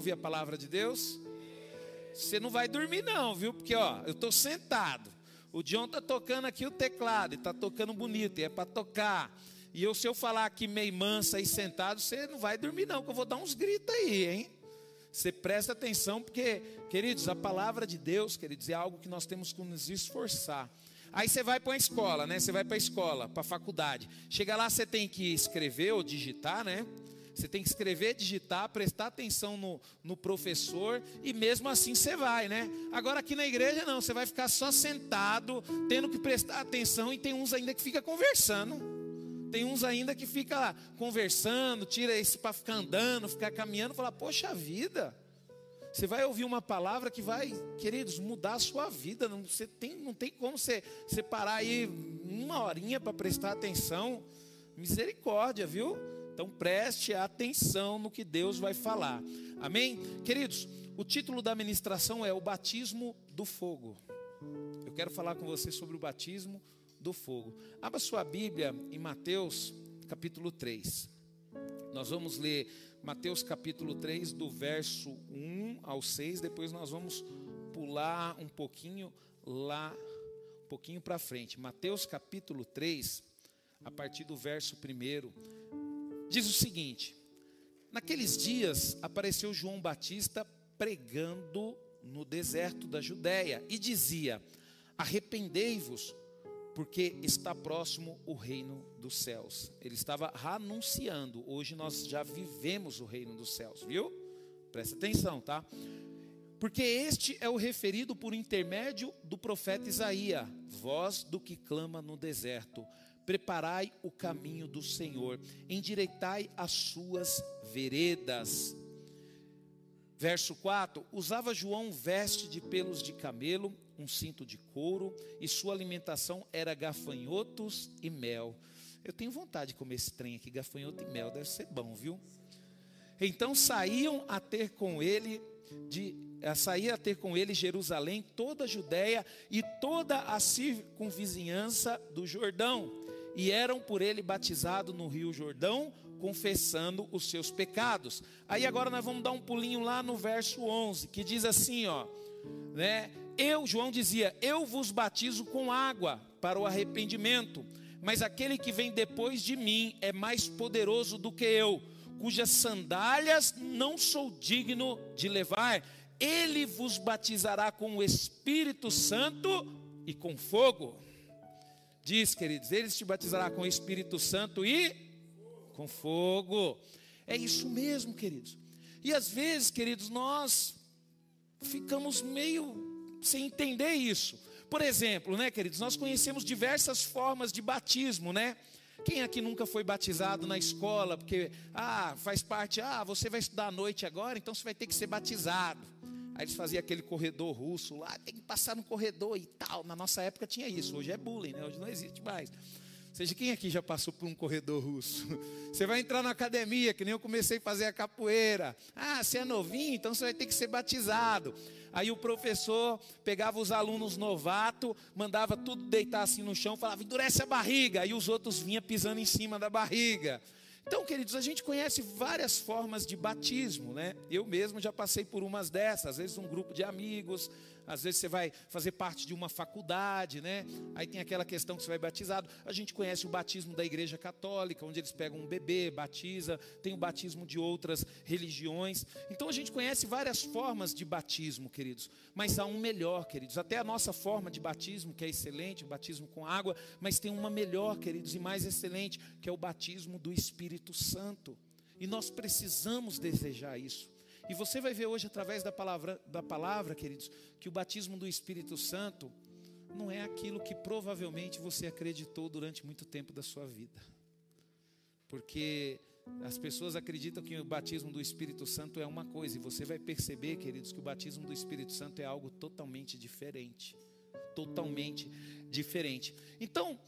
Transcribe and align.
ouvir 0.00 0.12
a 0.12 0.16
palavra 0.16 0.56
de 0.56 0.66
Deus? 0.66 1.20
Você 2.14 2.40
não 2.40 2.48
vai 2.48 2.66
dormir 2.66 3.02
não, 3.02 3.34
viu? 3.34 3.52
Porque 3.52 3.74
ó, 3.74 4.00
eu 4.06 4.12
estou 4.12 4.32
sentado. 4.32 5.12
O 5.52 5.62
John 5.62 5.84
está 5.84 6.00
tocando 6.00 6.46
aqui 6.46 6.66
o 6.66 6.70
teclado, 6.70 7.34
está 7.34 7.52
tocando 7.52 7.92
bonito, 7.92 8.38
e 8.38 8.44
é 8.44 8.48
para 8.48 8.64
tocar. 8.64 9.30
E 9.74 9.82
eu, 9.82 9.94
se 9.94 10.08
eu 10.08 10.14
falar 10.14 10.46
aqui 10.46 10.66
meio 10.66 10.92
mansa 10.94 11.38
e 11.38 11.44
sentado, 11.44 12.00
você 12.00 12.26
não 12.26 12.38
vai 12.38 12.56
dormir, 12.56 12.86
não, 12.86 13.02
que 13.02 13.10
eu 13.10 13.14
vou 13.14 13.26
dar 13.26 13.36
uns 13.36 13.52
gritos 13.52 13.94
aí, 13.94 14.26
hein? 14.26 14.50
Você 15.12 15.30
presta 15.30 15.72
atenção, 15.72 16.22
porque, 16.22 16.62
queridos, 16.88 17.28
a 17.28 17.34
palavra 17.34 17.86
de 17.86 17.98
Deus, 17.98 18.38
queridos, 18.38 18.68
é 18.70 18.74
algo 18.74 18.98
que 18.98 19.08
nós 19.08 19.26
temos 19.26 19.52
que 19.52 19.60
nos 19.62 19.90
esforçar. 19.90 20.70
Aí 21.12 21.28
você 21.28 21.42
vai 21.42 21.60
para 21.60 21.74
a 21.74 21.76
escola, 21.76 22.26
né? 22.26 22.38
Você 22.38 22.52
vai 22.52 22.64
para 22.64 22.76
a 22.76 22.78
escola, 22.78 23.28
para 23.28 23.42
a 23.42 23.44
faculdade. 23.44 24.08
Chega 24.30 24.56
lá, 24.56 24.70
você 24.70 24.86
tem 24.86 25.06
que 25.08 25.34
escrever 25.34 25.92
ou 25.92 26.02
digitar, 26.02 26.64
né? 26.64 26.86
Você 27.40 27.48
tem 27.48 27.62
que 27.62 27.70
escrever, 27.70 28.14
digitar, 28.14 28.68
prestar 28.68 29.06
atenção 29.06 29.56
no, 29.56 29.80
no 30.04 30.14
professor 30.14 31.02
e 31.24 31.32
mesmo 31.32 31.70
assim 31.70 31.94
você 31.94 32.14
vai, 32.14 32.48
né? 32.48 32.68
Agora 32.92 33.20
aqui 33.20 33.34
na 33.34 33.46
igreja 33.46 33.82
não, 33.86 34.00
você 34.00 34.12
vai 34.12 34.26
ficar 34.26 34.46
só 34.48 34.70
sentado, 34.70 35.64
tendo 35.88 36.10
que 36.10 36.18
prestar 36.18 36.60
atenção 36.60 37.14
e 37.14 37.16
tem 37.16 37.32
uns 37.32 37.54
ainda 37.54 37.72
que 37.72 37.82
fica 37.82 38.02
conversando. 38.02 38.78
Tem 39.50 39.64
uns 39.64 39.82
ainda 39.82 40.14
que 40.14 40.26
fica 40.26 40.76
conversando, 40.98 41.86
tira 41.86 42.14
esse 42.14 42.36
para 42.36 42.52
ficar 42.52 42.74
andando, 42.74 43.26
ficar 43.26 43.50
caminhando, 43.50 43.94
fala: 43.94 44.12
"Poxa 44.12 44.54
vida, 44.54 45.16
você 45.90 46.06
vai 46.06 46.22
ouvir 46.26 46.44
uma 46.44 46.60
palavra 46.60 47.10
que 47.10 47.22
vai, 47.22 47.52
queridos, 47.78 48.18
mudar 48.18 48.54
a 48.54 48.58
sua 48.58 48.90
vida. 48.90 49.30
Não, 49.30 49.42
você 49.46 49.66
tem, 49.66 49.96
não 49.96 50.12
tem 50.12 50.30
como 50.30 50.58
você, 50.58 50.82
você 51.08 51.22
parar 51.22 51.54
aí 51.54 51.86
uma 52.22 52.62
horinha 52.62 53.00
para 53.00 53.14
prestar 53.14 53.52
atenção. 53.52 54.22
Misericórdia, 54.76 55.66
viu? 55.66 55.96
Então 56.40 56.48
preste 56.48 57.12
atenção 57.12 57.98
no 57.98 58.10
que 58.10 58.24
Deus 58.24 58.58
vai 58.58 58.72
falar. 58.72 59.22
Amém? 59.60 59.98
Queridos, 60.24 60.66
o 60.96 61.04
título 61.04 61.42
da 61.42 61.54
ministração 61.54 62.24
é 62.24 62.32
o 62.32 62.40
batismo 62.40 63.14
do 63.28 63.44
fogo. 63.44 63.94
Eu 64.86 64.90
quero 64.94 65.10
falar 65.10 65.34
com 65.34 65.44
você 65.44 65.70
sobre 65.70 65.96
o 65.96 65.98
batismo 65.98 66.58
do 66.98 67.12
fogo. 67.12 67.54
Abra 67.82 68.00
sua 68.00 68.24
Bíblia 68.24 68.74
em 68.90 68.98
Mateus 68.98 69.74
capítulo 70.08 70.50
3. 70.50 71.10
Nós 71.92 72.08
vamos 72.08 72.38
ler 72.38 72.72
Mateus 73.02 73.42
capítulo 73.42 73.96
3, 73.96 74.32
do 74.32 74.48
verso 74.48 75.10
1 75.28 75.80
ao 75.82 76.00
6. 76.00 76.40
Depois 76.40 76.72
nós 76.72 76.88
vamos 76.88 77.22
pular 77.70 78.34
um 78.40 78.48
pouquinho 78.48 79.12
lá, 79.44 79.94
um 80.64 80.68
pouquinho 80.70 81.02
para 81.02 81.18
frente. 81.18 81.60
Mateus 81.60 82.06
capítulo 82.06 82.64
3, 82.64 83.22
a 83.84 83.90
partir 83.90 84.24
do 84.24 84.38
verso 84.38 84.74
1, 84.74 85.60
diz 86.30 86.48
o 86.48 86.52
seguinte: 86.52 87.14
Naqueles 87.92 88.38
dias 88.38 88.96
apareceu 89.02 89.52
João 89.52 89.80
Batista 89.80 90.46
pregando 90.78 91.76
no 92.02 92.24
deserto 92.24 92.86
da 92.86 93.00
Judéia 93.00 93.64
e 93.68 93.78
dizia: 93.78 94.40
Arrependei-vos, 94.96 96.14
porque 96.74 97.16
está 97.22 97.54
próximo 97.54 98.18
o 98.24 98.34
reino 98.34 98.86
dos 98.98 99.16
céus. 99.16 99.72
Ele 99.80 99.94
estava 99.94 100.32
anunciando, 100.34 101.44
hoje 101.50 101.74
nós 101.74 102.06
já 102.06 102.22
vivemos 102.22 103.00
o 103.00 103.04
reino 103.04 103.34
dos 103.34 103.54
céus, 103.54 103.82
viu? 103.82 104.10
Presta 104.70 104.96
atenção, 104.96 105.40
tá? 105.40 105.64
Porque 106.60 106.82
este 106.82 107.36
é 107.40 107.48
o 107.48 107.56
referido 107.56 108.14
por 108.14 108.34
intermédio 108.34 109.12
do 109.24 109.36
profeta 109.36 109.88
Isaías, 109.88 110.46
voz 110.68 111.24
do 111.24 111.40
que 111.40 111.56
clama 111.56 112.00
no 112.00 112.16
deserto. 112.16 112.86
Preparai 113.26 113.92
o 114.02 114.10
caminho 114.10 114.66
do 114.66 114.82
Senhor, 114.82 115.38
endireitai 115.68 116.50
as 116.56 116.72
suas 116.72 117.42
veredas. 117.72 118.76
Verso 120.18 120.54
4: 120.56 121.06
Usava 121.12 121.54
João 121.54 121.92
veste 121.92 122.48
de 122.48 122.60
pelos 122.60 123.02
de 123.02 123.12
camelo 123.12 123.74
um 124.00 124.08
cinto 124.08 124.46
de 124.46 124.56
couro, 124.56 125.14
e 125.40 125.46
sua 125.46 125.74
alimentação 125.74 126.46
era 126.52 126.74
gafanhotos 126.74 127.90
e 128.02 128.08
mel. 128.08 128.56
Eu 129.04 129.12
tenho 129.12 129.30
vontade 129.30 129.72
de 129.72 129.74
comer 129.78 129.96
esse 129.96 130.12
trem 130.12 130.36
aqui, 130.36 130.50
gafanhoto 130.50 131.02
e 131.04 131.06
mel, 131.06 131.30
deve 131.30 131.48
ser 131.48 131.66
bom, 131.66 131.94
viu? 131.94 132.18
Então 133.20 133.54
saíam 133.54 134.24
a 134.26 134.40
ter 134.40 134.70
com 134.70 135.02
ele 135.02 135.40
de 135.88 136.14
a 136.42 136.54
sair 136.54 136.90
a 136.90 136.96
ter 136.96 137.16
com 137.16 137.36
ele 137.36 137.52
Jerusalém, 137.52 138.24
toda 138.34 138.64
a 138.64 138.66
Judéia 138.66 139.26
e 139.50 139.62
toda 139.78 140.20
a 140.20 140.40
circunvizinhança 140.40 142.00
do 142.14 142.26
Jordão, 142.26 142.99
e 143.36 143.50
eram 143.50 143.80
por 143.80 144.02
ele 144.02 144.22
batizados 144.22 144.94
no 144.94 145.08
Rio 145.08 145.32
Jordão, 145.32 145.92
confessando 146.18 147.08
os 147.10 147.28
seus 147.30 147.50
pecados. 147.50 148.22
Aí 148.48 148.66
agora 148.66 148.90
nós 148.90 149.04
vamos 149.04 149.22
dar 149.22 149.32
um 149.32 149.40
pulinho 149.40 149.80
lá 149.80 150.02
no 150.02 150.16
verso 150.16 150.62
11, 150.62 151.08
que 151.08 151.24
diz 151.24 151.44
assim, 151.44 151.86
ó, 151.86 152.06
né? 152.74 153.10
Eu, 153.38 153.66
João 153.66 153.90
dizia, 153.90 154.36
eu 154.42 154.66
vos 154.66 154.90
batizo 154.90 155.44
com 155.46 155.72
água 155.72 156.20
para 156.40 156.58
o 156.58 156.66
arrependimento, 156.66 157.64
mas 158.02 158.20
aquele 158.20 158.58
que 158.58 158.72
vem 158.72 158.90
depois 158.90 159.42
de 159.42 159.56
mim 159.56 159.96
é 160.00 160.12
mais 160.12 160.46
poderoso 160.48 161.16
do 161.16 161.32
que 161.32 161.44
eu, 161.44 161.82
cujas 162.18 162.50
sandálias 162.50 163.54
não 163.56 163.96
sou 163.96 164.30
digno 164.30 164.98
de 165.16 165.28
levar. 165.28 165.82
Ele 166.18 166.66
vos 166.66 166.98
batizará 166.98 167.72
com 167.72 167.96
o 167.96 168.02
Espírito 168.02 168.90
Santo 168.90 169.66
e 170.06 170.12
com 170.12 170.36
fogo. 170.36 170.98
Diz, 172.10 172.34
queridos, 172.34 172.72
ele 172.72 172.88
te 172.88 173.04
batizará 173.04 173.48
com 173.48 173.62
o 173.62 173.66
Espírito 173.66 174.18
Santo 174.18 174.66
e 174.66 174.96
com 175.74 175.86
fogo. 175.86 176.76
É 177.24 177.36
isso 177.36 177.68
mesmo, 177.68 178.12
queridos. 178.12 178.58
E 179.04 179.14
às 179.14 179.28
vezes, 179.28 179.70
queridos, 179.70 180.10
nós 180.10 180.74
ficamos 181.62 182.20
meio 182.20 183.16
sem 183.22 183.46
entender 183.46 183.92
isso. 183.92 184.36
Por 184.68 184.82
exemplo, 184.82 185.36
né, 185.36 185.52
queridos, 185.52 185.78
nós 185.78 185.96
conhecemos 185.96 186.44
diversas 186.44 187.04
formas 187.04 187.52
de 187.52 187.62
batismo, 187.62 188.32
né? 188.32 188.56
Quem 189.04 189.22
aqui 189.22 189.40
nunca 189.40 189.64
foi 189.64 189.84
batizado 189.84 190.48
na 190.48 190.58
escola? 190.58 191.16
Porque, 191.16 191.52
ah, 191.72 192.16
faz 192.16 192.42
parte, 192.42 192.80
ah, 192.80 193.04
você 193.04 193.30
vai 193.30 193.38
estudar 193.38 193.68
à 193.68 193.70
noite 193.70 194.04
agora, 194.04 194.36
então 194.36 194.52
você 194.52 194.64
vai 194.64 194.74
ter 194.74 194.88
que 194.88 194.94
ser 194.96 195.06
batizado. 195.06 195.80
Aí 196.34 196.44
eles 196.44 196.54
faziam 196.54 196.80
aquele 196.80 197.02
corredor 197.02 197.52
russo 197.52 197.96
lá, 197.96 198.16
tem 198.24 198.34
que 198.34 198.40
passar 198.40 198.74
no 198.76 198.82
corredor 198.82 199.36
e 199.36 199.46
tal. 199.46 199.84
Na 199.84 199.94
nossa 199.94 200.22
época 200.22 200.46
tinha 200.46 200.68
isso, 200.68 200.96
hoje 200.96 201.12
é 201.12 201.16
bullying, 201.16 201.52
né? 201.52 201.64
Hoje 201.64 201.78
não 201.78 201.88
existe 201.88 202.22
mais. 202.22 202.50
seja, 203.12 203.34
quem 203.34 203.50
aqui 203.50 203.68
já 203.68 203.82
passou 203.82 204.12
por 204.12 204.26
um 204.26 204.34
corredor 204.34 204.82
russo? 204.82 205.26
Você 205.72 205.86
vai 205.86 206.00
entrar 206.00 206.22
na 206.22 206.30
academia, 206.30 206.92
que 206.94 207.04
nem 207.04 207.12
eu 207.12 207.18
comecei 207.18 207.58
a 207.58 207.60
fazer 207.60 207.84
a 207.84 207.92
capoeira. 207.92 208.76
Ah, 208.94 209.22
você 209.22 209.38
é 209.38 209.44
novinho, 209.44 209.94
então 209.94 210.12
você 210.12 210.24
vai 210.24 210.34
ter 210.34 210.46
que 210.46 210.54
ser 210.54 210.66
batizado. 210.66 211.54
Aí 211.92 212.10
o 212.10 212.16
professor 212.16 212.98
pegava 213.24 213.58
os 213.58 213.70
alunos 213.70 214.16
novatos, 214.16 214.96
mandava 215.14 215.56
tudo 215.56 215.84
deitar 215.84 216.22
assim 216.22 216.42
no 216.42 216.54
chão, 216.54 216.76
falava, 216.76 217.02
endurece 217.02 217.42
a 217.42 217.46
barriga. 217.46 218.00
Aí 218.00 218.12
os 218.12 218.28
outros 218.28 218.58
vinham 218.58 218.82
pisando 218.82 219.20
em 219.20 219.24
cima 219.24 219.58
da 219.58 219.70
barriga. 219.70 220.40
Então, 220.86 221.04
queridos, 221.04 221.34
a 221.34 221.40
gente 221.40 221.62
conhece 221.62 222.02
várias 222.02 222.58
formas 222.58 223.06
de 223.06 223.16
batismo, 223.16 223.92
né? 223.92 224.14
Eu 224.30 224.44
mesmo 224.44 224.80
já 224.80 224.92
passei 224.92 225.24
por 225.24 225.42
umas 225.42 225.70
dessas, 225.70 226.06
às 226.06 226.16
vezes 226.16 226.38
um 226.38 226.46
grupo 226.46 226.72
de 226.72 226.82
amigos, 226.82 227.50
às 227.90 228.04
vezes 228.04 228.20
você 228.20 228.28
vai 228.28 228.52
fazer 228.68 228.92
parte 228.92 229.26
de 229.26 229.34
uma 229.34 229.48
faculdade, 229.48 230.40
né? 230.40 230.64
Aí 230.94 231.06
tem 231.06 231.20
aquela 231.20 231.44
questão 231.44 231.76
que 231.76 231.82
você 231.82 231.88
vai 231.88 231.98
batizado. 231.98 232.48
A 232.64 232.72
gente 232.72 232.94
conhece 232.94 233.26
o 233.26 233.28
batismo 233.28 233.74
da 233.74 233.84
Igreja 233.84 234.16
Católica, 234.16 234.86
onde 234.86 235.00
eles 235.00 235.10
pegam 235.10 235.40
um 235.40 235.46
bebê, 235.46 235.90
batiza, 235.90 236.56
tem 236.82 236.94
o 236.94 236.96
batismo 236.96 237.44
de 237.44 237.58
outras 237.58 238.06
religiões. 238.24 239.04
Então 239.28 239.48
a 239.48 239.52
gente 239.52 239.72
conhece 239.72 240.06
várias 240.06 240.40
formas 240.40 240.94
de 240.94 241.04
batismo, 241.04 241.68
queridos. 241.68 242.08
Mas 242.32 242.60
há 242.60 242.64
um 242.64 242.78
melhor, 242.78 243.24
queridos. 243.24 243.58
Até 243.58 243.78
a 243.78 243.84
nossa 243.84 244.12
forma 244.12 244.50
de 244.50 244.60
batismo, 244.60 245.12
que 245.12 245.24
é 245.24 245.28
excelente, 245.28 245.84
o 245.84 245.88
batismo 245.88 246.28
com 246.28 246.46
água, 246.46 246.76
mas 247.00 247.18
tem 247.18 247.32
uma 247.32 247.50
melhor, 247.50 247.98
queridos, 247.98 248.36
e 248.36 248.38
mais 248.38 248.64
excelente, 248.64 249.18
que 249.40 249.48
é 249.48 249.52
o 249.52 249.56
batismo 249.56 250.16
do 250.16 250.32
Espírito 250.32 250.94
Santo. 250.94 251.58
E 251.98 252.06
nós 252.06 252.30
precisamos 252.30 253.18
desejar 253.18 253.76
isso. 253.76 254.19
E 254.50 254.54
você 254.54 254.80
vai 254.80 254.92
ver 254.92 255.06
hoje, 255.06 255.28
através 255.28 255.62
da 255.62 255.70
palavra, 255.70 256.20
da 256.26 256.42
palavra, 256.42 256.92
queridos, 256.92 257.30
que 257.60 257.68
o 257.68 257.70
batismo 257.70 258.16
do 258.16 258.26
Espírito 258.26 258.76
Santo 258.76 259.30
não 259.94 260.10
é 260.10 260.22
aquilo 260.22 260.58
que 260.58 260.74
provavelmente 260.74 261.60
você 261.60 261.86
acreditou 261.86 262.48
durante 262.48 262.84
muito 262.84 263.04
tempo 263.04 263.32
da 263.32 263.44
sua 263.44 263.64
vida. 263.64 264.00
Porque 265.28 266.00
as 266.42 266.58
pessoas 266.58 266.96
acreditam 266.96 267.44
que 267.44 267.56
o 267.60 267.64
batismo 267.64 268.10
do 268.10 268.20
Espírito 268.20 268.66
Santo 268.66 268.98
é 268.98 269.06
uma 269.06 269.24
coisa, 269.24 269.56
e 269.56 269.60
você 269.60 269.84
vai 269.84 270.00
perceber, 270.00 270.56
queridos, 270.56 270.92
que 270.92 270.98
o 270.98 271.02
batismo 271.02 271.46
do 271.46 271.52
Espírito 271.52 271.92
Santo 271.92 272.20
é 272.20 272.24
algo 272.24 272.50
totalmente 272.50 273.16
diferente. 273.16 273.96
Totalmente 274.56 275.30
diferente. 275.70 276.34
Então, 276.60 276.98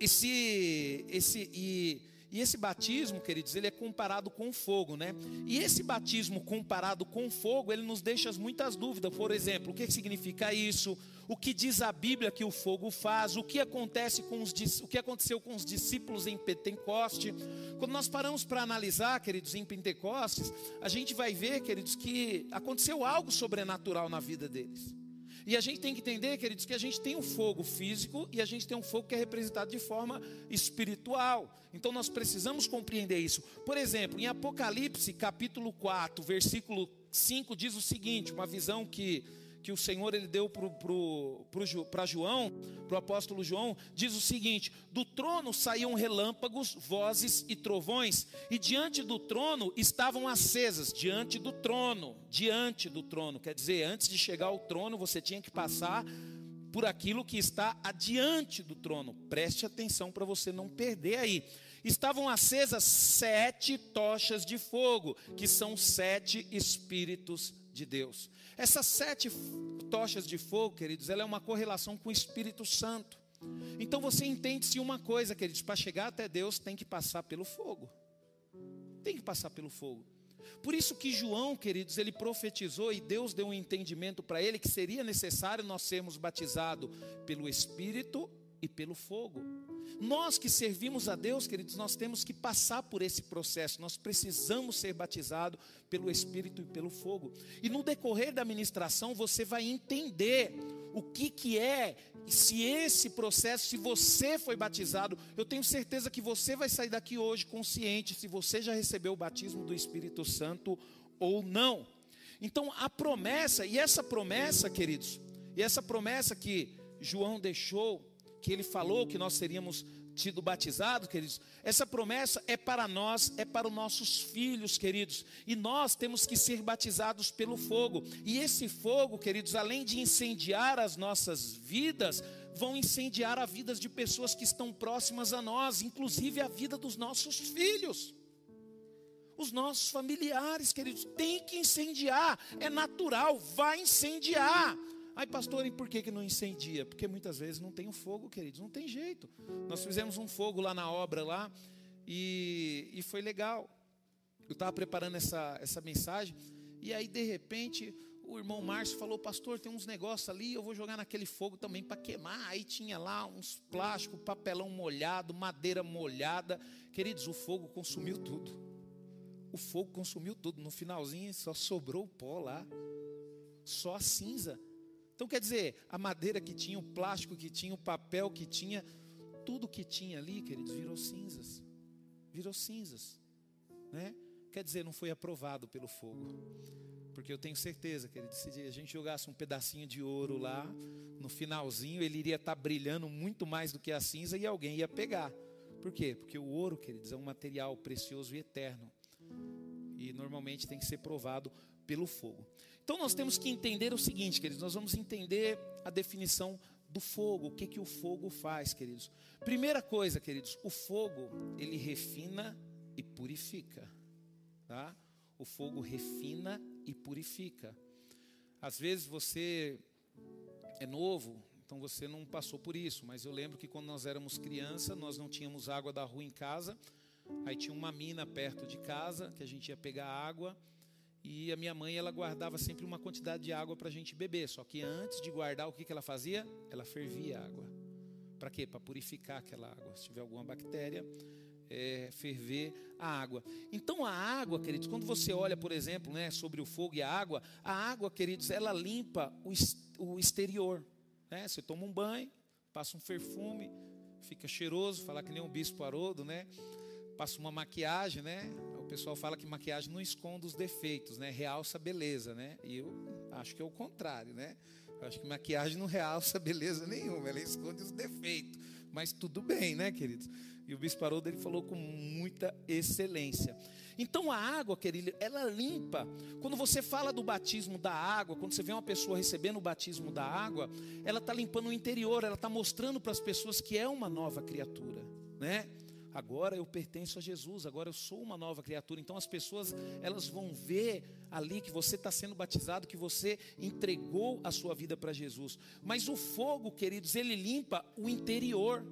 esse, 0.00 1.04
esse, 1.06 1.50
e, 1.52 2.00
E 2.32 2.40
esse 2.40 2.56
batismo, 2.56 3.20
queridos, 3.20 3.56
ele 3.56 3.66
é 3.66 3.70
comparado 3.70 4.30
com 4.30 4.52
fogo, 4.52 4.96
né? 4.96 5.14
E 5.46 5.58
esse 5.58 5.82
batismo 5.82 6.40
comparado 6.40 7.04
com 7.04 7.30
fogo, 7.30 7.72
ele 7.72 7.82
nos 7.82 8.00
deixa 8.00 8.30
muitas 8.32 8.76
dúvidas. 8.76 9.12
Por 9.14 9.30
exemplo, 9.32 9.72
o 9.72 9.74
que 9.74 9.90
significa 9.90 10.54
isso? 10.54 10.96
O 11.26 11.36
que 11.36 11.52
diz 11.52 11.82
a 11.82 11.92
Bíblia 11.92 12.30
que 12.30 12.44
o 12.44 12.50
fogo 12.50 12.90
faz? 12.90 13.36
O 13.36 13.42
que 13.42 13.58
acontece 13.58 14.22
com 14.22 14.42
os 14.42 14.52
o 14.80 14.86
que 14.86 14.98
aconteceu 14.98 15.40
com 15.40 15.54
os 15.54 15.64
discípulos 15.64 16.26
em 16.26 16.36
Pentecoste? 16.36 17.34
Quando 17.78 17.92
nós 17.92 18.08
paramos 18.08 18.44
para 18.44 18.62
analisar, 18.62 19.18
queridos, 19.20 19.54
em 19.54 19.64
Pentecostes, 19.64 20.52
a 20.80 20.88
gente 20.88 21.14
vai 21.14 21.34
ver, 21.34 21.60
queridos, 21.60 21.96
que 21.96 22.46
aconteceu 22.52 23.04
algo 23.04 23.32
sobrenatural 23.32 24.08
na 24.08 24.20
vida 24.20 24.48
deles. 24.48 24.99
E 25.46 25.56
a 25.56 25.60
gente 25.60 25.80
tem 25.80 25.94
que 25.94 26.00
entender, 26.00 26.36
queridos, 26.36 26.64
que 26.64 26.74
a 26.74 26.78
gente 26.78 27.00
tem 27.00 27.16
um 27.16 27.22
fogo 27.22 27.62
físico 27.62 28.28
e 28.32 28.40
a 28.40 28.44
gente 28.44 28.66
tem 28.66 28.76
um 28.76 28.82
fogo 28.82 29.08
que 29.08 29.14
é 29.14 29.18
representado 29.18 29.70
de 29.70 29.78
forma 29.78 30.20
espiritual. 30.48 31.54
Então 31.72 31.92
nós 31.92 32.08
precisamos 32.08 32.66
compreender 32.66 33.18
isso. 33.18 33.42
Por 33.64 33.76
exemplo, 33.76 34.18
em 34.18 34.26
Apocalipse, 34.26 35.12
capítulo 35.12 35.72
4, 35.72 36.22
versículo 36.24 36.88
5, 37.10 37.56
diz 37.56 37.74
o 37.74 37.82
seguinte: 37.82 38.32
uma 38.32 38.46
visão 38.46 38.84
que 38.84 39.24
que 39.62 39.72
o 39.72 39.76
Senhor 39.76 40.14
ele 40.14 40.26
deu 40.26 40.48
para 40.48 42.06
João, 42.06 42.52
para 42.88 42.94
o 42.96 42.98
apóstolo 42.98 43.44
João, 43.44 43.76
diz 43.94 44.14
o 44.14 44.20
seguinte: 44.20 44.72
do 44.92 45.04
trono 45.04 45.52
saíam 45.52 45.94
relâmpagos, 45.94 46.74
vozes 46.74 47.44
e 47.48 47.54
trovões, 47.54 48.26
e 48.50 48.58
diante 48.58 49.02
do 49.02 49.18
trono 49.18 49.72
estavam 49.76 50.26
acesas, 50.26 50.92
diante 50.92 51.38
do 51.38 51.52
trono, 51.52 52.16
diante 52.28 52.88
do 52.88 53.02
trono, 53.02 53.38
quer 53.38 53.54
dizer, 53.54 53.84
antes 53.84 54.08
de 54.08 54.18
chegar 54.18 54.46
ao 54.46 54.58
trono, 54.58 54.98
você 54.98 55.20
tinha 55.20 55.42
que 55.42 55.50
passar 55.50 56.04
por 56.72 56.84
aquilo 56.84 57.24
que 57.24 57.38
está 57.38 57.78
adiante 57.82 58.62
do 58.62 58.74
trono. 58.74 59.14
Preste 59.28 59.66
atenção 59.66 60.10
para 60.10 60.24
você 60.24 60.52
não 60.52 60.68
perder 60.68 61.16
aí. 61.16 61.44
Estavam 61.82 62.28
acesas 62.28 62.84
sete 62.84 63.78
tochas 63.78 64.44
de 64.44 64.58
fogo, 64.58 65.16
que 65.36 65.48
são 65.48 65.76
sete 65.76 66.46
espíritos 66.50 67.54
de 67.80 67.86
Deus. 67.86 68.30
Essas 68.56 68.86
sete 68.86 69.30
tochas 69.90 70.26
de 70.26 70.36
fogo, 70.36 70.76
queridos, 70.76 71.08
ela 71.08 71.22
é 71.22 71.24
uma 71.24 71.40
correlação 71.40 71.96
com 71.96 72.10
o 72.10 72.12
Espírito 72.12 72.64
Santo. 72.64 73.18
Então 73.78 74.00
você 74.00 74.26
entende-se 74.26 74.78
uma 74.78 74.98
coisa, 74.98 75.34
queridos, 75.34 75.62
para 75.62 75.74
chegar 75.74 76.08
até 76.08 76.28
Deus 76.28 76.58
tem 76.58 76.76
que 76.76 76.84
passar 76.84 77.22
pelo 77.22 77.44
fogo. 77.44 77.88
Tem 79.02 79.16
que 79.16 79.22
passar 79.22 79.48
pelo 79.48 79.70
fogo. 79.70 80.04
Por 80.62 80.74
isso 80.74 80.94
que 80.94 81.10
João, 81.10 81.56
queridos, 81.56 81.96
ele 81.96 82.12
profetizou 82.12 82.92
e 82.92 83.00
Deus 83.00 83.32
deu 83.32 83.46
um 83.48 83.54
entendimento 83.54 84.22
para 84.22 84.42
ele 84.42 84.58
que 84.58 84.68
seria 84.68 85.02
necessário 85.02 85.64
nós 85.64 85.82
sermos 85.82 86.18
batizados 86.18 86.90
pelo 87.24 87.48
Espírito 87.48 88.28
e 88.60 88.68
pelo 88.68 88.94
fogo. 88.94 89.42
Nós 89.98 90.38
que 90.38 90.48
servimos 90.48 91.08
a 91.08 91.16
Deus, 91.16 91.46
queridos, 91.46 91.76
nós 91.76 91.96
temos 91.96 92.22
que 92.24 92.32
passar 92.32 92.82
por 92.82 93.02
esse 93.02 93.22
processo. 93.22 93.80
Nós 93.80 93.96
precisamos 93.96 94.76
ser 94.76 94.92
batizados 94.92 95.58
pelo 95.88 96.10
Espírito 96.10 96.62
e 96.62 96.64
pelo 96.66 96.90
fogo. 96.90 97.32
E 97.62 97.68
no 97.68 97.82
decorrer 97.82 98.32
da 98.32 98.44
ministração, 98.44 99.14
você 99.14 99.44
vai 99.44 99.64
entender 99.64 100.54
o 100.92 101.02
que, 101.02 101.30
que 101.30 101.58
é, 101.58 101.96
se 102.26 102.62
esse 102.62 103.10
processo, 103.10 103.66
se 103.66 103.76
você 103.76 104.38
foi 104.38 104.56
batizado, 104.56 105.18
eu 105.36 105.44
tenho 105.44 105.64
certeza 105.64 106.10
que 106.10 106.20
você 106.20 106.56
vai 106.56 106.68
sair 106.68 106.90
daqui 106.90 107.18
hoje 107.18 107.46
consciente 107.46 108.14
se 108.14 108.26
você 108.26 108.60
já 108.60 108.74
recebeu 108.74 109.12
o 109.12 109.16
batismo 109.16 109.64
do 109.64 109.74
Espírito 109.74 110.24
Santo 110.24 110.78
ou 111.18 111.42
não. 111.42 111.86
Então, 112.40 112.72
a 112.78 112.88
promessa, 112.88 113.66
e 113.66 113.78
essa 113.78 114.02
promessa, 114.02 114.70
queridos, 114.70 115.20
e 115.56 115.62
essa 115.62 115.82
promessa 115.82 116.34
que 116.34 116.74
João 117.00 117.38
deixou 117.38 118.09
que 118.40 118.52
ele 118.52 118.62
falou 118.62 119.06
que 119.06 119.18
nós 119.18 119.34
seríamos 119.34 119.84
tido 120.14 120.42
batizados, 120.42 121.08
queridos, 121.08 121.40
essa 121.62 121.86
promessa 121.86 122.42
é 122.46 122.56
para 122.56 122.86
nós, 122.86 123.32
é 123.36 123.44
para 123.44 123.68
os 123.68 123.72
nossos 123.72 124.20
filhos, 124.20 124.76
queridos, 124.76 125.24
e 125.46 125.56
nós 125.56 125.94
temos 125.94 126.26
que 126.26 126.36
ser 126.36 126.62
batizados 126.62 127.30
pelo 127.30 127.56
fogo, 127.56 128.04
e 128.24 128.38
esse 128.38 128.68
fogo, 128.68 129.18
queridos, 129.18 129.54
além 129.54 129.84
de 129.84 129.98
incendiar 130.00 130.78
as 130.78 130.96
nossas 130.96 131.54
vidas, 131.54 132.22
vão 132.54 132.76
incendiar 132.76 133.38
a 133.38 133.46
vida 133.46 133.74
de 133.74 133.88
pessoas 133.88 134.34
que 134.34 134.44
estão 134.44 134.72
próximas 134.72 135.32
a 135.32 135.40
nós, 135.40 135.82
inclusive 135.82 136.40
a 136.40 136.48
vida 136.48 136.76
dos 136.76 136.96
nossos 136.96 137.38
filhos. 137.38 138.14
Os 139.36 139.52
nossos 139.52 139.90
familiares, 139.90 140.70
queridos, 140.70 141.06
tem 141.16 141.42
que 141.46 141.56
incendiar, 141.56 142.38
é 142.58 142.68
natural, 142.68 143.38
vai 143.38 143.80
incendiar. 143.80 144.76
Ai, 145.20 145.26
pastor, 145.26 145.66
e 145.66 145.70
por 145.70 145.86
que, 145.86 146.00
que 146.00 146.10
não 146.10 146.22
incendia? 146.22 146.86
Porque 146.86 147.06
muitas 147.06 147.38
vezes 147.38 147.60
não 147.60 147.70
tem 147.70 147.86
o 147.86 147.92
fogo, 147.92 148.30
queridos, 148.30 148.58
não 148.58 148.70
tem 148.70 148.88
jeito. 148.88 149.28
Nós 149.68 149.84
fizemos 149.84 150.16
um 150.16 150.26
fogo 150.26 150.62
lá 150.62 150.72
na 150.72 150.90
obra 150.90 151.22
lá 151.22 151.52
e, 152.06 152.88
e 152.94 153.02
foi 153.02 153.20
legal. 153.20 153.68
Eu 154.48 154.54
estava 154.54 154.72
preparando 154.72 155.16
essa, 155.16 155.58
essa 155.60 155.82
mensagem 155.82 156.34
e 156.80 156.94
aí 156.94 157.06
de 157.06 157.22
repente 157.22 157.94
o 158.24 158.38
irmão 158.38 158.62
Márcio 158.62 158.96
falou, 158.96 159.18
pastor, 159.18 159.60
tem 159.60 159.70
uns 159.70 159.84
negócios 159.84 160.26
ali, 160.30 160.54
eu 160.54 160.62
vou 160.62 160.74
jogar 160.74 160.96
naquele 160.96 161.26
fogo 161.26 161.58
também 161.58 161.84
para 161.84 161.98
queimar. 161.98 162.40
Aí 162.48 162.64
tinha 162.64 162.96
lá 162.96 163.26
uns 163.26 163.56
plásticos, 163.70 164.18
papelão 164.24 164.70
molhado, 164.70 165.34
madeira 165.34 165.82
molhada. 165.82 166.58
Queridos, 166.92 167.28
o 167.28 167.34
fogo 167.34 167.68
consumiu 167.68 168.16
tudo. 168.16 168.58
O 169.52 169.58
fogo 169.58 169.90
consumiu 169.90 170.34
tudo. 170.34 170.62
No 170.62 170.70
finalzinho 170.70 171.34
só 171.34 171.52
sobrou 171.52 172.04
o 172.04 172.08
pó 172.08 172.38
lá. 172.38 172.66
Só 173.66 173.96
a 173.96 174.00
cinza. 174.00 174.58
Então 175.20 175.28
quer 175.28 175.38
dizer, 175.38 175.74
a 175.90 175.98
madeira 175.98 176.40
que 176.40 176.54
tinha, 176.54 176.78
o 176.78 176.82
plástico 176.82 177.36
que 177.36 177.50
tinha, 177.50 177.74
o 177.74 177.76
papel 177.76 178.30
que 178.30 178.46
tinha, 178.46 178.82
tudo 179.44 179.68
que 179.68 179.84
tinha 179.84 180.18
ali, 180.18 180.40
queridos, 180.40 180.72
virou 180.72 180.96
cinzas. 180.96 181.62
Virou 182.32 182.54
cinzas, 182.54 183.20
né? 183.92 184.14
Quer 184.50 184.64
dizer, 184.64 184.82
não 184.82 184.94
foi 184.94 185.10
aprovado 185.10 185.68
pelo 185.68 185.86
fogo. 185.86 186.32
Porque 187.12 187.30
eu 187.30 187.36
tenho 187.36 187.54
certeza, 187.54 188.08
queridos, 188.08 188.38
se 188.38 188.48
a 188.62 188.70
gente 188.70 188.90
jogasse 188.90 189.28
um 189.28 189.34
pedacinho 189.34 189.86
de 189.86 190.02
ouro 190.02 190.38
lá, 190.38 190.64
no 191.20 191.28
finalzinho 191.28 192.00
ele 192.00 192.18
iria 192.18 192.36
estar 192.36 192.54
brilhando 192.54 193.06
muito 193.06 193.46
mais 193.46 193.72
do 193.72 193.78
que 193.78 193.92
a 193.92 194.00
cinza 194.00 194.38
e 194.38 194.46
alguém 194.46 194.78
ia 194.78 194.88
pegar. 194.88 195.30
Por 195.82 195.92
quê? 195.92 196.14
Porque 196.14 196.38
o 196.38 196.46
ouro, 196.46 196.78
queridos, 196.78 197.12
é 197.12 197.16
um 197.16 197.22
material 197.22 197.76
precioso 197.76 198.34
e 198.34 198.38
eterno. 198.38 198.90
E 199.98 200.14
normalmente 200.14 200.66
tem 200.66 200.78
que 200.78 200.86
ser 200.86 200.96
provado 200.96 201.52
pelo 201.90 202.06
fogo. 202.06 202.46
Então 202.84 202.96
nós 202.96 203.14
temos 203.14 203.36
que 203.36 203.48
entender 203.48 203.92
o 203.92 203.98
seguinte, 203.98 204.40
queridos, 204.40 204.62
nós 204.62 204.74
vamos 204.74 204.94
entender 204.94 205.58
a 205.84 205.90
definição 205.90 206.56
do 206.88 207.00
fogo, 207.00 207.48
o 207.48 207.50
que 207.50 207.66
que 207.66 207.80
o 207.80 207.84
fogo 207.84 208.30
faz, 208.30 208.72
queridos. 208.72 209.10
Primeira 209.40 209.82
coisa, 209.82 210.20
queridos, 210.20 210.56
o 210.62 210.70
fogo, 210.70 211.28
ele 211.58 211.76
refina 211.76 212.56
e 212.96 213.02
purifica, 213.02 213.90
tá? 214.68 214.96
O 215.36 215.44
fogo 215.44 215.80
refina 215.80 216.62
e 216.86 216.94
purifica. 216.94 217.76
Às 218.62 218.78
vezes 218.78 219.06
você 219.06 219.76
é 220.78 220.86
novo, 220.86 221.42
então 221.66 221.80
você 221.80 222.06
não 222.06 222.24
passou 222.24 222.56
por 222.56 222.76
isso, 222.76 223.04
mas 223.04 223.24
eu 223.24 223.32
lembro 223.32 223.58
que 223.58 223.66
quando 223.66 223.86
nós 223.86 224.06
éramos 224.06 224.38
criança, 224.38 224.94
nós 224.94 225.18
não 225.18 225.28
tínhamos 225.28 225.68
água 225.68 225.92
da 225.92 226.04
rua 226.04 226.22
em 226.22 226.30
casa, 226.30 226.78
aí 227.44 227.56
tinha 227.56 227.74
uma 227.74 227.90
mina 227.90 228.24
perto 228.24 228.64
de 228.64 228.78
casa 228.78 229.32
que 229.36 229.42
a 229.42 229.46
gente 229.46 229.70
ia 229.70 229.76
pegar 229.76 230.06
água 230.06 230.56
e 231.22 231.52
a 231.52 231.56
minha 231.56 231.74
mãe, 231.74 231.96
ela 231.96 232.10
guardava 232.10 232.56
sempre 232.56 232.84
uma 232.84 232.98
quantidade 232.98 233.42
de 233.42 233.52
água 233.52 233.76
para 233.76 233.88
a 233.88 233.90
gente 233.90 234.14
beber. 234.14 234.48
Só 234.48 234.64
que 234.64 234.82
antes 234.82 235.20
de 235.20 235.30
guardar, 235.30 235.68
o 235.68 235.72
que, 235.72 235.84
que 235.84 235.92
ela 235.92 236.02
fazia? 236.02 236.46
Ela 236.70 236.84
fervia 236.84 237.38
a 237.38 237.44
água. 237.44 237.64
Para 238.38 238.50
quê? 238.50 238.66
Para 238.66 238.80
purificar 238.80 239.38
aquela 239.38 239.70
água. 239.70 239.94
Se 239.96 240.04
tiver 240.04 240.22
alguma 240.22 240.42
bactéria, 240.42 241.04
é, 241.68 242.08
ferver 242.12 242.74
a 242.98 243.06
água. 243.06 243.44
Então 243.70 244.04
a 244.04 244.10
água, 244.10 244.58
queridos, 244.58 244.88
quando 244.88 245.06
você 245.06 245.32
olha, 245.32 245.56
por 245.56 245.72
exemplo, 245.72 246.12
né, 246.12 246.30
sobre 246.30 246.60
o 246.60 246.66
fogo 246.66 246.96
e 246.96 247.02
a 247.02 247.10
água, 247.10 247.42
a 247.62 247.72
água, 247.72 248.10
queridos, 248.10 248.50
ela 248.50 248.72
limpa 248.72 249.32
o, 249.44 249.52
o 249.98 250.18
exterior. 250.18 250.84
Né? 251.30 251.46
Você 251.46 251.62
toma 251.62 251.84
um 251.84 251.92
banho, 251.92 252.30
passa 252.72 252.96
um 252.96 253.00
perfume, 253.00 253.70
fica 254.22 254.48
cheiroso, 254.48 255.04
falar 255.04 255.22
que 255.22 255.32
nem 255.32 255.42
um 255.42 255.48
bispo 255.48 255.84
Haroldo, 255.84 256.24
né? 256.24 256.46
Passa 257.16 257.38
uma 257.38 257.50
maquiagem, 257.50 258.22
né? 258.22 258.50
Pessoal 258.90 259.14
fala 259.14 259.36
que 259.36 259.46
maquiagem 259.46 259.88
não 259.92 260.00
esconde 260.00 260.46
os 260.46 260.54
defeitos, 260.54 261.16
né? 261.16 261.30
Realça 261.30 261.78
a 261.78 261.80
beleza, 261.80 262.34
né? 262.34 262.58
E 262.64 262.78
eu 262.78 263.28
acho 263.30 263.54
que 263.54 263.62
é 263.62 263.64
o 263.64 263.70
contrário, 263.70 264.34
né? 264.34 264.56
Eu 265.00 265.06
acho 265.06 265.20
que 265.20 265.28
maquiagem 265.28 265.78
não 265.78 265.86
realça 265.86 266.40
beleza 266.40 266.88
nenhuma, 266.88 267.28
ela 267.28 267.38
esconde 267.38 267.84
os 267.84 267.92
defeitos. 267.92 268.60
Mas 268.92 269.12
tudo 269.12 269.40
bem, 269.40 269.76
né, 269.76 269.92
queridos? 269.92 270.28
E 270.66 270.74
o 270.74 270.78
bispo 270.78 271.04
Haroldo, 271.04 271.28
ele 271.28 271.36
falou 271.36 271.62
com 271.62 271.76
muita 271.76 272.52
excelência. 272.66 273.56
Então 273.96 274.30
a 274.30 274.36
água, 274.36 274.76
querido, 274.76 275.12
ela 275.20 275.44
limpa. 275.44 276.04
Quando 276.40 276.56
você 276.56 276.82
fala 276.82 277.12
do 277.12 277.22
batismo 277.22 277.78
da 277.78 277.92
água, 277.92 278.34
quando 278.34 278.52
você 278.52 278.62
vê 278.62 278.72
uma 278.72 278.82
pessoa 278.82 279.16
recebendo 279.16 279.58
o 279.58 279.60
batismo 279.60 280.10
da 280.10 280.24
água, 280.24 280.68
ela 281.04 281.20
está 281.20 281.32
limpando 281.32 281.68
o 281.68 281.72
interior, 281.72 282.24
ela 282.24 282.34
está 282.34 282.48
mostrando 282.48 283.00
para 283.00 283.12
as 283.12 283.20
pessoas 283.20 283.60
que 283.60 283.78
é 283.78 283.88
uma 283.88 284.08
nova 284.08 284.42
criatura, 284.42 285.06
né? 285.38 285.68
Agora 286.14 286.56
eu 286.56 286.66
pertenço 286.66 287.18
a 287.18 287.22
Jesus, 287.22 287.66
agora 287.66 287.88
eu 287.88 287.92
sou 287.92 288.22
uma 288.22 288.36
nova 288.36 288.62
criatura. 288.62 289.00
Então 289.00 289.16
as 289.16 289.26
pessoas 289.26 289.74
elas 290.02 290.28
vão 290.28 290.52
ver 290.52 291.04
ali 291.30 291.60
que 291.60 291.70
você 291.70 291.96
está 291.96 292.10
sendo 292.10 292.34
batizado, 292.34 292.86
que 292.86 292.96
você 292.96 293.38
entregou 293.58 294.40
a 294.42 294.50
sua 294.50 294.74
vida 294.74 294.96
para 294.96 295.12
Jesus. 295.12 295.58
Mas 295.82 296.08
o 296.08 296.16
fogo, 296.16 296.72
queridos, 296.72 297.14
ele 297.14 297.34
limpa 297.34 297.84
o 297.96 298.08
interior, 298.08 298.84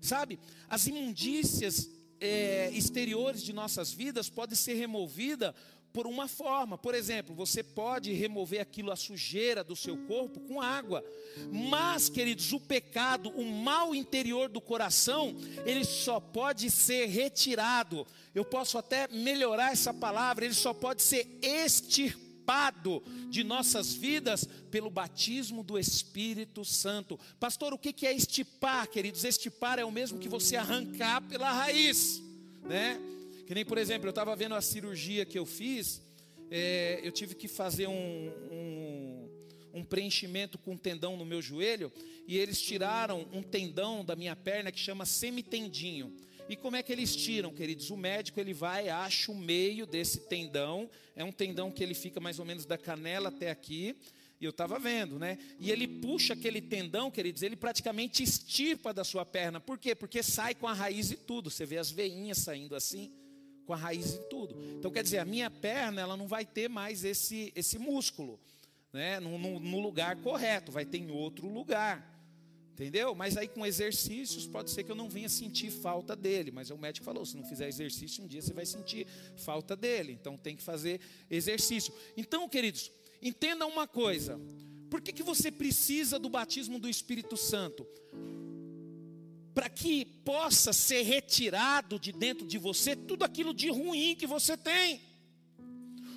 sabe? 0.00 0.38
As 0.68 0.86
imundícias 0.86 1.90
é, 2.22 2.70
exteriores 2.70 3.42
de 3.42 3.52
nossas 3.52 3.92
vidas 3.92 4.30
pode 4.30 4.54
ser 4.54 4.74
removida 4.74 5.52
por 5.92 6.06
uma 6.06 6.26
forma. 6.26 6.78
Por 6.78 6.94
exemplo, 6.94 7.34
você 7.34 7.62
pode 7.62 8.12
remover 8.12 8.60
aquilo, 8.60 8.90
a 8.90 8.96
sujeira 8.96 9.62
do 9.62 9.76
seu 9.76 9.96
corpo, 10.06 10.40
com 10.40 10.60
água. 10.60 11.04
Mas, 11.50 12.08
queridos, 12.08 12.52
o 12.52 12.60
pecado, 12.60 13.30
o 13.30 13.44
mal 13.44 13.94
interior 13.94 14.48
do 14.48 14.60
coração, 14.60 15.36
ele 15.64 15.84
só 15.84 16.18
pode 16.18 16.70
ser 16.70 17.06
retirado. 17.06 18.06
Eu 18.34 18.44
posso 18.44 18.78
até 18.78 19.08
melhorar 19.08 19.72
essa 19.72 19.92
palavra, 19.92 20.44
ele 20.44 20.54
só 20.54 20.72
pode 20.72 21.02
ser 21.02 21.38
extirpado 21.42 23.02
de 23.28 23.44
nossas 23.44 23.92
vidas 23.92 24.48
pelo 24.70 24.90
batismo 24.90 25.62
do 25.62 25.78
Espírito 25.78 26.64
Santo. 26.64 27.18
Pastor, 27.38 27.72
o 27.72 27.78
que 27.78 28.06
é 28.06 28.12
estipar, 28.12 28.88
queridos? 28.88 29.24
Estipar 29.24 29.78
é 29.78 29.84
o 29.84 29.92
mesmo 29.92 30.18
que 30.18 30.28
você 30.28 30.56
arrancar 30.56 31.22
pela 31.22 31.52
raiz, 31.52 32.22
né? 32.62 33.00
Que 33.52 33.54
nem, 33.54 33.66
por 33.66 33.76
exemplo, 33.76 34.06
eu 34.06 34.12
estava 34.12 34.34
vendo 34.34 34.54
a 34.54 34.62
cirurgia 34.62 35.26
que 35.26 35.38
eu 35.38 35.44
fiz, 35.44 36.00
é, 36.50 37.02
eu 37.04 37.12
tive 37.12 37.34
que 37.34 37.46
fazer 37.46 37.86
um, 37.86 38.32
um, 38.50 39.28
um 39.74 39.84
preenchimento 39.84 40.56
com 40.56 40.74
tendão 40.74 41.18
no 41.18 41.26
meu 41.26 41.42
joelho, 41.42 41.92
e 42.26 42.38
eles 42.38 42.62
tiraram 42.62 43.28
um 43.30 43.42
tendão 43.42 44.02
da 44.02 44.16
minha 44.16 44.34
perna 44.34 44.72
que 44.72 44.80
chama 44.80 45.04
semitendinho. 45.04 46.16
E 46.48 46.56
como 46.56 46.76
é 46.76 46.82
que 46.82 46.90
eles 46.90 47.14
tiram, 47.14 47.52
queridos? 47.52 47.90
O 47.90 47.96
médico 47.98 48.40
ele 48.40 48.54
vai, 48.54 48.88
acha 48.88 49.30
o 49.30 49.36
meio 49.36 49.84
desse 49.84 50.20
tendão, 50.20 50.88
é 51.14 51.22
um 51.22 51.30
tendão 51.30 51.70
que 51.70 51.82
ele 51.82 51.92
fica 51.92 52.18
mais 52.20 52.38
ou 52.38 52.46
menos 52.46 52.64
da 52.64 52.78
canela 52.78 53.28
até 53.28 53.50
aqui, 53.50 53.94
e 54.40 54.46
eu 54.46 54.50
estava 54.50 54.78
vendo, 54.78 55.18
né? 55.18 55.36
E 55.60 55.70
ele 55.70 55.86
puxa 55.86 56.32
aquele 56.32 56.62
tendão, 56.62 57.10
queridos, 57.10 57.42
ele 57.42 57.54
praticamente 57.54 58.22
estirpa 58.22 58.94
da 58.94 59.04
sua 59.04 59.26
perna. 59.26 59.60
Por 59.60 59.78
quê? 59.78 59.94
Porque 59.94 60.22
sai 60.22 60.54
com 60.54 60.66
a 60.66 60.72
raiz 60.72 61.10
e 61.10 61.16
tudo. 61.18 61.50
Você 61.50 61.66
vê 61.66 61.76
as 61.76 61.90
veinhas 61.90 62.38
saindo 62.38 62.74
assim 62.74 63.12
com 63.66 63.72
a 63.72 63.76
raiz 63.76 64.14
em 64.14 64.22
tudo. 64.28 64.56
Então 64.78 64.90
quer 64.90 65.02
dizer, 65.02 65.18
a 65.18 65.24
minha 65.24 65.50
perna 65.50 66.00
ela 66.00 66.16
não 66.16 66.26
vai 66.26 66.44
ter 66.44 66.68
mais 66.68 67.04
esse, 67.04 67.52
esse 67.54 67.78
músculo, 67.78 68.38
né? 68.92 69.20
No, 69.20 69.38
no, 69.38 69.60
no 69.60 69.80
lugar 69.80 70.16
correto, 70.16 70.72
vai 70.72 70.84
ter 70.84 70.98
em 70.98 71.10
outro 71.10 71.48
lugar. 71.48 72.10
Entendeu? 72.72 73.14
Mas 73.14 73.36
aí 73.36 73.46
com 73.46 73.66
exercícios 73.66 74.46
pode 74.46 74.70
ser 74.70 74.82
que 74.82 74.90
eu 74.90 74.96
não 74.96 75.08
venha 75.08 75.28
sentir 75.28 75.70
falta 75.70 76.16
dele. 76.16 76.50
Mas 76.50 76.70
o 76.70 76.78
médico 76.78 77.04
falou: 77.04 77.24
se 77.24 77.36
não 77.36 77.44
fizer 77.44 77.68
exercício, 77.68 78.24
um 78.24 78.26
dia 78.26 78.40
você 78.40 78.54
vai 78.54 78.64
sentir 78.64 79.06
falta 79.36 79.76
dele. 79.76 80.12
Então 80.12 80.38
tem 80.38 80.56
que 80.56 80.62
fazer 80.62 81.00
exercício. 81.30 81.92
Então, 82.16 82.48
queridos, 82.48 82.90
entenda 83.20 83.66
uma 83.66 83.86
coisa. 83.86 84.40
Por 84.90 85.00
que, 85.00 85.12
que 85.12 85.22
você 85.22 85.50
precisa 85.50 86.18
do 86.18 86.28
batismo 86.30 86.78
do 86.78 86.88
Espírito 86.88 87.36
Santo? 87.36 87.86
Para 89.54 89.68
que 89.68 90.04
possa 90.04 90.72
ser 90.72 91.02
retirado 91.02 91.98
de 91.98 92.12
dentro 92.12 92.46
de 92.46 92.58
você 92.58 92.96
tudo 92.96 93.24
aquilo 93.24 93.52
de 93.52 93.68
ruim 93.68 94.14
que 94.14 94.26
você 94.26 94.56
tem. 94.56 95.00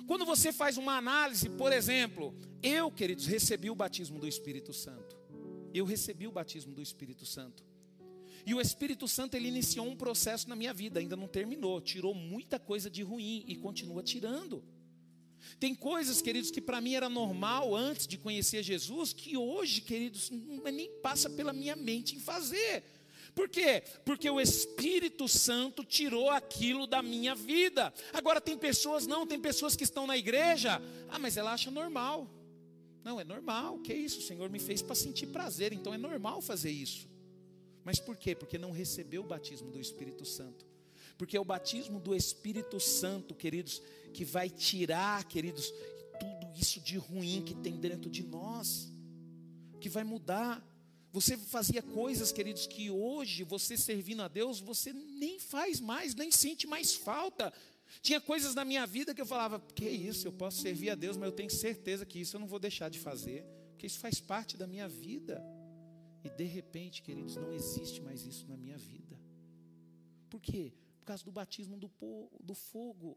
Quando 0.06 0.24
você 0.24 0.52
faz 0.52 0.78
uma 0.78 0.96
análise, 0.96 1.48
por 1.50 1.72
exemplo, 1.72 2.34
eu, 2.62 2.90
queridos, 2.90 3.26
recebi 3.26 3.68
o 3.68 3.74
batismo 3.74 4.18
do 4.18 4.26
Espírito 4.26 4.72
Santo. 4.72 5.16
Eu 5.74 5.84
recebi 5.84 6.26
o 6.26 6.32
batismo 6.32 6.72
do 6.72 6.80
Espírito 6.80 7.26
Santo. 7.26 7.64
E 8.46 8.54
o 8.54 8.60
Espírito 8.60 9.08
Santo 9.08 9.34
ele 9.34 9.48
iniciou 9.48 9.86
um 9.86 9.96
processo 9.96 10.48
na 10.48 10.54
minha 10.54 10.72
vida, 10.72 11.00
ainda 11.00 11.16
não 11.16 11.26
terminou, 11.26 11.80
tirou 11.80 12.14
muita 12.14 12.60
coisa 12.60 12.88
de 12.88 13.02
ruim 13.02 13.44
e 13.48 13.56
continua 13.56 14.02
tirando. 14.02 14.62
Tem 15.58 15.74
coisas, 15.74 16.22
queridos, 16.22 16.50
que 16.50 16.60
para 16.60 16.80
mim 16.80 16.94
era 16.94 17.08
normal 17.08 17.74
antes 17.74 18.06
de 18.06 18.16
conhecer 18.16 18.62
Jesus, 18.62 19.12
que 19.12 19.36
hoje, 19.36 19.80
queridos, 19.80 20.30
nem 20.30 20.90
passa 21.00 21.28
pela 21.28 21.52
minha 21.52 21.74
mente 21.74 22.14
em 22.14 22.20
fazer. 22.20 22.84
Por 23.36 23.50
quê? 23.50 23.82
Porque 24.02 24.30
o 24.30 24.40
Espírito 24.40 25.28
Santo 25.28 25.84
tirou 25.84 26.30
aquilo 26.30 26.86
da 26.86 27.02
minha 27.02 27.34
vida. 27.34 27.92
Agora 28.14 28.40
tem 28.40 28.56
pessoas, 28.56 29.06
não, 29.06 29.26
tem 29.26 29.38
pessoas 29.38 29.76
que 29.76 29.84
estão 29.84 30.06
na 30.06 30.16
igreja, 30.16 30.80
ah, 31.10 31.18
mas 31.18 31.36
ela 31.36 31.52
acha 31.52 31.70
normal. 31.70 32.26
Não, 33.04 33.20
é 33.20 33.24
normal, 33.24 33.78
que 33.80 33.92
é 33.92 33.96
isso? 33.96 34.20
O 34.20 34.22
Senhor 34.22 34.48
me 34.48 34.58
fez 34.58 34.80
para 34.80 34.94
sentir 34.94 35.26
prazer, 35.26 35.74
então 35.74 35.92
é 35.92 35.98
normal 35.98 36.40
fazer 36.40 36.70
isso. 36.70 37.06
Mas 37.84 38.00
por 38.00 38.16
quê? 38.16 38.34
Porque 38.34 38.56
não 38.56 38.72
recebeu 38.72 39.20
o 39.20 39.26
batismo 39.26 39.70
do 39.70 39.78
Espírito 39.78 40.24
Santo. 40.24 40.64
Porque 41.18 41.36
é 41.36 41.40
o 41.40 41.44
batismo 41.44 42.00
do 42.00 42.16
Espírito 42.16 42.80
Santo, 42.80 43.34
queridos, 43.34 43.82
que 44.14 44.24
vai 44.24 44.48
tirar, 44.48 45.24
queridos, 45.24 45.74
tudo 46.18 46.58
isso 46.58 46.80
de 46.80 46.96
ruim 46.96 47.42
que 47.44 47.54
tem 47.54 47.76
dentro 47.76 48.08
de 48.08 48.22
nós, 48.22 48.90
que 49.78 49.90
vai 49.90 50.04
mudar. 50.04 50.66
Você 51.16 51.34
fazia 51.34 51.80
coisas, 51.80 52.30
queridos, 52.30 52.66
que 52.66 52.90
hoje 52.90 53.42
você 53.42 53.74
servindo 53.74 54.20
a 54.20 54.28
Deus, 54.28 54.60
você 54.60 54.92
nem 54.92 55.40
faz 55.40 55.80
mais, 55.80 56.14
nem 56.14 56.30
sente 56.30 56.66
mais 56.66 56.94
falta. 56.94 57.50
Tinha 58.02 58.20
coisas 58.20 58.54
na 58.54 58.66
minha 58.66 58.86
vida 58.86 59.14
que 59.14 59.22
eu 59.22 59.24
falava, 59.24 59.58
que 59.74 59.88
isso, 59.88 60.28
eu 60.28 60.32
posso 60.32 60.60
servir 60.60 60.90
a 60.90 60.94
Deus, 60.94 61.16
mas 61.16 61.30
eu 61.30 61.34
tenho 61.34 61.48
certeza 61.48 62.04
que 62.04 62.20
isso 62.20 62.36
eu 62.36 62.40
não 62.40 62.46
vou 62.46 62.58
deixar 62.58 62.90
de 62.90 62.98
fazer, 62.98 63.46
porque 63.70 63.86
isso 63.86 63.98
faz 63.98 64.20
parte 64.20 64.58
da 64.58 64.66
minha 64.66 64.86
vida. 64.86 65.42
E 66.22 66.28
de 66.28 66.44
repente, 66.44 67.00
queridos, 67.00 67.34
não 67.36 67.50
existe 67.50 68.02
mais 68.02 68.26
isso 68.26 68.46
na 68.46 68.56
minha 68.58 68.76
vida. 68.76 69.18
Por 70.28 70.42
quê? 70.42 70.74
Causa 71.06 71.24
do 71.24 71.30
batismo 71.30 71.76
do, 71.76 71.90
do 72.40 72.52
fogo. 72.52 73.16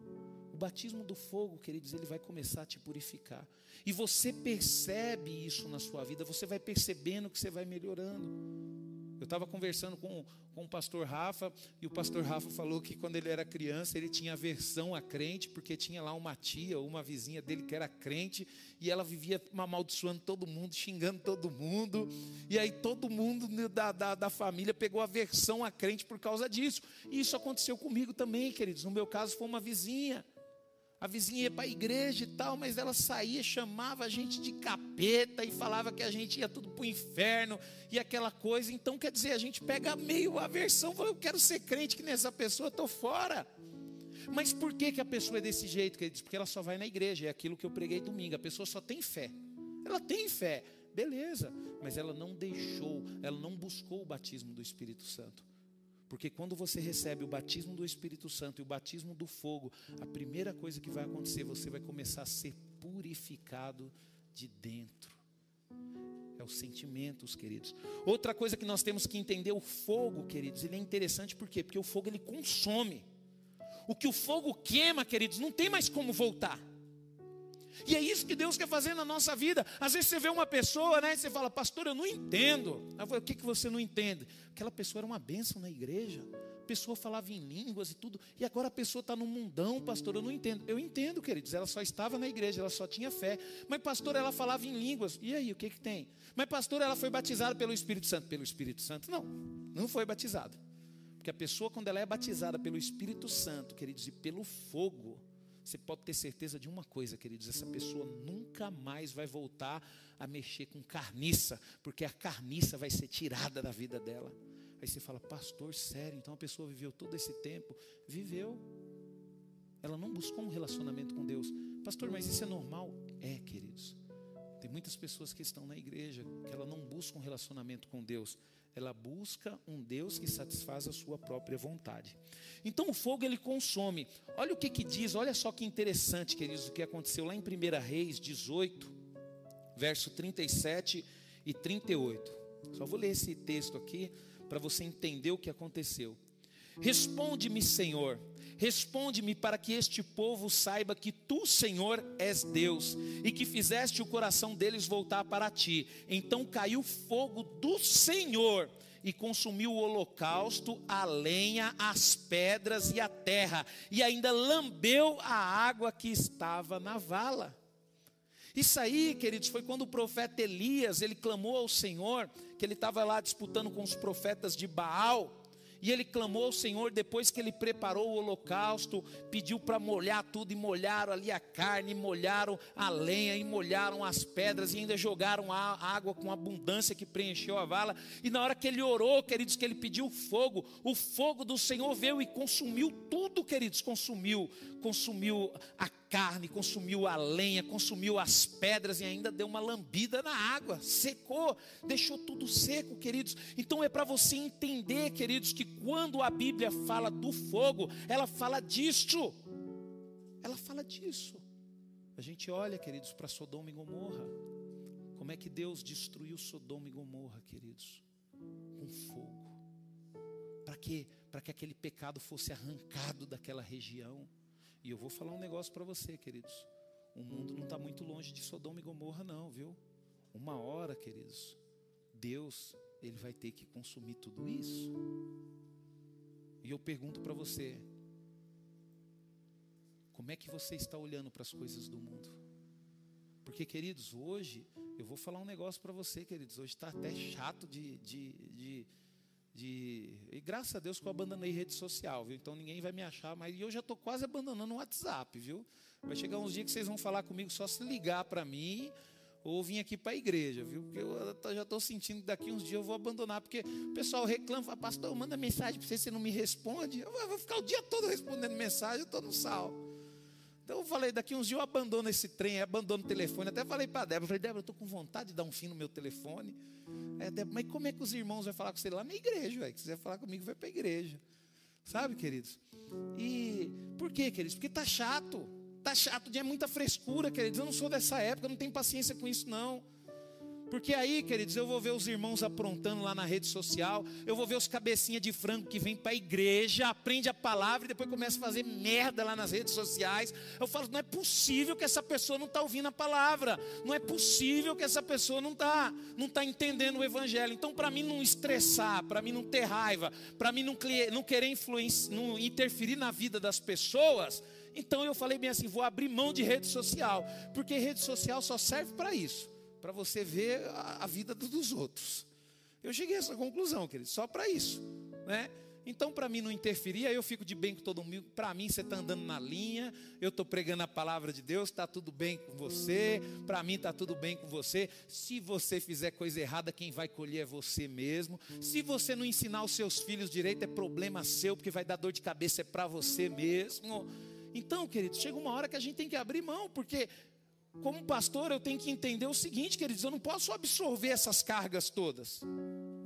O 0.54 0.58
batismo 0.58 1.04
do 1.04 1.16
fogo, 1.16 1.58
queridos, 1.58 1.92
ele 1.92 2.06
vai 2.06 2.20
começar 2.20 2.62
a 2.62 2.66
te 2.66 2.78
purificar. 2.78 3.46
E 3.84 3.92
você 3.92 4.32
percebe 4.32 5.32
isso 5.46 5.68
na 5.68 5.80
sua 5.80 6.04
vida, 6.04 6.24
você 6.24 6.46
vai 6.46 6.60
percebendo 6.60 7.30
que 7.30 7.40
você 7.40 7.50
vai 7.50 7.66
melhorando. 7.66 8.79
Eu 9.20 9.26
estava 9.26 9.46
conversando 9.46 9.98
com, 9.98 10.26
com 10.56 10.64
o 10.64 10.68
pastor 10.68 11.06
Rafa, 11.06 11.52
e 11.82 11.86
o 11.86 11.90
pastor 11.90 12.24
Rafa 12.24 12.50
falou 12.50 12.82
que 12.82 12.96
quando 12.96 13.18
ele 13.18 13.28
era 13.28 13.44
criança, 13.44 13.98
ele 13.98 14.08
tinha 14.08 14.34
aversão 14.34 14.96
a 14.96 15.02
crente, 15.02 15.50
porque 15.50 15.76
tinha 15.76 16.02
lá 16.02 16.14
uma 16.14 16.36
tia 16.36 16.80
ou 16.80 16.88
uma 16.88 17.04
vizinha 17.04 17.42
dele 17.42 17.64
que 17.64 17.76
era 17.76 17.88
crente, 17.88 18.48
e 18.80 18.90
ela 18.90 19.04
vivia 19.04 19.42
amaldiçoando 19.58 20.22
todo 20.22 20.48
mundo, 20.48 20.74
xingando 20.74 21.20
todo 21.20 21.52
mundo, 21.52 22.08
e 22.50 22.58
aí 22.58 22.72
todo 22.72 23.10
mundo 23.10 23.48
da, 23.68 23.92
da, 23.92 24.16
da 24.16 24.30
família 24.30 24.74
pegou 24.74 25.02
aversão 25.02 25.66
a 25.66 25.70
crente 25.70 26.06
por 26.06 26.18
causa 26.18 26.48
disso. 26.48 26.82
E 27.10 27.20
isso 27.20 27.36
aconteceu 27.36 27.78
comigo 27.78 28.14
também, 28.14 28.54
queridos. 28.54 28.86
No 28.86 28.92
meu 28.92 29.06
caso, 29.06 29.38
foi 29.38 29.48
uma 29.48 29.60
vizinha. 29.60 30.24
A 31.02 31.08
vizinha 31.08 31.44
ia 31.44 31.52
para 31.52 31.64
a 31.64 31.68
igreja 31.68 32.26
e 32.26 32.28
tal, 32.28 32.58
mas 32.58 32.78
ela 32.78 32.94
saía, 32.94 33.42
chamava 33.42 34.04
a 34.04 34.10
gente 34.10 34.42
de 34.42 34.52
capeta 34.52 35.46
e 35.46 35.52
falava 35.52 35.94
que 35.94 36.04
a 36.04 36.12
gente 36.12 36.40
ia 36.40 36.50
tudo 36.50 36.70
para 36.70 36.82
o 36.82 36.86
inferno 36.86 37.58
e 37.90 37.98
aquela 37.98 38.30
coisa. 38.30 38.74
Então, 38.74 38.98
quer 38.98 39.12
dizer, 39.12 39.32
a 39.32 39.38
gente 39.38 39.64
pega 39.64 39.96
meio 39.96 40.38
a 40.38 40.48
versão, 40.48 40.94
fala, 40.94 41.10
eu 41.10 41.16
quero 41.16 41.40
ser 41.40 41.62
crente 41.62 41.96
que 41.96 42.04
nessa 42.04 42.32
pessoa, 42.32 42.68
estou 42.68 42.88
fora. 42.88 43.48
Mas 44.28 44.52
por 44.52 44.74
que, 44.74 44.92
que 44.92 45.00
a 45.00 45.06
pessoa 45.06 45.38
é 45.38 45.42
desse 45.42 45.68
jeito? 45.68 45.98
Porque 46.22 46.36
ela 46.36 46.46
só 46.46 46.62
vai 46.62 46.78
na 46.78 46.86
igreja, 46.86 47.28
é 47.28 47.30
aquilo 47.30 47.56
que 47.56 47.66
eu 47.66 47.72
preguei 47.72 48.02
domingo. 48.02 48.36
A 48.36 48.40
pessoa 48.40 48.66
só 48.66 48.82
tem 48.82 49.02
fé. 49.02 49.32
Ela 49.86 50.02
tem 50.02 50.28
fé, 50.28 50.64
beleza, 50.94 51.52
mas 51.82 51.98
ela 51.98 52.14
não 52.14 52.34
deixou, 52.36 53.06
ela 53.24 53.40
não 53.40 53.56
buscou 53.56 54.02
o 54.02 54.06
batismo 54.06 54.54
do 54.54 54.62
Espírito 54.62 55.04
Santo. 55.04 55.44
Porque 56.10 56.30
quando 56.30 56.56
você 56.56 56.80
recebe 56.82 57.24
o 57.24 57.28
batismo 57.28 57.76
do 57.76 57.86
Espírito 57.86 58.28
Santo 58.28 58.60
e 58.60 58.64
o 58.64 58.66
batismo 58.66 59.14
do 59.14 59.28
fogo, 59.28 59.72
a 60.02 60.06
primeira 60.08 60.52
coisa 60.52 60.82
que 60.82 60.90
vai 60.90 61.04
acontecer, 61.04 61.44
você 61.44 61.70
vai 61.70 61.80
começar 61.80 62.24
a 62.24 62.26
ser 62.26 62.56
purificado 62.80 63.92
de 64.34 64.48
dentro. 64.48 65.16
É 66.40 66.44
os 66.44 66.58
sentimentos, 66.58 67.36
queridos. 67.36 67.76
Outra 68.06 68.34
coisa 68.34 68.58
que 68.58 68.66
nós 68.66 68.82
temos 68.82 69.06
que 69.06 69.18
entender, 69.20 69.52
o 69.52 69.60
fogo, 69.60 70.26
queridos, 70.26 70.64
ele 70.64 70.76
é 70.76 70.80
interessante 70.80 71.36
por 71.36 71.48
quê? 71.48 71.64
Porque 71.64 71.78
o 71.78 71.84
fogo 71.84 72.10
ele 72.10 72.20
consome. 72.20 73.04
O 73.88 73.96
que 73.96 74.08
o 74.08 74.12
fogo 74.12 74.54
queima, 74.56 75.06
queridos, 75.06 75.38
não 75.38 75.52
tem 75.52 75.70
mais 75.70 75.90
como 75.90 76.12
voltar. 76.12 76.60
E 77.88 77.96
é 77.96 78.02
isso 78.02 78.26
que 78.26 78.36
Deus 78.36 78.58
quer 78.58 78.68
fazer 78.68 78.94
na 78.94 79.06
nossa 79.06 79.36
vida. 79.36 79.66
Às 79.80 79.94
vezes 79.94 80.10
você 80.10 80.20
vê 80.20 80.30
uma 80.30 80.46
pessoa, 80.46 81.02
né? 81.02 81.14
E 81.14 81.18
você 81.18 81.30
fala, 81.30 81.50
pastor, 81.50 81.88
eu 81.88 81.96
não 81.96 82.06
entendo. 82.06 82.88
O 83.00 83.22
que, 83.22 83.36
que 83.36 83.44
você 83.44 83.70
não 83.70 83.80
entende? 83.80 84.28
Aquela 84.52 84.72
pessoa 84.72 85.02
era 85.02 85.06
uma 85.06 85.20
bênção 85.20 85.62
na 85.62 85.70
igreja. 85.70 86.26
A 86.34 86.66
pessoa 86.70 86.96
falava 86.96 87.32
em 87.34 87.40
línguas 87.40 87.92
e 87.92 87.96
tudo. 87.96 88.20
E 88.40 88.46
agora 88.46 88.68
a 88.68 88.72
pessoa 88.72 89.02
está 89.02 89.16
no 89.16 89.26
mundão, 89.26 89.82
pastor. 89.82 90.16
Eu 90.16 90.22
não 90.22 90.32
entendo. 90.32 90.64
Eu 90.68 90.78
entendo, 90.78 91.22
queridos. 91.22 91.54
Ela 91.54 91.66
só 91.66 91.82
estava 91.82 92.18
na 92.18 92.28
igreja, 92.28 92.62
ela 92.62 92.70
só 92.70 92.86
tinha 92.86 93.10
fé. 93.10 93.38
Mas, 93.68 93.82
pastor, 93.82 94.16
ela 94.16 94.32
falava 94.32 94.66
em 94.66 94.78
línguas. 94.78 95.20
E 95.22 95.36
aí, 95.36 95.52
o 95.52 95.56
que, 95.56 95.70
que 95.70 95.80
tem? 95.80 96.08
Mas, 96.36 96.48
pastor, 96.48 96.82
ela 96.82 96.96
foi 96.96 97.10
batizada 97.10 97.56
pelo 97.56 97.74
Espírito 97.74 98.06
Santo. 98.06 98.28
Pelo 98.28 98.44
Espírito 98.44 98.82
Santo? 98.82 99.10
Não, 99.10 99.24
não 99.74 99.88
foi 99.88 100.06
batizada. 100.06 100.58
Porque 101.18 101.30
a 101.30 101.34
pessoa, 101.34 101.70
quando 101.70 101.88
ela 101.88 102.00
é 102.00 102.06
batizada 102.06 102.58
pelo 102.58 102.78
Espírito 102.78 103.28
Santo, 103.28 103.76
queridos, 103.76 104.08
e 104.08 104.12
pelo 104.12 104.44
fogo, 104.44 105.20
você 105.70 105.78
pode 105.78 106.02
ter 106.02 106.14
certeza 106.14 106.60
de 106.60 106.68
uma 106.68 106.84
coisa, 106.84 107.16
queridos: 107.16 107.48
essa 107.48 107.66
pessoa 107.66 108.06
nunca 108.06 108.72
mais 108.72 109.12
vai 109.12 109.28
voltar 109.28 109.82
a 110.18 110.26
mexer 110.26 110.66
com 110.66 110.82
carniça, 110.82 111.60
porque 111.84 112.04
a 112.04 112.10
carniça 112.10 112.78
vai 112.78 112.90
ser 112.90 113.08
tirada 113.08 113.62
da 113.62 113.72
vida 113.72 114.00
dela. 114.00 114.34
Aí 114.82 114.88
você 114.88 115.00
fala, 115.00 115.20
pastor, 115.20 115.74
sério? 115.76 116.18
Então 116.18 116.34
a 116.34 116.38
pessoa 116.38 116.68
viveu 116.68 116.92
todo 116.92 117.14
esse 117.14 117.34
tempo? 117.42 117.76
Viveu. 118.08 118.58
Ela 119.82 119.98
não 119.98 120.12
buscou 120.12 120.44
um 120.44 120.50
relacionamento 120.50 121.14
com 121.14 121.26
Deus. 121.26 121.52
Pastor, 121.84 122.10
mas 122.10 122.26
isso 122.26 122.44
é 122.44 122.48
normal? 122.48 122.92
É, 123.22 123.40
queridos. 123.40 123.96
Tem 124.60 124.70
muitas 124.70 124.96
pessoas 124.96 125.34
que 125.34 125.42
estão 125.42 125.66
na 125.66 125.78
igreja 125.78 126.24
que 126.46 126.54
ela 126.54 126.66
não 126.66 126.80
busca 126.80 127.18
um 127.18 127.22
relacionamento 127.22 127.88
com 127.88 128.04
Deus. 128.04 128.38
Ela 128.76 128.94
busca 128.94 129.60
um 129.68 129.82
Deus 129.82 130.20
que 130.20 130.30
satisfaz 130.30 130.88
a 130.88 130.92
sua 130.92 131.18
própria 131.18 131.58
vontade. 131.58 132.16
Então 132.64 132.90
o 132.90 132.94
fogo 132.94 133.26
ele 133.26 133.38
consome. 133.38 134.08
Olha 134.38 134.54
o 134.54 134.58
que 134.58 134.70
que 134.70 134.84
diz, 134.84 135.16
olha 135.16 135.34
só 135.34 135.52
que 135.52 135.66
interessante, 135.66 136.36
queridos, 136.36 136.68
o 136.68 136.72
que 136.72 136.84
aconteceu 136.84 137.26
lá 137.26 137.36
em 137.36 137.40
1 137.40 137.44
Reis 137.82 138.20
18, 138.20 138.92
verso 139.76 140.10
37 140.12 141.04
e 141.46 141.54
38. 141.54 142.32
Só 142.74 142.86
vou 142.86 143.00
ler 143.00 143.10
esse 143.10 143.34
texto 143.36 143.78
aqui 143.78 144.12
para 144.48 144.60
você 144.60 144.84
entender 144.84 145.32
o 145.32 145.38
que 145.38 145.50
aconteceu. 145.50 146.16
Responde-me, 146.82 147.62
Senhor, 147.62 148.20
responde-me 148.60 149.34
para 149.34 149.58
que 149.58 149.72
este 149.72 150.04
povo 150.04 150.50
saiba 150.50 150.94
que 150.94 151.14
tu, 151.14 151.46
Senhor, 151.48 152.04
és 152.20 152.44
Deus 152.44 152.98
e 153.24 153.32
que 153.32 153.46
fizeste 153.46 154.02
o 154.02 154.06
coração 154.06 154.54
deles 154.54 154.86
voltar 154.86 155.24
para 155.24 155.50
ti. 155.50 155.88
Então 156.10 156.46
caiu 156.46 156.84
fogo 156.84 157.42
do 157.42 157.80
Senhor 157.80 158.70
e 159.02 159.14
consumiu 159.14 159.72
o 159.72 159.78
holocausto, 159.78 160.78
a 160.90 161.06
lenha, 161.06 161.74
as 161.80 162.16
pedras 162.16 162.92
e 162.92 163.00
a 163.00 163.08
terra, 163.08 163.66
e 163.90 164.04
ainda 164.04 164.30
lambeu 164.30 165.18
a 165.22 165.34
água 165.34 165.90
que 165.90 166.10
estava 166.10 166.82
na 166.82 166.98
vala. 166.98 167.58
Isso 168.54 168.78
aí, 168.78 169.16
queridos, 169.16 169.48
foi 169.48 169.62
quando 169.62 169.84
o 169.84 169.88
profeta 169.88 170.42
Elias, 170.42 171.02
ele 171.02 171.16
clamou 171.16 171.56
ao 171.56 171.70
Senhor, 171.70 172.30
que 172.58 172.66
ele 172.66 172.74
estava 172.74 173.06
lá 173.06 173.22
disputando 173.22 173.72
com 173.72 173.82
os 173.82 173.96
profetas 173.96 174.54
de 174.54 174.68
Baal, 174.68 175.39
e 175.82 175.92
ele 175.92 176.04
clamou 176.04 176.46
ao 176.46 176.52
Senhor 176.52 176.92
depois 176.92 177.30
que 177.30 177.40
ele 177.40 177.52
preparou 177.52 178.10
o 178.10 178.16
holocausto, 178.16 179.04
pediu 179.30 179.60
para 179.60 179.80
molhar 179.80 180.24
tudo, 180.24 180.52
e 180.52 180.56
molharam 180.56 181.14
ali 181.14 181.32
a 181.32 181.40
carne, 181.40 181.94
molharam 181.94 182.58
a 182.76 182.90
lenha, 182.90 183.36
e 183.36 183.44
molharam 183.44 184.04
as 184.04 184.24
pedras, 184.24 184.74
e 184.74 184.80
ainda 184.80 184.98
jogaram 184.98 185.52
a 185.52 185.78
água 185.80 186.14
com 186.14 186.32
abundância 186.32 186.96
que 186.96 187.06
preencheu 187.06 187.58
a 187.58 187.66
vala. 187.66 187.96
E 188.24 188.30
na 188.30 188.42
hora 188.42 188.56
que 188.56 188.68
ele 188.68 188.82
orou, 188.82 189.22
queridos, 189.24 189.56
que 189.56 189.66
ele 189.66 189.76
pediu 189.76 190.10
fogo, 190.10 190.66
o 190.84 190.96
fogo 190.96 191.46
do 191.46 191.58
Senhor 191.58 191.94
veio 191.96 192.22
e 192.22 192.26
consumiu 192.26 192.92
tudo, 193.10 193.44
queridos, 193.44 193.82
consumiu, 193.82 194.50
consumiu 194.82 195.52
a 195.78 195.90
carne, 196.10 196.48
consumiu 196.48 197.06
a 197.06 197.16
lenha, 197.16 197.62
consumiu 197.62 198.18
as 198.18 198.46
pedras 198.46 199.00
e 199.00 199.06
ainda 199.06 199.32
deu 199.32 199.46
uma 199.46 199.60
lambida 199.60 200.22
na 200.24 200.36
água, 200.36 200.80
secou, 200.82 201.56
deixou 201.88 202.18
tudo 202.18 202.48
seco, 202.48 202.96
queridos. 202.96 203.38
Então 203.58 203.84
é 203.84 203.88
para 203.88 204.04
você 204.04 204.36
entender, 204.36 205.12
queridos, 205.12 205.54
que 205.54 205.64
quando 205.64 206.22
a 206.22 206.30
Bíblia 206.30 206.72
fala 206.88 207.12
do 207.12 207.32
fogo, 207.32 207.90
ela 208.08 208.26
fala 208.26 208.60
disso. 208.60 209.34
Ela 210.42 210.58
fala 210.58 210.84
disso. 210.84 211.40
A 212.18 212.22
gente 212.22 212.50
olha, 212.50 212.78
queridos, 212.78 213.14
para 213.14 213.28
Sodoma 213.28 213.70
e 213.70 213.74
Gomorra. 213.74 214.26
Como 215.18 215.32
é 215.32 215.38
que 215.38 215.50
Deus 215.50 215.84
destruiu 215.84 216.38
Sodoma 216.38 216.88
e 216.88 216.92
Gomorra, 216.92 217.42
queridos? 217.46 218.04
Com 218.80 218.88
fogo. 218.88 219.50
Para 220.66 220.76
quê? 220.76 221.08
Para 221.32 221.42
que 221.42 221.52
aquele 221.52 221.74
pecado 221.74 222.20
fosse 222.20 222.52
arrancado 222.52 223.26
daquela 223.26 223.62
região. 223.62 224.28
E 224.84 224.92
eu 224.92 224.98
vou 224.98 225.10
falar 225.10 225.34
um 225.34 225.40
negócio 225.40 225.72
para 225.74 225.84
você, 225.84 226.18
queridos. 226.18 226.54
O 227.16 227.24
mundo 227.24 227.54
não 227.54 227.64
está 227.64 227.78
muito 227.78 228.04
longe 228.04 228.32
de 228.32 228.42
Sodoma 228.42 228.80
e 228.80 228.84
Gomorra, 228.84 229.24
não, 229.24 229.50
viu? 229.50 229.76
Uma 230.34 230.58
hora, 230.58 230.96
queridos, 230.96 231.58
Deus, 232.14 232.76
ele 233.02 233.18
vai 233.18 233.34
ter 233.34 233.52
que 233.52 233.66
consumir 233.66 234.16
tudo 234.16 234.48
isso. 234.48 234.92
E 236.64 236.70
eu 236.72 236.80
pergunto 236.80 237.20
para 237.20 237.34
você: 237.34 237.80
como 240.14 240.32
é 240.32 240.36
que 240.36 240.50
você 240.50 240.76
está 240.76 240.98
olhando 240.98 241.32
para 241.32 241.42
as 241.42 241.52
coisas 241.52 241.88
do 241.90 241.98
mundo? 241.98 242.30
Porque, 243.44 243.66
queridos, 243.66 244.14
hoje, 244.14 244.68
eu 244.98 245.06
vou 245.06 245.18
falar 245.18 245.40
um 245.40 245.46
negócio 245.46 245.82
para 245.82 245.92
você, 245.92 246.24
queridos. 246.24 246.60
Hoje 246.60 246.76
está 246.76 246.90
até 246.90 247.14
chato 247.16 247.68
de, 247.68 247.98
de, 247.98 248.34
de 248.54 248.88
de. 249.54 250.10
E 250.32 250.40
graças 250.40 250.76
a 250.76 250.80
Deus 250.80 251.00
que 251.00 251.06
eu 251.06 251.12
abandonei 251.12 251.52
rede 251.52 251.74
social, 251.74 252.26
viu? 252.26 252.36
Então 252.36 252.56
ninguém 252.56 252.82
vai 252.82 252.92
me 252.92 253.04
achar, 253.04 253.36
mas 253.36 253.60
eu 253.60 253.70
já 253.70 253.80
estou 253.80 253.96
quase 253.96 254.24
abandonando 254.24 254.74
o 254.74 254.78
WhatsApp, 254.78 255.38
viu? 255.40 255.66
Vai 256.02 256.16
chegar 256.16 256.40
uns 256.40 256.54
dias 256.54 256.66
que 256.66 256.72
vocês 256.72 256.88
vão 256.88 256.98
falar 256.98 257.24
comigo 257.24 257.50
só 257.50 257.68
se 257.68 257.84
ligar 257.84 258.24
para 258.26 258.46
mim 258.46 258.92
ou 259.44 259.64
vir 259.64 259.80
aqui 259.80 259.98
para 259.98 260.12
a 260.12 260.16
igreja, 260.16 260.64
viu? 260.64 260.84
Porque 260.84 261.00
eu 261.00 261.56
já 261.56 261.64
estou 261.64 261.80
sentindo 261.80 262.22
que 262.22 262.26
daqui 262.26 262.52
uns 262.52 262.62
dias 262.62 262.74
eu 262.74 262.84
vou 262.84 262.96
abandonar, 262.96 263.42
porque 263.42 263.62
o 263.62 263.94
pessoal 263.94 264.26
reclama, 264.26 264.64
fala, 264.64 264.78
pastor, 264.78 265.14
manda 265.16 265.36
mensagem 265.38 265.80
para 265.80 265.88
você, 265.88 265.98
você 265.98 266.12
não 266.12 266.20
me 266.20 266.30
responde. 266.30 267.00
Eu 267.00 267.28
vou 267.28 267.40
ficar 267.40 267.58
o 267.58 267.62
dia 267.62 267.82
todo 267.84 268.08
respondendo 268.08 268.52
mensagem, 268.54 269.00
eu 269.00 269.06
estou 269.06 269.22
no 269.22 269.32
sal. 269.32 269.89
Então 270.70 270.82
eu 270.82 270.86
falei, 270.86 271.12
daqui 271.12 271.34
uns 271.34 271.48
dias 271.48 271.58
eu 271.58 271.64
abandono 271.64 272.08
esse 272.10 272.28
trem, 272.28 272.62
abandono 272.62 273.04
o 273.04 273.08
telefone. 273.08 273.50
Até 273.50 273.66
falei 273.66 273.88
para 273.88 274.02
a 274.02 274.06
Débora, 274.06 274.28
falei, 274.28 274.40
Débora, 274.40 274.60
eu 274.60 274.62
estou 274.62 274.76
com 274.76 274.86
vontade 274.86 275.30
de 275.30 275.34
dar 275.34 275.44
um 275.44 275.52
fim 275.52 275.68
no 275.68 275.74
meu 275.74 275.90
telefone. 275.90 276.56
É, 277.18 277.32
Débora, 277.32 277.56
mas 277.56 277.72
como 277.72 277.88
é 277.88 277.92
que 277.92 278.04
os 278.04 278.14
irmãos 278.14 278.46
vão 278.46 278.54
falar 278.54 278.72
com 278.72 278.78
você 278.78 278.88
lá 278.92 279.04
na 279.04 279.16
igreja? 279.16 279.66
Se 279.66 279.74
quiser 279.74 279.98
falar 279.98 280.20
comigo, 280.20 280.46
vai 280.46 280.54
para 280.54 280.68
a 280.68 280.70
igreja. 280.70 281.20
Sabe, 281.84 282.16
queridos? 282.16 282.60
E 283.18 283.72
por 283.98 284.12
quê, 284.12 284.30
queridos? 284.30 284.54
Porque 284.54 284.68
está 284.68 284.86
chato. 284.86 285.50
Está 285.80 285.96
chato, 285.96 286.30
é 286.38 286.44
muita 286.44 286.68
frescura, 286.68 287.32
queridos. 287.32 287.58
Eu 287.58 287.66
não 287.66 287.74
sou 287.74 287.90
dessa 287.90 288.20
época, 288.20 288.48
não 288.48 288.56
tenho 288.56 288.72
paciência 288.72 289.16
com 289.16 289.28
isso, 289.28 289.50
não. 289.50 289.84
Porque 290.70 290.94
aí, 290.94 291.24
queridos, 291.24 291.56
eu 291.56 291.66
vou 291.66 291.82
ver 291.82 291.92
os 291.92 292.08
irmãos 292.08 292.44
aprontando 292.44 293.02
lá 293.02 293.16
na 293.16 293.26
rede 293.26 293.48
social, 293.48 294.06
eu 294.26 294.36
vou 294.36 294.46
ver 294.46 294.56
os 294.56 294.68
cabecinha 294.68 295.20
de 295.20 295.34
frango 295.34 295.68
que 295.68 295.80
vem 295.80 295.96
para 295.96 296.12
a 296.12 296.16
igreja, 296.16 296.88
aprende 296.88 297.28
a 297.28 297.34
palavra 297.34 297.86
e 297.86 297.88
depois 297.88 298.10
começa 298.10 298.38
a 298.38 298.42
fazer 298.42 298.64
merda 298.64 299.24
lá 299.24 299.36
nas 299.36 299.52
redes 299.52 299.74
sociais. 299.74 300.34
Eu 300.60 300.68
falo, 300.68 300.88
não 300.92 301.00
é 301.00 301.04
possível 301.04 301.76
que 301.76 301.84
essa 301.84 302.04
pessoa 302.04 302.38
não 302.38 302.46
está 302.46 302.62
ouvindo 302.62 302.88
a 302.88 302.92
palavra, 302.92 303.60
não 303.84 303.94
é 303.94 304.00
possível 304.00 304.76
que 304.76 304.84
essa 304.84 305.02
pessoa 305.02 305.42
não 305.42 305.54
está 305.54 305.94
não 306.16 306.30
tá 306.30 306.46
entendendo 306.46 307.00
o 307.00 307.04
evangelho. 307.04 307.54
Então, 307.54 307.74
para 307.74 307.90
mim 307.90 308.04
não 308.04 308.22
estressar, 308.22 309.04
para 309.04 309.22
mim 309.22 309.32
não 309.32 309.44
ter 309.44 309.64
raiva, 309.64 310.12
para 310.38 310.52
mim 310.52 310.64
não, 310.64 310.78
não 311.12 311.24
querer 311.24 311.48
influenciar, 311.48 312.14
não 312.14 312.38
interferir 312.38 312.96
na 312.96 313.12
vida 313.12 313.40
das 313.40 313.60
pessoas, 313.60 314.44
então 314.76 315.04
eu 315.04 315.16
falei 315.16 315.38
bem 315.38 315.50
assim, 315.50 315.68
vou 315.68 315.82
abrir 315.82 316.10
mão 316.10 316.32
de 316.32 316.44
rede 316.44 316.68
social, 316.68 317.26
porque 317.54 317.78
rede 317.78 318.00
social 318.00 318.42
só 318.42 318.58
serve 318.58 318.94
para 318.94 319.14
isso 319.14 319.59
para 319.82 319.92
você 319.92 320.24
ver 320.24 320.66
a, 320.70 321.04
a, 321.04 321.08
vida 321.08 321.34
dos 321.34 321.72
outros. 321.72 322.26
Eu 322.84 322.94
cheguei 322.94 323.16
a 323.16 323.20
essa 323.20 323.36
conclusão, 323.36 323.88
querido, 323.88 324.10
só 324.10 324.28
para 324.28 324.48
isso, 324.48 324.82
né? 325.26 325.50
Então, 325.86 326.12
para 326.12 326.30
mim 326.30 326.40
não 326.40 326.52
interferir, 326.52 327.08
aí 327.08 327.16
eu 327.16 327.24
fico 327.24 327.44
de 327.44 327.56
bem 327.56 327.74
com 327.74 327.82
todo 327.82 328.04
mundo. 328.04 328.24
Para 328.36 328.54
mim, 328.54 328.70
você 328.70 328.82
está 328.82 328.98
andando 328.98 329.24
na 329.24 329.40
linha, 329.40 329.92
eu 330.22 330.30
estou 330.30 330.46
pregando 330.46 330.84
a 330.84 330.88
palavra 330.88 331.34
de 331.34 331.42
Deus, 331.42 331.70
está 331.70 331.88
tudo 331.88 332.12
bem 332.12 332.38
com 332.38 332.52
você. 332.52 333.20
Para 333.48 333.64
mim, 333.64 333.74
está 333.74 333.92
tudo 333.92 334.14
bem 334.14 334.38
com 334.38 334.46
você. 334.46 334.88
Se 335.08 335.40
você 335.40 335.80
fizer 335.80 336.12
coisa 336.12 336.40
errada, 336.40 336.72
quem 336.72 336.92
vai 336.92 337.08
colher 337.08 337.42
é 337.42 337.46
você 337.46 337.88
mesmo. 337.88 338.40
Se 338.62 338.84
você 338.84 339.16
não 339.16 339.26
ensinar 339.26 339.64
os 339.64 339.72
seus 339.72 340.00
filhos 340.00 340.30
direito, 340.30 340.62
é 340.62 340.68
problema 340.68 341.24
seu, 341.24 341.56
porque 341.56 341.72
vai 341.72 341.84
dar 341.84 341.96
dor 341.96 342.12
de 342.12 342.22
cabeça, 342.22 342.62
é 342.62 342.64
para 342.64 342.86
você 342.86 343.28
mesmo. 343.28 344.08
Então, 344.54 344.88
querido, 344.88 345.16
chega 345.16 345.38
uma 345.38 345.52
hora 345.52 345.68
que 345.68 345.76
a 345.76 345.80
gente 345.80 345.96
tem 345.96 346.10
que 346.10 346.16
abrir 346.16 346.42
mão, 346.42 346.70
porque 346.70 347.08
como 347.82 348.04
pastor, 348.04 348.52
eu 348.52 348.60
tenho 348.60 348.80
que 348.80 348.90
entender 348.90 349.28
o 349.28 349.34
seguinte, 349.34 349.78
queridos, 349.78 350.04
eu 350.04 350.12
não 350.12 350.20
posso 350.20 350.52
absorver 350.52 351.10
essas 351.10 351.42
cargas 351.42 351.90
todas, 351.90 352.42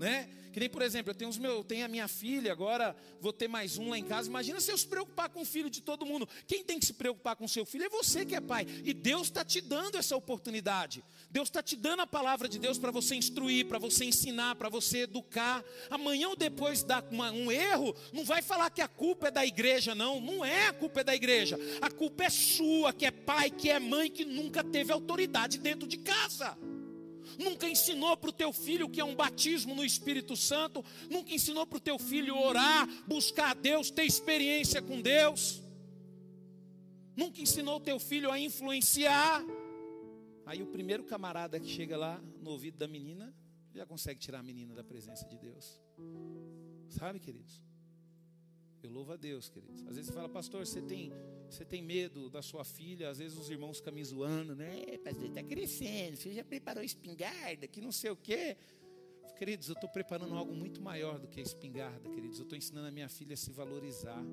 né? 0.03 0.27
Que 0.51 0.59
nem, 0.59 0.69
por 0.69 0.83
exemplo, 0.83 1.09
eu 1.09 1.15
tenho 1.15 1.31
os 1.31 1.37
meus, 1.39 1.55
eu 1.55 1.63
tenho 1.63 1.83
a 1.83 1.87
minha 1.87 2.07
filha, 2.07 2.51
agora 2.51 2.95
vou 3.19 3.33
ter 3.33 3.47
mais 3.47 3.79
um 3.79 3.89
lá 3.89 3.97
em 3.97 4.03
casa. 4.03 4.29
Imagina 4.29 4.61
se 4.61 4.71
eu 4.71 4.77
se 4.77 4.85
preocupar 4.85 5.27
com 5.29 5.41
o 5.41 5.45
filho 5.45 5.67
de 5.67 5.81
todo 5.81 6.05
mundo. 6.05 6.29
Quem 6.45 6.63
tem 6.63 6.77
que 6.77 6.85
se 6.85 6.93
preocupar 6.93 7.35
com 7.35 7.45
o 7.45 7.49
seu 7.49 7.65
filho 7.65 7.85
é 7.85 7.89
você 7.89 8.23
que 8.23 8.35
é 8.35 8.39
pai. 8.39 8.67
E 8.83 8.93
Deus 8.93 9.23
está 9.23 9.43
te 9.43 9.59
dando 9.59 9.97
essa 9.97 10.15
oportunidade. 10.15 11.03
Deus 11.31 11.47
está 11.47 11.63
te 11.63 11.75
dando 11.75 12.01
a 12.01 12.07
palavra 12.07 12.47
de 12.47 12.59
Deus 12.59 12.77
para 12.77 12.91
você 12.91 13.15
instruir, 13.15 13.65
para 13.65 13.79
você 13.79 14.05
ensinar, 14.05 14.53
para 14.53 14.69
você 14.69 14.99
educar. 14.99 15.63
Amanhã 15.89 16.29
ou 16.29 16.35
depois 16.35 16.83
dá 16.83 17.03
um 17.33 17.51
erro, 17.51 17.95
não 18.11 18.23
vai 18.23 18.43
falar 18.43 18.69
que 18.69 18.81
a 18.81 18.87
culpa 18.87 19.29
é 19.29 19.31
da 19.31 19.43
igreja, 19.43 19.95
não. 19.95 20.21
Não 20.21 20.45
é 20.45 20.67
a 20.67 20.73
culpa 20.73 21.01
é 21.01 21.03
da 21.03 21.15
igreja. 21.15 21.57
A 21.81 21.89
culpa 21.89 22.25
é 22.25 22.29
sua, 22.29 22.93
que 22.93 23.07
é 23.07 23.11
pai, 23.11 23.49
que 23.49 23.71
é 23.71 23.79
mãe, 23.79 24.11
que 24.11 24.23
nunca 24.23 24.63
teve 24.63 24.91
autoridade 24.91 25.57
dentro 25.57 25.87
de 25.87 25.97
casa 25.97 26.55
nunca 27.37 27.67
ensinou 27.67 28.15
para 28.17 28.29
o 28.29 28.33
teu 28.33 28.51
filho 28.51 28.89
que 28.89 28.99
é 28.99 29.05
um 29.05 29.15
batismo 29.15 29.75
no 29.75 29.83
Espírito 29.83 30.35
Santo, 30.35 30.83
nunca 31.09 31.33
ensinou 31.33 31.65
para 31.65 31.77
o 31.77 31.81
teu 31.81 31.97
filho 31.99 32.37
orar, 32.37 32.87
buscar 33.07 33.51
a 33.51 33.53
Deus, 33.53 33.89
ter 33.91 34.05
experiência 34.05 34.81
com 34.81 35.01
Deus, 35.01 35.61
nunca 37.15 37.41
ensinou 37.41 37.77
o 37.77 37.81
teu 37.81 37.99
filho 37.99 38.31
a 38.31 38.39
influenciar. 38.39 39.43
Aí 40.45 40.61
o 40.61 40.67
primeiro 40.67 41.03
camarada 41.03 41.59
que 41.59 41.67
chega 41.67 41.97
lá 41.97 42.21
no 42.41 42.51
ouvido 42.51 42.77
da 42.77 42.87
menina, 42.87 43.33
já 43.73 43.85
consegue 43.85 44.19
tirar 44.19 44.39
a 44.39 44.43
menina 44.43 44.75
da 44.75 44.83
presença 44.83 45.25
de 45.25 45.37
Deus. 45.37 45.81
Sabe, 46.89 47.19
queridos? 47.19 47.61
Eu 48.83 48.91
louvo 48.91 49.13
a 49.13 49.15
Deus, 49.15 49.47
queridos. 49.47 49.81
Às 49.87 49.95
vezes 49.95 50.07
você 50.07 50.13
fala, 50.13 50.27
pastor, 50.27 50.67
você 50.67 50.81
tem 50.81 51.11
você 51.49 51.63
tem 51.63 51.81
medo 51.81 52.29
da 52.29 52.41
sua 52.41 52.65
filha, 52.65 53.09
às 53.09 53.19
vezes 53.19 53.37
os 53.37 53.49
irmãos 53.49 53.77
ficam 53.77 53.93
me 53.93 54.03
zoando, 54.03 54.55
né? 54.55 54.83
É, 54.87 54.97
pastor, 54.97 55.25
está 55.25 55.43
crescendo, 55.43 56.17
você 56.17 56.33
já 56.33 56.43
preparou 56.43 56.83
espingarda, 56.83 57.67
que 57.67 57.79
não 57.79 57.91
sei 57.91 58.09
o 58.09 58.15
quê. 58.15 58.57
Queridos, 59.37 59.69
eu 59.69 59.73
estou 59.73 59.89
preparando 59.89 60.33
algo 60.35 60.53
muito 60.53 60.81
maior 60.81 61.19
do 61.19 61.27
que 61.27 61.39
a 61.39 61.43
espingarda, 61.43 62.09
queridos. 62.09 62.39
Eu 62.39 62.43
estou 62.43 62.57
ensinando 62.57 62.87
a 62.87 62.91
minha 62.91 63.07
filha 63.07 63.35
a 63.35 63.37
se 63.37 63.51
valorizar. 63.51 64.23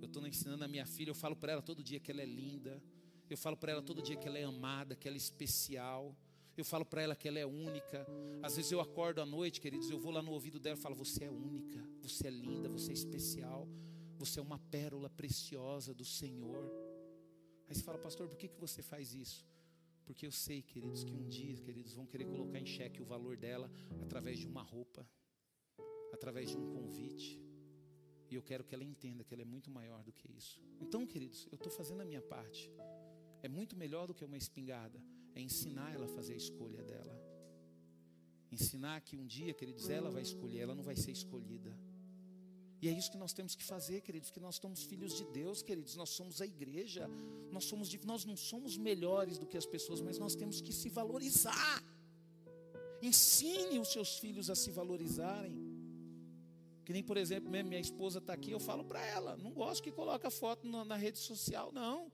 Eu 0.00 0.06
estou 0.06 0.26
ensinando 0.26 0.64
a 0.64 0.68
minha 0.68 0.86
filha, 0.86 1.10
eu 1.10 1.14
falo 1.14 1.36
para 1.36 1.52
ela 1.52 1.62
todo 1.62 1.82
dia 1.82 2.00
que 2.00 2.10
ela 2.10 2.22
é 2.22 2.26
linda. 2.26 2.82
Eu 3.28 3.36
falo 3.36 3.56
para 3.56 3.72
ela 3.72 3.82
todo 3.82 4.00
dia 4.00 4.16
que 4.16 4.26
ela 4.26 4.38
é 4.38 4.44
amada, 4.44 4.96
que 4.96 5.06
ela 5.06 5.16
é 5.16 5.18
especial. 5.18 6.16
Eu 6.58 6.64
falo 6.64 6.84
para 6.84 7.00
ela 7.00 7.14
que 7.14 7.28
ela 7.28 7.38
é 7.38 7.46
única. 7.46 8.04
Às 8.42 8.56
vezes 8.56 8.72
eu 8.72 8.80
acordo 8.80 9.20
à 9.20 9.26
noite, 9.26 9.60
queridos, 9.60 9.88
eu 9.88 9.98
vou 9.98 10.10
lá 10.10 10.20
no 10.20 10.32
ouvido 10.32 10.58
dela 10.58 10.76
e 10.76 10.80
falo: 10.80 10.96
Você 10.96 11.24
é 11.24 11.30
única, 11.30 11.80
você 12.02 12.26
é 12.26 12.30
linda, 12.30 12.68
você 12.68 12.90
é 12.90 12.94
especial, 12.94 13.68
você 14.16 14.40
é 14.40 14.42
uma 14.42 14.58
pérola 14.58 15.08
preciosa 15.08 15.94
do 15.94 16.04
Senhor. 16.04 16.68
Aí 17.68 17.74
você 17.74 17.82
fala, 17.82 17.98
pastor, 17.98 18.26
por 18.28 18.36
que, 18.36 18.48
que 18.48 18.58
você 18.58 18.82
faz 18.82 19.14
isso? 19.14 19.46
Porque 20.04 20.26
eu 20.26 20.32
sei, 20.32 20.62
queridos, 20.62 21.04
que 21.04 21.14
um 21.14 21.28
dia, 21.28 21.56
queridos, 21.58 21.92
vão 21.92 22.06
querer 22.06 22.24
colocar 22.24 22.58
em 22.58 22.66
xeque 22.66 23.00
o 23.00 23.04
valor 23.04 23.36
dela 23.36 23.70
através 24.00 24.38
de 24.38 24.46
uma 24.46 24.62
roupa, 24.62 25.06
através 26.12 26.50
de 26.50 26.56
um 26.56 26.66
convite. 26.72 27.40
E 28.30 28.34
eu 28.34 28.42
quero 28.42 28.64
que 28.64 28.74
ela 28.74 28.82
entenda 28.82 29.22
que 29.22 29.34
ela 29.34 29.42
é 29.42 29.44
muito 29.44 29.70
maior 29.70 30.02
do 30.02 30.12
que 30.12 30.32
isso. 30.32 30.60
Então, 30.80 31.06
queridos, 31.06 31.46
eu 31.52 31.56
estou 31.56 31.70
fazendo 31.70 32.00
a 32.00 32.04
minha 32.04 32.22
parte. 32.22 32.72
É 33.42 33.48
muito 33.48 33.76
melhor 33.76 34.06
do 34.06 34.14
que 34.14 34.24
uma 34.24 34.36
espingarda. 34.36 34.98
É 35.34 35.40
ensinar 35.40 35.94
ela 35.94 36.06
a 36.06 36.08
fazer 36.08 36.34
a 36.34 36.36
escolha 36.36 36.82
dela. 36.82 37.16
Ensinar 38.50 39.00
que 39.00 39.16
um 39.16 39.26
dia, 39.26 39.52
queridos, 39.52 39.88
ela 39.88 40.10
vai 40.10 40.22
escolher, 40.22 40.60
ela 40.60 40.74
não 40.74 40.82
vai 40.82 40.96
ser 40.96 41.12
escolhida. 41.12 41.76
E 42.80 42.88
é 42.88 42.92
isso 42.92 43.10
que 43.10 43.16
nós 43.18 43.32
temos 43.32 43.54
que 43.56 43.64
fazer, 43.64 44.00
queridos, 44.02 44.30
que 44.30 44.38
nós 44.38 44.56
somos 44.56 44.84
filhos 44.84 45.12
de 45.16 45.24
Deus, 45.24 45.62
queridos, 45.62 45.96
nós 45.96 46.10
somos 46.10 46.40
a 46.40 46.46
igreja, 46.46 47.08
nós, 47.50 47.64
somos, 47.64 47.92
nós 48.04 48.24
não 48.24 48.36
somos 48.36 48.76
melhores 48.76 49.36
do 49.36 49.46
que 49.46 49.56
as 49.56 49.66
pessoas, 49.66 50.00
mas 50.00 50.16
nós 50.18 50.36
temos 50.36 50.60
que 50.60 50.72
se 50.72 50.88
valorizar. 50.88 51.82
Ensine 53.02 53.78
os 53.80 53.88
seus 53.88 54.18
filhos 54.18 54.48
a 54.48 54.54
se 54.54 54.70
valorizarem. 54.70 55.56
Que 56.84 56.92
nem, 56.92 57.02
por 57.02 57.16
exemplo, 57.16 57.50
minha 57.50 57.80
esposa 57.80 58.18
está 58.18 58.32
aqui, 58.32 58.50
eu 58.50 58.60
falo 58.60 58.84
para 58.84 59.04
ela, 59.04 59.36
não 59.36 59.52
gosto 59.52 59.82
que 59.82 59.92
coloque 59.92 60.30
foto 60.30 60.66
na, 60.66 60.96
rede 60.96 61.18
social, 61.18 61.70
não. 61.72 62.10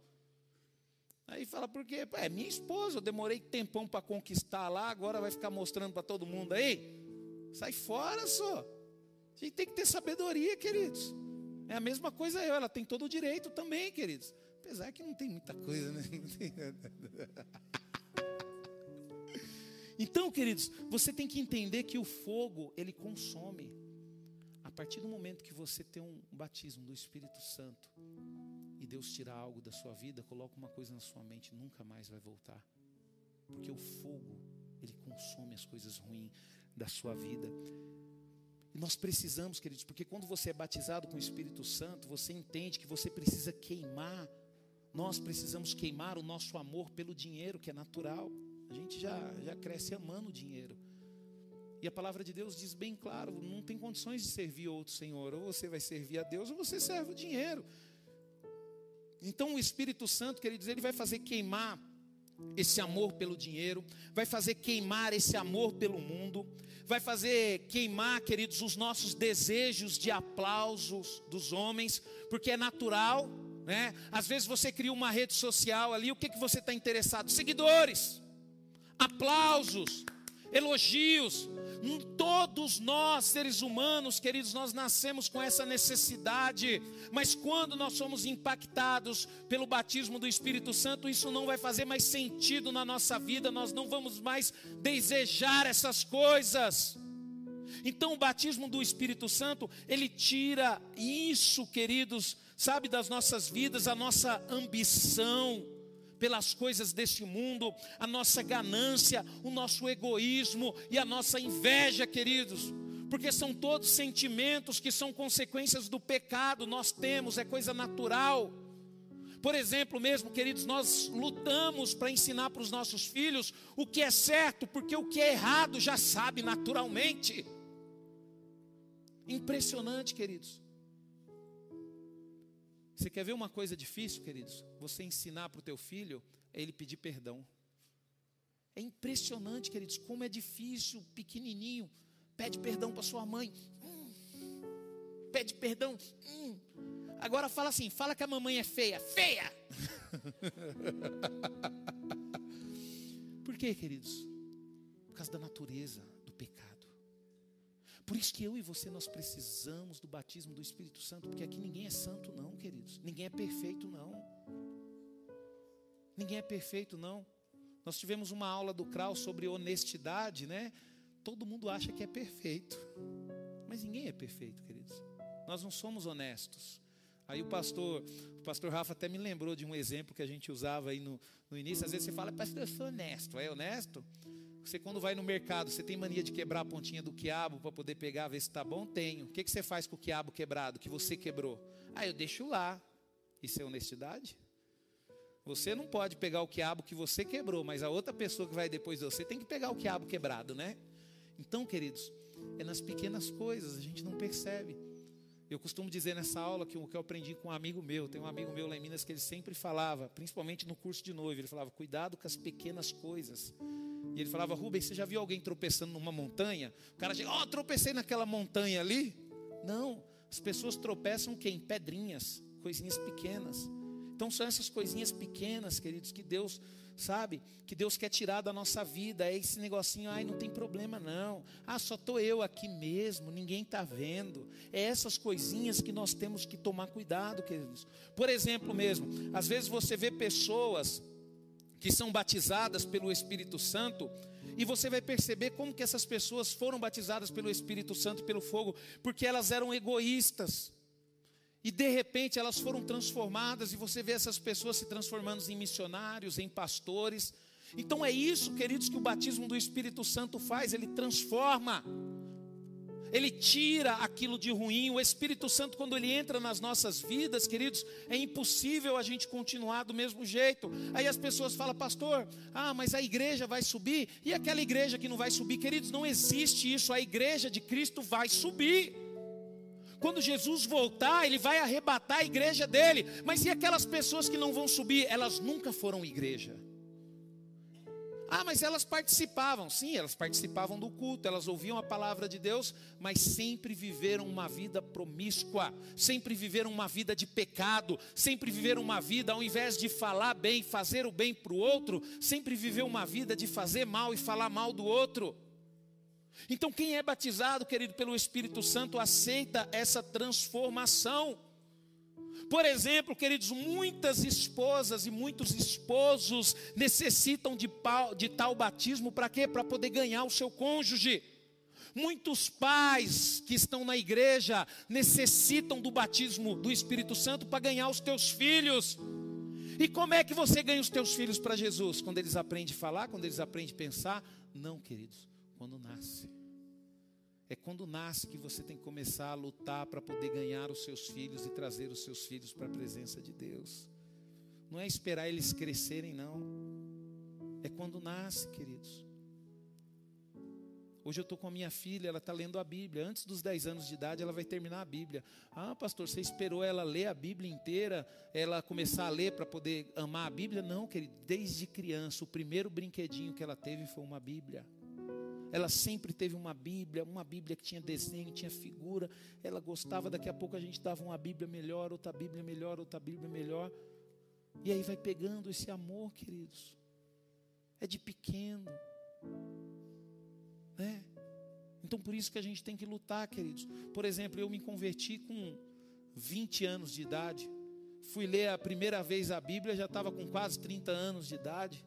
Aí 1.27 1.47
fala, 1.47 1.67
por 1.67 1.85
quê? 1.85 2.07
É 2.15 2.29
minha 2.29 2.49
esposa, 2.49 2.99
eu 2.99 3.01
demorei 3.01 3.41
tempão 3.41 3.89
para 3.89 4.03
conquistar 4.03 4.69
lá, 4.69 4.91
agora 4.91 5.21
vai 5.21 5.31
ficar 5.31 5.51
mostrando 5.51 5.93
para 5.93 6.03
todo 6.03 6.27
mundo 6.27 6.53
aí. 6.53 6.95
Sai 7.53 7.73
fora, 7.73 8.27
só. 8.27 8.61
A 8.61 9.45
gente 9.45 9.53
tem 9.53 9.67
que 9.67 9.73
ter 9.73 9.87
sabedoria, 9.87 10.57
queridos. 10.57 11.15
É 11.69 11.75
a 11.75 11.81
mesma 11.81 12.13
coisa 12.13 12.45
eu, 12.45 12.55
ela 12.55 12.69
tem 12.69 12.85
todo 12.85 13.07
o 13.07 13.09
direito 13.09 13.51
também, 13.51 13.91
queridos. 13.91 14.35
Apesar 14.61 14.93
que 14.93 15.03
não 15.03 15.15
tem 15.15 15.29
muita 15.29 15.55
coisa, 15.55 15.93
né? 15.93 16.03
Então, 19.97 20.31
queridos, 20.31 20.73
você 20.91 21.13
tem 21.13 21.29
que 21.29 21.39
entender 21.39 21.85
que 21.85 21.97
o 21.97 22.05
fogo, 22.05 22.73
ele 22.77 22.93
consome. 22.93 23.71
A 24.65 24.71
partir 24.71 25.01
do 25.01 25.07
momento 25.07 25.45
que 25.45 25.55
você 25.55 25.85
tem 25.85 26.03
um 26.03 26.21
batismo 26.33 26.85
do 26.85 26.93
Espírito 26.93 27.41
Santo 27.41 27.89
e 28.85 28.87
Deus 28.87 29.13
tirar 29.13 29.37
algo 29.37 29.61
da 29.61 29.73
sua 29.73 29.95
vida, 29.95 30.23
coloca 30.23 30.57
uma 30.57 30.69
coisa 30.69 30.93
na 30.93 31.01
sua 31.01 31.23
mente, 31.23 31.55
nunca 31.55 31.83
mais 31.83 32.09
vai 32.09 32.21
voltar. 32.21 32.61
Porque 33.47 33.71
o 33.71 33.77
fogo, 33.77 34.39
ele 34.83 34.93
consome 35.05 35.55
as 35.55 35.65
coisas 35.65 35.97
ruins 35.99 36.33
da 36.77 36.87
sua 36.87 37.15
vida. 37.15 37.49
E 38.75 38.79
nós 38.79 38.97
precisamos, 38.97 39.61
queridos, 39.61 39.85
porque 39.85 40.05
quando 40.05 40.27
você 40.27 40.51
é 40.51 40.53
batizado 40.53 41.07
com 41.09 41.17
o 41.17 41.19
Espírito 41.19 41.65
Santo, 41.65 42.09
você 42.09 42.33
entende 42.33 42.79
que 42.79 42.87
você 42.87 43.09
precisa 43.09 43.53
queimar. 43.53 44.29
Nós 44.93 45.19
precisamos 45.19 45.75
queimar 45.75 46.19
o 46.19 46.23
nosso 46.23 46.59
amor 46.59 46.91
pelo 46.91 47.15
dinheiro, 47.15 47.59
que 47.59 47.71
é 47.71 47.73
natural. 47.73 48.31
A 48.69 48.75
gente 48.75 48.99
já, 48.99 49.17
já 49.43 49.57
cresce 49.57 49.95
amando 49.95 50.29
o 50.31 50.33
dinheiro. 50.33 50.77
E 51.81 51.87
a 51.87 51.93
palavra 51.93 52.25
de 52.25 52.33
Deus 52.33 52.57
diz 52.57 52.75
bem 52.75 52.97
claro: 52.97 53.31
não 53.41 53.63
tem 53.63 53.79
condições 53.79 54.23
de 54.23 54.29
servir 54.29 54.69
outro 54.69 54.93
Senhor. 54.93 55.35
Ou 55.35 55.53
você 55.53 55.69
vai 55.69 55.81
servir 55.81 56.19
a 56.19 56.23
Deus, 56.23 56.51
ou 56.51 56.57
você 56.57 56.81
serve 56.81 57.13
o 57.13 57.15
dinheiro. 57.15 57.65
Então 59.25 59.55
o 59.55 59.59
Espírito 59.59 60.07
Santo, 60.07 60.41
queridos, 60.41 60.69
ele 60.69 60.81
vai 60.81 60.93
fazer 60.93 61.21
queimar 61.21 61.79
esse 62.57 62.81
amor 62.81 63.13
pelo 63.13 63.37
dinheiro, 63.37 63.85
vai 64.13 64.27
fazer 64.27 64.55
queimar 64.55 65.13
esse 65.13 65.37
amor 65.37 65.73
pelo 65.75 66.01
mundo, 66.01 66.47
vai 66.87 67.01
fazer 67.01 67.61
queimar, 67.69 68.21
queridos, 68.21 68.61
os 68.61 68.77
nossos 68.77 69.15
desejos 69.15 69.99
de 69.99 70.11
aplausos 70.11 71.23
dos 71.31 71.53
homens, 71.53 72.03
porque 72.29 72.51
é 72.51 72.57
natural, 72.57 73.29
né? 73.65 73.95
Às 74.13 74.27
vezes 74.27 74.47
você 74.47 74.71
cria 74.71 74.93
uma 74.93 75.11
rede 75.11 75.33
social 75.33 75.95
ali, 75.95 76.13
o 76.13 76.17
que, 76.17 76.29
que 76.29 76.39
você 76.39 76.59
está 76.59 76.75
interessado? 76.75 77.31
Seguidores, 77.31 78.21
aplausos, 78.99 80.05
elogios. 80.53 81.49
Todos 82.17 82.81
nós, 82.81 83.25
seres 83.25 83.63
humanos, 83.63 84.21
queridos, 84.21 84.55
nós 84.55 84.73
nascemos 84.73 85.29
com 85.29 85.43
essa 85.43 85.67
necessidade, 85.67 86.81
mas 87.13 87.35
quando 87.35 87.77
nós 87.77 87.95
somos 87.95 88.25
impactados 88.25 89.27
pelo 89.49 89.67
batismo 89.67 90.19
do 90.19 90.27
Espírito 90.27 90.73
Santo, 90.73 91.09
isso 91.09 91.31
não 91.31 91.47
vai 91.47 91.59
fazer 91.59 91.85
mais 91.85 92.05
sentido 92.05 92.71
na 92.71 92.85
nossa 92.85 93.19
vida, 93.19 93.51
nós 93.51 93.73
não 93.73 93.89
vamos 93.89 94.21
mais 94.21 94.53
desejar 94.81 95.67
essas 95.67 96.05
coisas. 96.05 96.97
Então, 97.85 98.13
o 98.13 98.17
batismo 98.17 98.69
do 98.69 98.81
Espírito 98.81 99.29
Santo, 99.29 99.69
ele 99.89 100.09
tira 100.09 100.81
isso, 100.97 101.67
queridos, 101.67 102.37
sabe, 102.57 102.89
das 102.89 103.09
nossas 103.09 103.49
vidas, 103.49 103.89
a 103.89 103.95
nossa 103.95 104.43
ambição 104.49 105.74
pelas 106.25 106.55
coisas 106.55 106.91
deste 106.91 107.23
mundo, 107.23 107.75
a 108.01 108.07
nossa 108.07 108.43
ganância, 108.43 109.23
o 109.43 109.51
nosso 109.51 109.87
egoísmo 109.87 110.75
e 110.91 110.97
a 110.99 111.05
nossa 111.05 111.39
inveja, 111.39 112.07
queridos. 112.07 112.73
Porque 113.11 113.31
são 113.31 113.53
todos 113.53 113.91
sentimentos 113.91 114.81
que 114.81 114.91
são 114.91 115.13
consequências 115.13 115.87
do 115.87 116.01
pecado, 116.01 116.67
nós 116.67 116.91
temos, 116.91 117.37
é 117.37 117.45
coisa 117.45 117.75
natural. 117.75 118.51
Por 119.43 119.55
exemplo, 119.55 120.01
mesmo, 120.01 120.31
queridos, 120.31 120.65
nós 120.65 121.09
lutamos 121.09 121.93
para 121.93 122.11
ensinar 122.11 122.49
para 122.49 122.63
os 122.63 122.71
nossos 122.71 123.07
filhos 123.07 123.53
o 123.77 123.87
que 123.87 124.01
é 124.01 124.11
certo, 124.11 124.67
porque 124.67 124.97
o 124.97 125.05
que 125.05 125.21
é 125.21 125.33
errado 125.33 125.79
já 125.79 125.99
sabe 125.99 126.41
naturalmente. 126.41 127.45
Impressionante, 129.29 130.15
queridos. 130.15 130.64
Você 132.97 133.11
quer 133.11 133.25
ver 133.25 133.33
uma 133.33 133.49
coisa 133.49 133.77
difícil, 133.77 134.23
queridos? 134.23 134.65
Você 134.79 135.03
ensinar 135.03 135.49
para 135.49 135.59
o 135.59 135.63
teu 135.63 135.77
filho 135.77 136.23
é 136.53 136.63
ele 136.63 136.73
pedir 136.73 136.97
perdão. 136.97 137.45
É 138.77 138.81
impressionante, 138.81 139.71
queridos, 139.71 139.99
como 139.99 140.25
é 140.25 140.29
difícil, 140.29 141.05
pequenininho, 141.15 141.91
pede 142.37 142.59
perdão 142.59 142.93
para 142.93 143.03
sua 143.03 143.25
mãe. 143.25 143.53
Hum, 143.83 144.13
pede 145.33 145.55
perdão. 145.55 145.97
Hum. 146.27 146.59
Agora 147.21 147.49
fala 147.49 147.69
assim, 147.69 147.91
fala 147.91 148.15
que 148.15 148.23
a 148.23 148.27
mamãe 148.27 148.59
é 148.59 148.65
feia. 148.65 149.01
Feia! 149.01 149.53
Por 153.45 153.57
quê, 153.57 153.75
queridos? 153.75 154.27
Por 155.07 155.15
causa 155.15 155.33
da 155.33 155.39
natureza. 155.39 156.03
Por 158.07 158.17
isso 158.17 158.35
que 158.35 158.45
eu 158.45 158.57
e 158.57 158.63
você 158.63 158.91
nós 158.91 159.07
precisamos 159.07 159.99
do 159.99 160.07
batismo 160.07 160.53
do 160.53 160.61
Espírito 160.61 161.01
Santo, 161.01 161.29
porque 161.29 161.43
aqui 161.43 161.59
ninguém 161.59 161.87
é 161.87 161.91
santo 161.91 162.33
não, 162.33 162.57
queridos. 162.57 162.99
Ninguém 162.99 163.27
é 163.27 163.31
perfeito 163.31 163.89
não. 163.89 164.13
Ninguém 166.17 166.39
é 166.39 166.43
perfeito 166.43 166.99
não. 166.99 167.27
Nós 167.85 167.99
tivemos 167.99 168.31
uma 168.31 168.47
aula 168.47 168.73
do 168.73 168.85
Kraus 168.85 169.19
sobre 169.21 169.49
honestidade, 169.49 170.47
né? 170.47 170.73
Todo 171.23 171.47
mundo 171.47 171.69
acha 171.69 171.93
que 171.93 172.03
é 172.03 172.07
perfeito. 172.07 172.79
Mas 173.67 173.83
ninguém 173.83 174.09
é 174.09 174.13
perfeito, 174.13 174.63
queridos. 174.63 175.03
Nós 175.47 175.63
não 175.63 175.71
somos 175.71 176.07
honestos. 176.07 176.81
Aí 177.27 177.41
o 177.41 177.47
pastor, 177.47 178.05
o 178.39 178.43
pastor 178.43 178.71
Rafa 178.71 178.93
até 178.93 179.09
me 179.09 179.17
lembrou 179.17 179.57
de 179.57 179.65
um 179.65 179.75
exemplo 179.75 180.15
que 180.15 180.23
a 180.23 180.27
gente 180.27 180.53
usava 180.53 180.91
aí 180.91 181.01
no, 181.01 181.19
no 181.51 181.59
início. 181.59 181.85
Às 181.85 181.93
vezes 181.93 182.05
você 182.05 182.13
fala, 182.13 182.31
pastor, 182.31 182.63
eu 182.63 182.67
sou 182.67 182.87
honesto. 182.87 183.39
É 183.39 183.51
honesto? 183.51 184.05
Você 184.65 184.79
quando 184.79 184.99
vai 184.99 185.15
no 185.15 185.23
mercado, 185.23 185.71
você 185.71 185.83
tem 185.83 185.97
mania 185.97 186.23
de 186.23 186.33
quebrar 186.33 186.61
a 186.61 186.65
pontinha 186.65 187.03
do 187.03 187.13
quiabo 187.13 187.61
para 187.61 187.71
poder 187.71 187.97
pegar, 187.97 188.29
ver 188.29 188.41
se 188.41 188.49
está 188.49 188.65
bom? 188.65 188.87
Tenho. 188.87 189.27
O 189.27 189.29
que, 189.29 189.45
que 189.45 189.51
você 189.51 189.63
faz 189.63 189.87
com 189.87 189.95
o 189.95 189.99
quiabo 189.99 190.33
quebrado, 190.33 190.79
que 190.79 190.89
você 190.89 191.17
quebrou? 191.17 191.61
Ah, 191.95 192.07
eu 192.07 192.15
deixo 192.15 192.49
lá. 192.49 192.81
Isso 193.43 193.61
é 193.61 193.65
honestidade? 193.65 194.39
Você 195.45 195.75
não 195.75 195.87
pode 195.87 196.17
pegar 196.17 196.41
o 196.41 196.49
quiabo 196.49 196.83
que 196.83 196.95
você 196.95 197.23
quebrou, 197.25 197.63
mas 197.63 197.83
a 197.83 197.91
outra 197.91 198.15
pessoa 198.15 198.49
que 198.49 198.55
vai 198.55 198.69
depois 198.71 199.01
de 199.01 199.05
você 199.05 199.23
tem 199.23 199.39
que 199.39 199.45
pegar 199.45 199.71
o 199.71 199.77
quiabo 199.77 200.07
quebrado, 200.07 200.55
né? 200.55 200.79
Então, 201.39 201.67
queridos, 201.67 202.11
é 202.59 202.65
nas 202.65 202.81
pequenas 202.81 203.31
coisas, 203.31 203.77
a 203.77 203.81
gente 203.83 204.03
não 204.03 204.13
percebe. 204.13 204.79
Eu 205.51 205.59
costumo 205.59 205.91
dizer 205.91 206.15
nessa 206.15 206.41
aula 206.41 206.65
que 206.65 206.79
o 206.79 206.87
que 206.89 206.97
eu 206.97 207.03
aprendi 207.03 207.35
com 207.35 207.49
um 207.49 207.51
amigo 207.51 207.83
meu, 207.83 208.09
tem 208.09 208.19
um 208.19 208.27
amigo 208.27 208.51
meu 208.53 208.67
lá 208.67 208.77
em 208.77 208.81
Minas 208.81 209.05
que 209.05 209.13
ele 209.13 209.21
sempre 209.21 209.55
falava, 209.55 210.09
principalmente 210.09 210.67
no 210.67 210.75
curso 210.75 211.05
de 211.05 211.13
noivo, 211.13 211.43
ele 211.43 211.49
falava: 211.49 211.71
cuidado 211.71 212.17
com 212.17 212.27
as 212.27 212.37
pequenas 212.37 212.91
coisas. 212.91 213.55
E 214.15 214.21
ele 214.21 214.31
falava: 214.31 214.55
Rubens, 214.55 214.85
você 214.85 214.95
já 214.95 215.05
viu 215.05 215.21
alguém 215.21 215.41
tropeçando 215.41 215.93
numa 215.93 216.13
montanha? 216.13 216.73
O 216.95 216.97
cara 216.97 217.15
diz: 217.15 217.27
Ó, 217.27 217.43
oh, 217.43 217.47
tropecei 217.47 217.93
naquela 217.93 218.27
montanha 218.27 218.81
ali. 218.81 219.15
Não, 219.65 220.03
as 220.31 220.41
pessoas 220.41 220.77
tropeçam 220.77 221.37
quem? 221.37 221.59
Pedrinhas, 221.59 222.43
coisinhas 222.63 222.99
pequenas. 222.99 223.71
Então 224.15 224.31
são 224.31 224.47
essas 224.47 224.69
coisinhas 224.69 225.11
pequenas, 225.11 225.81
queridos, 225.81 226.13
que 226.13 226.23
Deus, 226.23 226.61
sabe, 226.95 227.43
que 227.67 227.75
Deus 227.75 227.97
quer 227.97 228.09
tirar 228.09 228.43
da 228.43 228.53
nossa 228.53 228.85
vida. 228.85 229.27
É 229.27 229.37
esse 229.37 229.59
negocinho, 229.59 230.09
ai, 230.09 230.23
não 230.23 230.39
tem 230.39 230.49
problema 230.49 231.01
não. 231.01 231.43
Ah, 231.67 231.79
só 231.79 231.97
estou 231.97 232.21
eu 232.21 232.41
aqui 232.41 232.69
mesmo, 232.69 233.33
ninguém 233.33 233.63
está 233.63 233.83
vendo. 233.83 234.49
É 234.73 234.83
essas 234.83 235.19
coisinhas 235.19 235.81
que 235.81 235.91
nós 235.91 236.15
temos 236.15 236.47
que 236.47 236.57
tomar 236.57 236.87
cuidado, 236.87 237.43
queridos. 237.43 237.87
Por 238.15 238.29
exemplo 238.29 238.73
mesmo, 238.73 239.09
às 239.33 239.49
vezes 239.49 239.69
você 239.69 239.97
vê 239.97 240.13
pessoas 240.13 241.03
que 241.85 241.93
são 241.93 242.11
batizadas 242.11 242.83
pelo 242.87 243.13
Espírito 243.13 243.59
Santo, 243.59 244.11
e 244.57 244.65
você 244.65 244.89
vai 244.89 245.03
perceber 245.03 245.51
como 245.51 245.75
que 245.75 245.83
essas 245.83 246.07
pessoas 246.07 246.51
foram 246.51 246.79
batizadas 246.79 247.31
pelo 247.31 247.51
Espírito 247.51 247.95
Santo 247.95 248.25
pelo 248.25 248.41
fogo, 248.41 248.75
porque 249.03 249.27
elas 249.27 249.51
eram 249.51 249.75
egoístas. 249.75 250.73
E 251.63 251.71
de 251.71 251.91
repente 251.91 252.39
elas 252.39 252.59
foram 252.59 252.83
transformadas 252.83 253.75
e 253.75 253.77
você 253.77 254.03
vê 254.03 254.13
essas 254.13 254.39
pessoas 254.39 254.79
se 254.79 254.87
transformando 254.87 255.47
em 255.47 255.55
missionários, 255.55 256.39
em 256.39 256.49
pastores. 256.49 257.35
Então 257.77 258.03
é 258.03 258.11
isso, 258.11 258.55
queridos, 258.55 258.89
que 258.89 258.97
o 258.97 259.01
batismo 259.01 259.47
do 259.47 259.55
Espírito 259.55 260.03
Santo 260.03 260.39
faz, 260.39 260.73
ele 260.73 260.87
transforma. 260.87 261.85
Ele 263.15 263.31
tira 263.31 263.93
aquilo 263.93 264.37
de 264.37 264.51
ruim. 264.51 264.91
O 264.91 265.01
Espírito 265.01 265.49
Santo, 265.49 265.77
quando 265.77 265.97
ele 265.97 266.11
entra 266.11 266.41
nas 266.41 266.61
nossas 266.61 267.01
vidas, 267.01 267.47
queridos, 267.47 267.87
é 268.11 268.17
impossível 268.17 268.97
a 268.97 269.05
gente 269.05 269.29
continuar 269.29 269.85
do 269.85 269.95
mesmo 269.95 270.27
jeito. 270.27 270.69
Aí 270.93 271.07
as 271.07 271.17
pessoas 271.17 271.55
falam, 271.55 271.77
pastor, 271.77 272.27
ah, 272.53 272.75
mas 272.75 272.93
a 272.93 273.01
igreja 273.01 273.47
vai 273.47 273.63
subir. 273.63 274.09
E 274.25 274.35
aquela 274.35 274.61
igreja 274.61 274.99
que 274.99 275.09
não 275.09 275.17
vai 275.17 275.31
subir, 275.31 275.59
queridos, 275.59 275.93
não 275.93 276.05
existe 276.05 276.75
isso. 276.75 276.93
A 276.93 276.99
igreja 276.99 277.49
de 277.49 277.61
Cristo 277.61 278.03
vai 278.03 278.29
subir. 278.29 278.93
Quando 280.01 280.21
Jesus 280.21 280.67
voltar, 280.67 281.25
ele 281.25 281.39
vai 281.39 281.61
arrebatar 281.61 282.19
a 282.19 282.25
igreja 282.25 282.67
dele. 282.67 283.07
Mas 283.25 283.45
e 283.45 283.49
aquelas 283.49 283.87
pessoas 283.87 284.29
que 284.29 284.37
não 284.37 284.53
vão 284.53 284.67
subir? 284.67 285.07
Elas 285.09 285.39
nunca 285.39 285.73
foram 285.73 286.05
igreja. 286.05 286.57
Ah, 288.37 288.43
mas 288.43 288.65
elas 288.65 288.83
participavam. 288.83 289.71
Sim, 289.71 289.97
elas 289.97 290.17
participavam 290.17 290.77
do 290.77 290.91
culto, 290.91 291.29
elas 291.29 291.47
ouviam 291.47 291.79
a 291.79 291.85
palavra 291.85 292.29
de 292.29 292.37
Deus, 292.37 292.75
mas 292.99 293.21
sempre 293.21 293.75
viveram 293.75 294.27
uma 294.27 294.49
vida 294.49 294.83
promíscua, 294.83 295.73
sempre 295.97 296.35
viveram 296.35 296.69
uma 296.73 296.89
vida 296.89 297.15
de 297.15 297.29
pecado, 297.29 297.97
sempre 298.13 298.51
viveram 298.51 298.83
uma 298.83 299.01
vida, 299.01 299.33
ao 299.33 299.41
invés 299.41 299.79
de 299.79 299.89
falar 299.89 300.35
bem, 300.35 300.65
fazer 300.65 301.07
o 301.07 301.13
bem 301.13 301.33
para 301.33 301.53
o 301.53 301.59
outro, 301.59 302.03
sempre 302.21 302.57
viveu 302.57 302.87
uma 302.87 303.07
vida 303.07 303.37
de 303.37 303.47
fazer 303.47 303.85
mal 303.85 304.13
e 304.13 304.17
falar 304.17 304.49
mal 304.49 304.73
do 304.73 304.85
outro. 304.85 305.37
Então, 306.51 306.73
quem 306.73 306.97
é 306.97 307.05
batizado, 307.05 307.65
querido, 307.65 307.95
pelo 307.95 308.17
Espírito 308.17 308.65
Santo, 308.65 308.99
aceita 308.99 309.69
essa 309.71 310.03
transformação. 310.03 311.39
Por 312.49 312.65
exemplo, 312.65 313.17
queridos, 313.17 313.51
muitas 313.51 314.25
esposas 314.25 315.07
e 315.07 315.11
muitos 315.11 315.51
esposos 315.55 316.55
necessitam 316.77 317.57
de, 317.57 317.69
de 318.17 318.29
tal 318.29 318.55
batismo 318.55 319.11
para 319.11 319.29
quê? 319.29 319.47
Para 319.47 319.65
poder 319.65 319.91
ganhar 319.91 320.25
o 320.25 320.31
seu 320.31 320.51
cônjuge. 320.51 321.23
Muitos 321.95 322.49
pais 322.49 323.43
que 323.47 323.55
estão 323.55 323.85
na 323.85 323.97
igreja 323.97 324.67
necessitam 324.89 325.81
do 325.81 325.91
batismo 325.91 326.57
do 326.57 326.73
Espírito 326.73 327.15
Santo 327.15 327.47
para 327.47 327.61
ganhar 327.61 327.89
os 327.89 328.01
teus 328.01 328.31
filhos. 328.31 328.99
E 329.79 329.89
como 329.89 330.15
é 330.15 330.25
que 330.25 330.35
você 330.35 330.63
ganha 330.63 330.81
os 330.81 330.89
teus 330.89 331.15
filhos 331.15 331.39
para 331.39 331.57
Jesus? 331.57 332.01
Quando 332.01 332.19
eles 332.19 332.37
aprendem 332.37 332.75
a 332.75 332.79
falar, 332.79 333.09
quando 333.09 333.25
eles 333.25 333.39
aprendem 333.39 333.75
a 333.75 333.79
pensar? 333.79 334.25
Não, 334.53 334.81
queridos, 334.81 335.29
quando 335.57 335.79
nasce. 335.79 336.34
É 337.49 337.55
quando 337.55 337.87
nasce 337.87 338.27
que 338.27 338.39
você 338.39 338.63
tem 338.63 338.77
que 338.77 338.83
começar 338.83 339.29
a 339.29 339.35
lutar 339.35 339.87
para 339.87 340.01
poder 340.01 340.31
ganhar 340.31 340.71
os 340.71 340.85
seus 340.85 341.09
filhos 341.09 341.45
e 341.45 341.51
trazer 341.51 341.91
os 341.91 342.03
seus 342.03 342.27
filhos 342.27 342.53
para 342.53 342.67
a 342.67 342.71
presença 342.71 343.21
de 343.21 343.33
Deus. 343.33 343.87
Não 344.71 344.81
é 344.81 344.87
esperar 344.87 345.29
eles 345.29 345.53
crescerem, 345.53 346.15
não. 346.15 346.41
É 347.63 347.69
quando 347.69 348.01
nasce, 348.01 348.49
queridos. 348.49 349.05
Hoje 351.05 351.21
eu 351.21 351.23
estou 351.23 351.37
com 351.37 351.49
a 351.49 351.51
minha 351.51 351.71
filha, 351.71 352.09
ela 352.09 352.17
está 352.17 352.33
lendo 352.33 352.59
a 352.59 352.65
Bíblia. 352.65 353.07
Antes 353.07 353.27
dos 353.27 353.43
10 353.43 353.67
anos 353.67 353.87
de 353.87 353.93
idade, 353.93 354.23
ela 354.23 354.33
vai 354.33 354.43
terminar 354.43 354.81
a 354.81 354.85
Bíblia. 354.87 355.23
Ah, 355.51 355.75
pastor, 355.75 356.09
você 356.09 356.19
esperou 356.19 356.65
ela 356.65 356.83
ler 356.83 357.09
a 357.09 357.15
Bíblia 357.15 357.51
inteira, 357.51 358.09
ela 358.33 358.63
começar 358.63 359.05
a 359.05 359.11
ler 359.11 359.33
para 359.33 359.45
poder 359.45 359.93
amar 359.95 360.27
a 360.27 360.31
Bíblia? 360.31 360.63
Não, 360.63 360.87
querido. 360.87 361.13
Desde 361.27 361.67
criança, 361.67 362.25
o 362.25 362.27
primeiro 362.27 362.71
brinquedinho 362.71 363.35
que 363.35 363.43
ela 363.43 363.55
teve 363.55 363.87
foi 363.87 364.03
uma 364.03 364.19
Bíblia. 364.19 364.67
Ela 365.55 365.69
sempre 365.69 366.13
teve 366.13 366.35
uma 366.35 366.53
Bíblia, 366.53 367.05
uma 367.05 367.23
Bíblia 367.23 367.55
que 367.55 367.63
tinha 367.63 367.81
desenho, 367.81 368.33
tinha 368.33 368.51
figura. 368.51 369.09
Ela 369.41 369.61
gostava, 369.61 370.11
daqui 370.11 370.29
a 370.29 370.35
pouco 370.35 370.57
a 370.57 370.59
gente 370.59 370.81
dava 370.81 371.05
uma 371.05 371.17
Bíblia 371.17 371.47
melhor, 371.47 371.93
outra 371.93 372.13
Bíblia 372.13 372.43
melhor, 372.43 372.81
outra 372.81 372.99
Bíblia 372.99 373.29
melhor. 373.29 373.71
E 374.65 374.73
aí 374.73 374.83
vai 374.83 374.97
pegando 374.97 375.49
esse 375.49 375.71
amor, 375.71 376.13
queridos. 376.13 376.77
É 377.81 377.87
de 377.87 378.01
pequeno. 378.01 378.69
Né? 380.77 381.05
Então 381.85 382.01
por 382.01 382.17
isso 382.17 382.33
que 382.33 382.39
a 382.39 382.43
gente 382.43 382.65
tem 382.65 382.77
que 382.77 382.85
lutar, 382.85 383.29
queridos. 383.29 383.69
Por 383.93 384.05
exemplo, 384.05 384.41
eu 384.41 384.51
me 384.51 384.59
converti 384.59 385.19
com 385.21 385.57
20 386.17 386.65
anos 386.65 386.91
de 386.91 387.03
idade. 387.03 387.49
Fui 388.13 388.27
ler 388.27 388.49
a 388.49 388.59
primeira 388.59 389.05
vez 389.05 389.31
a 389.31 389.41
Bíblia, 389.41 389.77
já 389.77 389.85
estava 389.85 390.11
com 390.11 390.27
quase 390.27 390.59
30 390.59 390.91
anos 390.91 391.29
de 391.29 391.37
idade. 391.37 391.87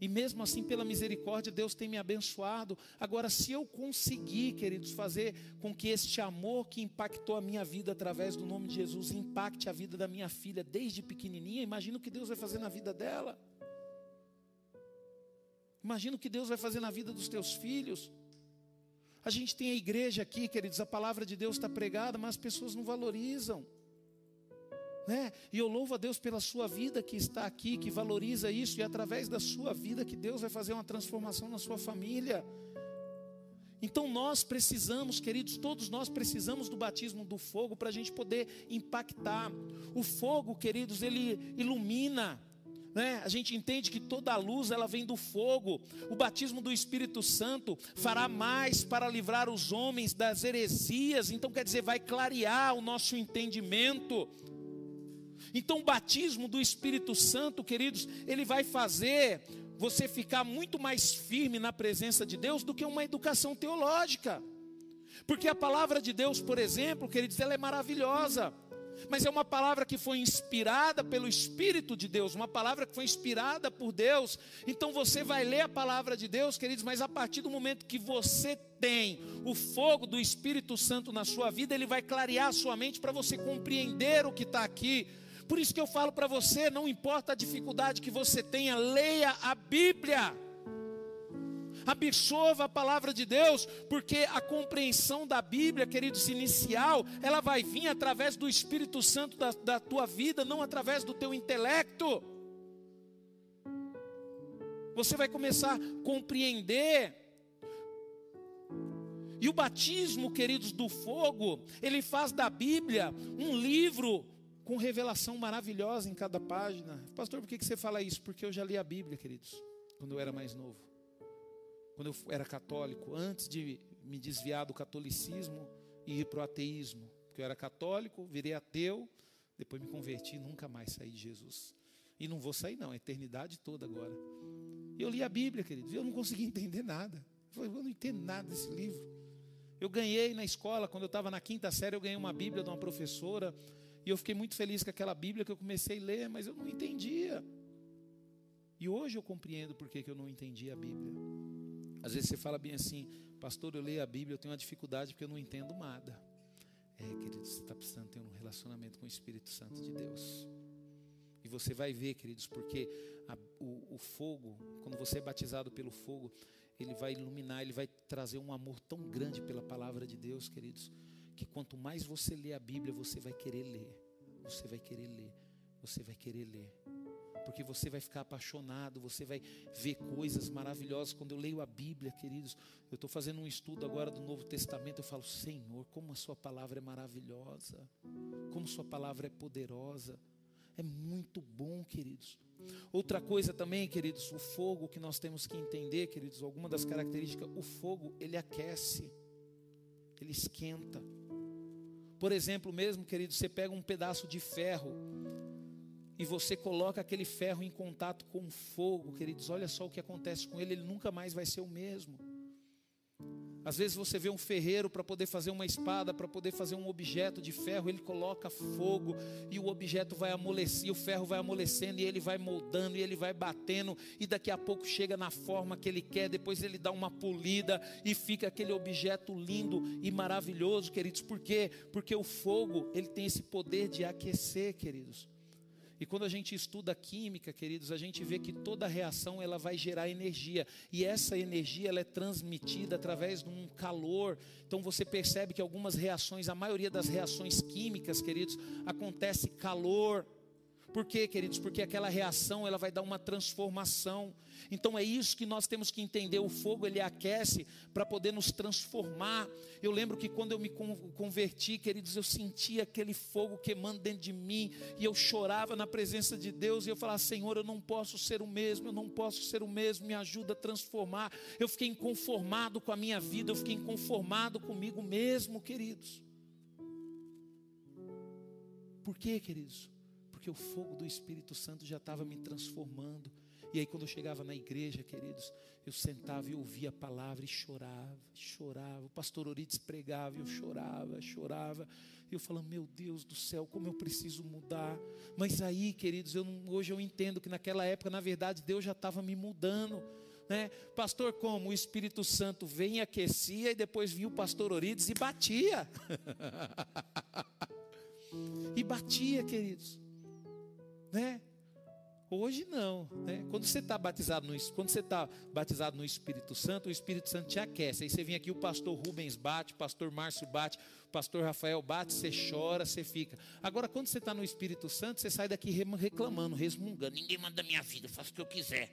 E 0.00 0.08
mesmo 0.08 0.42
assim, 0.42 0.62
pela 0.62 0.84
misericórdia, 0.84 1.50
Deus 1.50 1.74
tem 1.74 1.88
me 1.88 1.96
abençoado. 1.96 2.76
Agora, 3.00 3.30
se 3.30 3.52
eu 3.52 3.64
conseguir, 3.64 4.52
queridos, 4.52 4.90
fazer 4.92 5.34
com 5.60 5.74
que 5.74 5.88
este 5.88 6.20
amor 6.20 6.66
que 6.66 6.82
impactou 6.82 7.36
a 7.36 7.40
minha 7.40 7.64
vida 7.64 7.92
através 7.92 8.36
do 8.36 8.44
nome 8.44 8.68
de 8.68 8.74
Jesus 8.74 9.10
impacte 9.10 9.68
a 9.68 9.72
vida 9.72 9.96
da 9.96 10.06
minha 10.06 10.28
filha 10.28 10.62
desde 10.62 11.02
pequenininha, 11.02 11.62
imagina 11.62 11.96
o 11.96 12.00
que 12.00 12.10
Deus 12.10 12.28
vai 12.28 12.36
fazer 12.36 12.58
na 12.58 12.68
vida 12.68 12.92
dela. 12.92 13.38
Imagina 15.82 16.16
o 16.16 16.18
que 16.18 16.28
Deus 16.28 16.48
vai 16.48 16.58
fazer 16.58 16.80
na 16.80 16.90
vida 16.90 17.12
dos 17.12 17.28
teus 17.28 17.54
filhos. 17.54 18.10
A 19.24 19.30
gente 19.30 19.56
tem 19.56 19.70
a 19.70 19.74
igreja 19.74 20.22
aqui, 20.22 20.46
queridos, 20.48 20.80
a 20.80 20.86
palavra 20.86 21.24
de 21.24 21.36
Deus 21.36 21.56
está 21.56 21.68
pregada, 21.68 22.18
mas 22.18 22.30
as 22.30 22.36
pessoas 22.36 22.74
não 22.74 22.84
valorizam. 22.84 23.66
Né? 25.06 25.32
E 25.52 25.58
eu 25.58 25.68
louvo 25.68 25.94
a 25.94 25.96
Deus 25.96 26.18
pela 26.18 26.40
sua 26.40 26.66
vida 26.66 27.02
que 27.02 27.16
está 27.16 27.46
aqui, 27.46 27.76
que 27.76 27.90
valoriza 27.90 28.50
isso, 28.50 28.80
e 28.80 28.82
através 28.82 29.28
da 29.28 29.38
sua 29.38 29.72
vida 29.72 30.04
que 30.04 30.16
Deus 30.16 30.40
vai 30.40 30.50
fazer 30.50 30.72
uma 30.72 30.84
transformação 30.84 31.48
na 31.48 31.58
sua 31.58 31.78
família. 31.78 32.44
Então 33.80 34.08
nós 34.08 34.42
precisamos, 34.42 35.20
queridos, 35.20 35.56
todos 35.56 35.88
nós 35.88 36.08
precisamos 36.08 36.68
do 36.68 36.76
batismo 36.76 37.24
do 37.24 37.38
fogo 37.38 37.76
para 37.76 37.88
a 37.88 37.92
gente 37.92 38.10
poder 38.10 38.66
impactar. 38.68 39.52
O 39.94 40.02
fogo, 40.02 40.54
queridos, 40.56 41.02
ele 41.02 41.54
ilumina. 41.56 42.40
Né? 42.94 43.20
A 43.22 43.28
gente 43.28 43.54
entende 43.54 43.90
que 43.90 44.00
toda 44.00 44.32
a 44.32 44.38
luz 44.38 44.70
ela 44.70 44.86
vem 44.86 45.04
do 45.04 45.16
fogo. 45.16 45.82
O 46.10 46.16
batismo 46.16 46.62
do 46.62 46.72
Espírito 46.72 47.22
Santo 47.22 47.78
fará 47.94 48.26
mais 48.26 48.82
para 48.82 49.06
livrar 49.06 49.50
os 49.50 49.70
homens 49.70 50.14
das 50.14 50.44
heresias. 50.44 51.30
Então 51.30 51.50
quer 51.50 51.62
dizer, 51.62 51.82
vai 51.82 52.00
clarear 52.00 52.74
o 52.74 52.80
nosso 52.80 53.14
entendimento. 53.14 54.26
Então, 55.54 55.78
o 55.78 55.84
batismo 55.84 56.48
do 56.48 56.60
Espírito 56.60 57.14
Santo, 57.14 57.64
queridos, 57.64 58.08
ele 58.26 58.44
vai 58.44 58.64
fazer 58.64 59.40
você 59.78 60.08
ficar 60.08 60.44
muito 60.44 60.78
mais 60.78 61.14
firme 61.14 61.58
na 61.58 61.72
presença 61.72 62.24
de 62.24 62.36
Deus 62.36 62.62
do 62.62 62.74
que 62.74 62.84
uma 62.84 63.04
educação 63.04 63.54
teológica. 63.54 64.42
Porque 65.26 65.48
a 65.48 65.54
palavra 65.54 66.00
de 66.00 66.12
Deus, 66.12 66.40
por 66.40 66.58
exemplo, 66.58 67.08
queridos, 67.08 67.38
ela 67.40 67.54
é 67.54 67.58
maravilhosa. 67.58 68.52
Mas 69.10 69.26
é 69.26 69.30
uma 69.30 69.44
palavra 69.44 69.84
que 69.84 69.98
foi 69.98 70.18
inspirada 70.18 71.04
pelo 71.04 71.28
Espírito 71.28 71.94
de 71.94 72.08
Deus, 72.08 72.34
uma 72.34 72.48
palavra 72.48 72.86
que 72.86 72.94
foi 72.94 73.04
inspirada 73.04 73.70
por 73.70 73.92
Deus. 73.92 74.38
Então 74.66 74.90
você 74.90 75.22
vai 75.22 75.44
ler 75.44 75.60
a 75.60 75.68
palavra 75.68 76.16
de 76.16 76.26
Deus, 76.26 76.56
queridos, 76.56 76.82
mas 76.82 77.02
a 77.02 77.08
partir 77.08 77.42
do 77.42 77.50
momento 77.50 77.84
que 77.84 77.98
você 77.98 78.56
tem 78.80 79.20
o 79.44 79.54
fogo 79.54 80.06
do 80.06 80.18
Espírito 80.18 80.76
Santo 80.76 81.12
na 81.12 81.24
sua 81.24 81.50
vida, 81.50 81.74
ele 81.74 81.86
vai 81.86 82.00
clarear 82.00 82.48
a 82.48 82.52
sua 82.52 82.76
mente 82.76 82.98
para 82.98 83.12
você 83.12 83.36
compreender 83.36 84.24
o 84.24 84.32
que 84.32 84.44
está 84.44 84.64
aqui 84.64 85.06
por 85.46 85.58
isso 85.58 85.74
que 85.74 85.80
eu 85.80 85.86
falo 85.86 86.12
para 86.12 86.26
você: 86.26 86.70
não 86.70 86.88
importa 86.88 87.32
a 87.32 87.36
dificuldade 87.36 88.02
que 88.02 88.10
você 88.10 88.42
tenha, 88.42 88.76
leia 88.76 89.34
a 89.42 89.54
Bíblia. 89.54 90.34
Absorva 91.86 92.64
a 92.64 92.68
palavra 92.68 93.14
de 93.14 93.24
Deus, 93.24 93.64
porque 93.88 94.26
a 94.32 94.40
compreensão 94.40 95.24
da 95.24 95.40
Bíblia, 95.40 95.86
queridos, 95.86 96.28
inicial, 96.28 97.04
ela 97.22 97.40
vai 97.40 97.62
vir 97.62 97.86
através 97.86 98.36
do 98.36 98.48
Espírito 98.48 99.00
Santo 99.00 99.36
da, 99.36 99.52
da 99.52 99.78
tua 99.78 100.04
vida, 100.04 100.44
não 100.44 100.60
através 100.60 101.04
do 101.04 101.14
teu 101.14 101.32
intelecto. 101.32 102.22
Você 104.96 105.16
vai 105.16 105.28
começar 105.28 105.76
a 105.76 106.02
compreender. 106.02 107.14
E 109.40 109.48
o 109.48 109.52
batismo, 109.52 110.32
queridos, 110.32 110.72
do 110.72 110.88
fogo, 110.88 111.60
ele 111.80 112.02
faz 112.02 112.32
da 112.32 112.50
Bíblia 112.50 113.14
um 113.38 113.54
livro 113.56 114.24
com 114.66 114.76
revelação 114.76 115.38
maravilhosa 115.38 116.10
em 116.10 116.14
cada 116.14 116.40
página. 116.40 117.00
Pastor, 117.14 117.40
por 117.40 117.46
que 117.46 117.64
você 117.64 117.76
fala 117.76 118.02
isso? 118.02 118.20
Porque 118.20 118.44
eu 118.44 118.52
já 118.52 118.64
li 118.64 118.76
a 118.76 118.82
Bíblia, 118.82 119.16
queridos, 119.16 119.54
quando 119.96 120.12
eu 120.12 120.18
era 120.18 120.32
mais 120.32 120.54
novo. 120.54 120.76
Quando 121.94 122.08
eu 122.08 122.14
era 122.32 122.44
católico, 122.44 123.14
antes 123.14 123.48
de 123.48 123.78
me 124.02 124.18
desviar 124.18 124.66
do 124.66 124.74
catolicismo 124.74 125.68
e 126.04 126.20
ir 126.20 126.26
para 126.26 126.40
o 126.40 126.42
ateísmo. 126.42 127.08
Porque 127.28 127.40
eu 127.42 127.44
era 127.44 127.54
católico, 127.54 128.26
virei 128.26 128.54
ateu, 128.54 129.08
depois 129.56 129.80
me 129.80 129.86
converti 129.88 130.34
e 130.34 130.40
nunca 130.40 130.68
mais 130.68 130.94
saí 130.94 131.10
de 131.10 131.16
Jesus. 131.16 131.72
E 132.18 132.26
não 132.26 132.40
vou 132.40 132.52
sair, 132.52 132.76
não, 132.76 132.90
a 132.90 132.96
eternidade 132.96 133.60
toda 133.60 133.86
agora. 133.86 134.12
Eu 134.98 135.08
li 135.08 135.22
a 135.22 135.28
Bíblia, 135.28 135.62
queridos, 135.62 135.92
e 135.92 135.96
eu 135.96 136.02
não 136.02 136.10
consegui 136.10 136.42
entender 136.42 136.82
nada. 136.82 137.24
Eu 137.54 137.70
não 137.70 137.88
entendo 137.88 138.20
nada 138.20 138.48
desse 138.48 138.68
livro. 138.74 139.00
Eu 139.80 139.88
ganhei 139.88 140.34
na 140.34 140.44
escola, 140.44 140.88
quando 140.88 141.04
eu 141.04 141.06
estava 141.06 141.30
na 141.30 141.40
quinta 141.40 141.70
série, 141.70 141.94
eu 141.94 142.00
ganhei 142.00 142.16
uma 142.16 142.32
Bíblia 142.32 142.64
de 142.64 142.68
uma 142.68 142.76
professora 142.76 143.54
e 144.06 144.10
eu 144.10 144.16
fiquei 144.16 144.36
muito 144.36 144.54
feliz 144.54 144.84
com 144.84 144.90
aquela 144.90 145.12
Bíblia 145.14 145.44
que 145.44 145.50
eu 145.50 145.56
comecei 145.56 145.98
a 145.98 146.04
ler, 146.04 146.28
mas 146.28 146.46
eu 146.46 146.54
não 146.54 146.68
entendia. 146.68 147.44
E 148.78 148.88
hoje 148.88 149.18
eu 149.18 149.22
compreendo 149.22 149.74
por 149.74 149.88
que 149.88 150.04
eu 150.06 150.14
não 150.14 150.28
entendi 150.28 150.70
a 150.70 150.76
Bíblia. 150.76 151.12
Às 152.04 152.14
vezes 152.14 152.28
você 152.28 152.36
fala 152.36 152.56
bem 152.56 152.72
assim, 152.72 153.08
pastor, 153.40 153.74
eu 153.74 153.82
leio 153.82 154.00
a 154.00 154.06
Bíblia, 154.06 154.34
eu 154.34 154.38
tenho 154.38 154.52
uma 154.52 154.56
dificuldade 154.56 155.12
porque 155.12 155.24
eu 155.24 155.28
não 155.28 155.36
entendo 155.36 155.74
nada. 155.74 156.16
É, 156.96 157.04
querido, 157.04 157.44
você 157.44 157.60
está 157.60 157.74
precisando 157.74 158.08
ter 158.08 158.20
um 158.20 158.28
relacionamento 158.38 158.96
com 158.96 159.06
o 159.06 159.08
Espírito 159.08 159.50
Santo 159.50 159.82
de 159.82 159.90
Deus. 159.90 160.46
E 161.42 161.48
você 161.48 161.74
vai 161.74 161.92
ver, 161.92 162.14
queridos, 162.14 162.46
porque 162.46 162.88
a, 163.26 163.36
o, 163.58 163.96
o 163.96 163.98
fogo, 163.98 164.56
quando 164.82 164.96
você 164.96 165.18
é 165.18 165.20
batizado 165.20 165.72
pelo 165.72 165.90
fogo, 165.90 166.32
ele 166.78 166.94
vai 166.94 167.12
iluminar, 167.12 167.62
ele 167.62 167.72
vai 167.72 167.88
trazer 168.06 168.38
um 168.38 168.52
amor 168.52 168.78
tão 168.78 169.02
grande 169.10 169.42
pela 169.42 169.62
palavra 169.62 170.06
de 170.06 170.16
Deus, 170.16 170.48
queridos, 170.48 170.92
que 171.36 171.46
quanto 171.46 171.76
mais 171.76 172.02
você 172.04 172.34
lê 172.34 172.52
a 172.52 172.58
Bíblia, 172.58 172.92
você 172.92 173.20
vai 173.20 173.32
querer 173.32 173.64
ler, 173.64 173.94
você 174.42 174.66
vai 174.66 174.80
querer 174.80 175.08
ler, 175.08 175.32
você 175.80 176.02
vai 176.02 176.14
querer 176.14 176.44
ler 176.44 176.72
porque 177.46 177.62
você 177.62 177.88
vai 177.88 178.00
ficar 178.00 178.22
apaixonado, 178.22 179.00
você 179.00 179.24
vai 179.24 179.40
ver 179.72 179.94
coisas 179.94 180.50
maravilhosas. 180.50 181.14
Quando 181.14 181.30
eu 181.30 181.38
leio 181.38 181.60
a 181.60 181.66
Bíblia, 181.66 182.10
queridos, 182.10 182.56
eu 182.90 182.96
estou 182.96 183.08
fazendo 183.08 183.40
um 183.40 183.46
estudo 183.46 183.86
agora 183.86 184.10
do 184.10 184.20
Novo 184.20 184.42
Testamento, 184.42 184.98
eu 184.98 185.04
falo, 185.04 185.22
Senhor, 185.22 185.86
como 185.92 186.10
a 186.10 186.16
Sua 186.16 186.34
palavra 186.34 186.78
é 186.78 186.82
maravilhosa, 186.82 187.88
como 188.52 188.66
Sua 188.66 188.84
palavra 188.84 189.28
é 189.28 189.30
poderosa. 189.30 190.18
É 190.76 190.82
muito 190.82 191.40
bom, 191.40 191.84
queridos. 191.84 192.36
Outra 192.92 193.20
coisa 193.20 193.54
também, 193.54 193.86
queridos, 193.86 194.32
o 194.32 194.40
fogo 194.40 194.88
que 194.88 194.98
nós 194.98 195.20
temos 195.20 195.46
que 195.46 195.56
entender, 195.56 196.08
queridos, 196.08 196.42
alguma 196.42 196.68
das 196.68 196.84
características, 196.84 197.48
o 197.54 197.62
fogo, 197.62 198.12
ele 198.18 198.36
aquece, 198.36 199.08
ele 200.20 200.32
esquenta. 200.32 201.00
Por 202.18 202.32
exemplo, 202.32 202.72
mesmo, 202.72 203.04
queridos, 203.04 203.36
você 203.36 203.48
pega 203.48 203.74
um 203.74 203.82
pedaço 203.82 204.26
de 204.26 204.40
ferro, 204.40 204.92
e 206.18 206.24
você 206.24 206.56
coloca 206.56 207.00
aquele 207.00 207.24
ferro 207.24 207.62
em 207.62 207.70
contato 207.70 208.24
com 208.26 208.46
o 208.46 208.50
fogo, 208.50 209.12
queridos, 209.12 209.50
olha 209.50 209.68
só 209.68 209.86
o 209.86 209.90
que 209.90 210.00
acontece 210.00 210.48
com 210.48 210.60
ele, 210.60 210.72
ele 210.72 210.82
nunca 210.82 211.12
mais 211.12 211.34
vai 211.34 211.44
ser 211.44 211.60
o 211.60 211.66
mesmo. 211.66 212.16
Às 213.66 213.78
vezes 213.78 213.96
você 213.96 214.16
vê 214.16 214.30
um 214.30 214.38
ferreiro 214.38 214.88
para 214.88 215.02
poder 215.02 215.26
fazer 215.26 215.50
uma 215.50 215.66
espada, 215.66 216.14
para 216.14 216.28
poder 216.28 216.52
fazer 216.52 216.76
um 216.76 216.86
objeto 216.86 217.42
de 217.42 217.50
ferro, 217.50 217.88
ele 217.88 217.98
coloca 217.98 218.48
fogo 218.48 219.16
e 219.50 219.58
o 219.58 219.66
objeto 219.66 220.14
vai 220.14 220.30
amolecer, 220.30 220.88
o 220.88 220.94
ferro 220.94 221.26
vai 221.26 221.40
amolecendo 221.40 222.00
e 222.00 222.04
ele 222.04 222.20
vai 222.20 222.38
moldando 222.38 222.96
e 222.96 223.02
ele 223.02 223.16
vai 223.16 223.32
batendo 223.32 223.98
e 224.20 224.26
daqui 224.26 224.52
a 224.52 224.56
pouco 224.56 224.86
chega 224.86 225.16
na 225.16 225.32
forma 225.32 225.76
que 225.76 225.88
ele 225.88 226.00
quer, 226.00 226.28
depois 226.28 226.62
ele 226.62 226.78
dá 226.78 226.92
uma 226.92 227.10
polida 227.10 227.82
e 228.04 228.14
fica 228.14 228.46
aquele 228.46 228.70
objeto 228.72 229.36
lindo 229.36 229.82
e 230.00 230.12
maravilhoso, 230.12 230.92
queridos. 230.92 231.22
Por 231.22 231.40
quê? 231.40 231.68
Porque 231.92 232.14
o 232.14 232.22
fogo, 232.22 232.88
ele 232.94 233.08
tem 233.08 233.26
esse 233.26 233.42
poder 233.42 233.88
de 233.88 234.04
aquecer, 234.04 234.74
queridos. 234.74 235.28
E 235.98 236.06
quando 236.06 236.24
a 236.24 236.28
gente 236.28 236.54
estuda 236.54 236.94
química, 236.94 237.52
queridos, 237.52 237.90
a 237.90 237.96
gente 237.96 238.22
vê 238.22 238.38
que 238.38 238.52
toda 238.52 238.86
reação 238.86 239.40
ela 239.40 239.58
vai 239.58 239.78
gerar 239.78 240.08
energia 240.08 240.66
e 240.92 241.04
essa 241.04 241.38
energia 241.38 241.88
ela 241.88 242.00
é 242.00 242.04
transmitida 242.04 242.96
através 242.96 243.42
de 243.42 243.48
um 243.48 243.66
calor. 243.76 244.38
Então 244.66 244.82
você 244.82 245.04
percebe 245.04 245.54
que 245.54 245.60
algumas 245.60 245.94
reações, 245.94 246.48
a 246.48 246.54
maioria 246.54 246.90
das 246.90 247.08
reações 247.08 247.62
químicas, 247.62 248.20
queridos, 248.20 248.58
acontece 248.84 249.48
calor. 249.48 250.26
Por 250.96 251.04
quê, 251.04 251.28
queridos? 251.28 251.58
Porque 251.58 251.82
aquela 251.82 252.08
reação 252.08 252.66
ela 252.66 252.78
vai 252.78 252.90
dar 252.90 253.02
uma 253.02 253.18
transformação. 253.18 254.34
Então 254.70 254.98
é 254.98 255.04
isso 255.04 255.36
que 255.36 255.44
nós 255.44 255.66
temos 255.66 255.90
que 255.90 256.00
entender. 256.00 256.38
O 256.38 256.48
fogo 256.48 256.86
ele 256.86 257.02
aquece 257.02 257.66
para 257.92 258.06
poder 258.06 258.32
nos 258.32 258.50
transformar. 258.50 259.46
Eu 259.82 259.90
lembro 259.90 260.16
que 260.16 260.26
quando 260.26 260.52
eu 260.52 260.58
me 260.58 260.70
converti, 260.70 261.76
queridos, 261.76 262.16
eu 262.16 262.22
sentia 262.22 262.84
aquele 262.84 263.12
fogo 263.12 263.58
queimando 263.58 263.98
dentro 263.98 264.20
de 264.20 264.32
mim 264.32 264.72
e 264.98 265.04
eu 265.04 265.14
chorava 265.14 265.76
na 265.76 265.86
presença 265.86 266.34
de 266.34 266.50
Deus 266.50 266.86
e 266.86 266.88
eu 266.88 266.96
falava: 266.96 267.18
Senhor, 267.18 267.58
eu 267.58 267.62
não 267.62 267.78
posso 267.78 268.16
ser 268.16 268.40
o 268.40 268.46
mesmo, 268.46 268.88
eu 268.88 268.92
não 268.92 269.06
posso 269.06 269.42
ser 269.42 269.62
o 269.62 269.68
mesmo, 269.68 270.06
me 270.06 270.14
ajuda 270.14 270.54
a 270.54 270.56
transformar. 270.56 271.30
Eu 271.60 271.68
fiquei 271.68 271.88
inconformado 271.88 272.80
com 272.80 272.90
a 272.90 272.96
minha 272.96 273.20
vida, 273.20 273.50
eu 273.50 273.56
fiquei 273.56 273.74
inconformado 273.74 274.58
comigo 274.58 275.02
mesmo, 275.02 275.60
queridos. 275.60 276.22
Por 279.04 279.18
quê, 279.18 279.38
queridos? 279.38 279.94
Porque 280.46 280.62
o 280.62 280.74
fogo 280.74 280.94
do 280.94 281.04
Espírito 281.04 281.56
Santo 281.56 281.84
já 281.84 281.96
estava 281.96 282.24
me 282.24 282.36
transformando. 282.36 283.32
E 283.74 283.80
aí, 283.80 283.86
quando 283.86 284.02
eu 284.04 284.06
chegava 284.06 284.44
na 284.44 284.54
igreja, 284.54 285.02
queridos, 285.02 285.52
eu 285.84 285.90
sentava 285.90 286.48
e 286.48 286.54
ouvia 286.54 286.90
a 286.90 286.92
palavra 286.92 287.44
e 287.44 287.48
chorava, 287.48 288.16
chorava. 288.32 289.04
O 289.04 289.10
pastor 289.10 289.48
Orides 289.48 289.76
pregava 289.76 290.36
e 290.36 290.38
eu 290.38 290.46
chorava, 290.46 291.20
chorava. 291.20 291.88
E 292.30 292.34
eu 292.34 292.38
falando, 292.38 292.68
meu 292.68 292.86
Deus 292.86 293.24
do 293.24 293.34
céu, 293.34 293.66
como 293.66 293.88
eu 293.88 293.94
preciso 293.94 294.44
mudar. 294.44 294.96
Mas 295.36 295.60
aí, 295.60 295.92
queridos, 295.92 296.36
eu 296.36 296.44
não, 296.44 296.68
hoje 296.68 296.92
eu 296.92 297.00
entendo 297.00 297.40
que 297.40 297.48
naquela 297.48 297.84
época, 297.84 298.08
na 298.08 298.20
verdade, 298.20 298.62
Deus 298.62 298.84
já 298.84 298.92
estava 298.92 299.20
me 299.20 299.34
mudando. 299.34 300.00
Né? 300.48 300.68
Pastor, 300.94 301.32
como 301.32 301.70
o 301.70 301.72
Espírito 301.72 302.22
Santo 302.22 302.68
vem 302.68 302.98
e 302.98 303.00
aquecia, 303.00 303.72
e 303.72 303.74
depois 303.74 304.12
vinha 304.12 304.28
o 304.28 304.30
pastor 304.30 304.70
Orides 304.70 305.08
e 305.08 305.14
batia. 305.14 305.90
e 308.76 308.84
batia, 308.84 309.42
queridos. 309.42 310.05
Né? 311.16 311.40
Hoje 312.28 312.66
não, 312.66 313.08
né? 313.24 313.42
Quando 313.50 313.64
você 313.64 313.78
está 313.78 313.96
batizado 313.96 314.46
no 314.46 314.60
quando 314.72 314.90
você 314.90 315.00
está 315.00 315.26
batizado 315.50 315.96
no 315.96 316.04
Espírito 316.04 316.54
Santo, 316.54 316.90
o 316.90 316.92
Espírito 316.92 317.30
Santo 317.30 317.48
te 317.48 317.58
aquece. 317.58 318.02
Aí 318.02 318.10
você 318.10 318.22
vem 318.22 318.34
aqui, 318.34 318.50
o 318.50 318.54
pastor 318.54 318.94
Rubens 318.94 319.34
bate, 319.34 319.72
o 319.72 319.76
pastor 319.76 320.10
Márcio 320.10 320.46
bate, 320.48 320.76
o 321.06 321.10
pastor 321.10 321.42
Rafael 321.42 321.80
bate, 321.80 322.12
você 322.12 322.30
chora, 322.50 322.84
você 322.84 323.02
fica. 323.02 323.38
Agora, 323.62 323.88
quando 323.88 324.08
você 324.08 324.18
está 324.18 324.34
no 324.34 324.44
Espírito 324.44 324.90
Santo, 324.90 325.22
você 325.22 325.30
sai 325.30 325.48
daqui 325.48 325.70
reclamando, 325.70 326.54
resmungando. 326.54 327.14
Ninguém 327.14 327.38
manda 327.38 327.62
minha 327.62 327.82
vida, 327.82 328.10
faço 328.10 328.32
o 328.32 328.34
que 328.34 328.42
eu 328.42 328.46
quiser. 328.46 328.90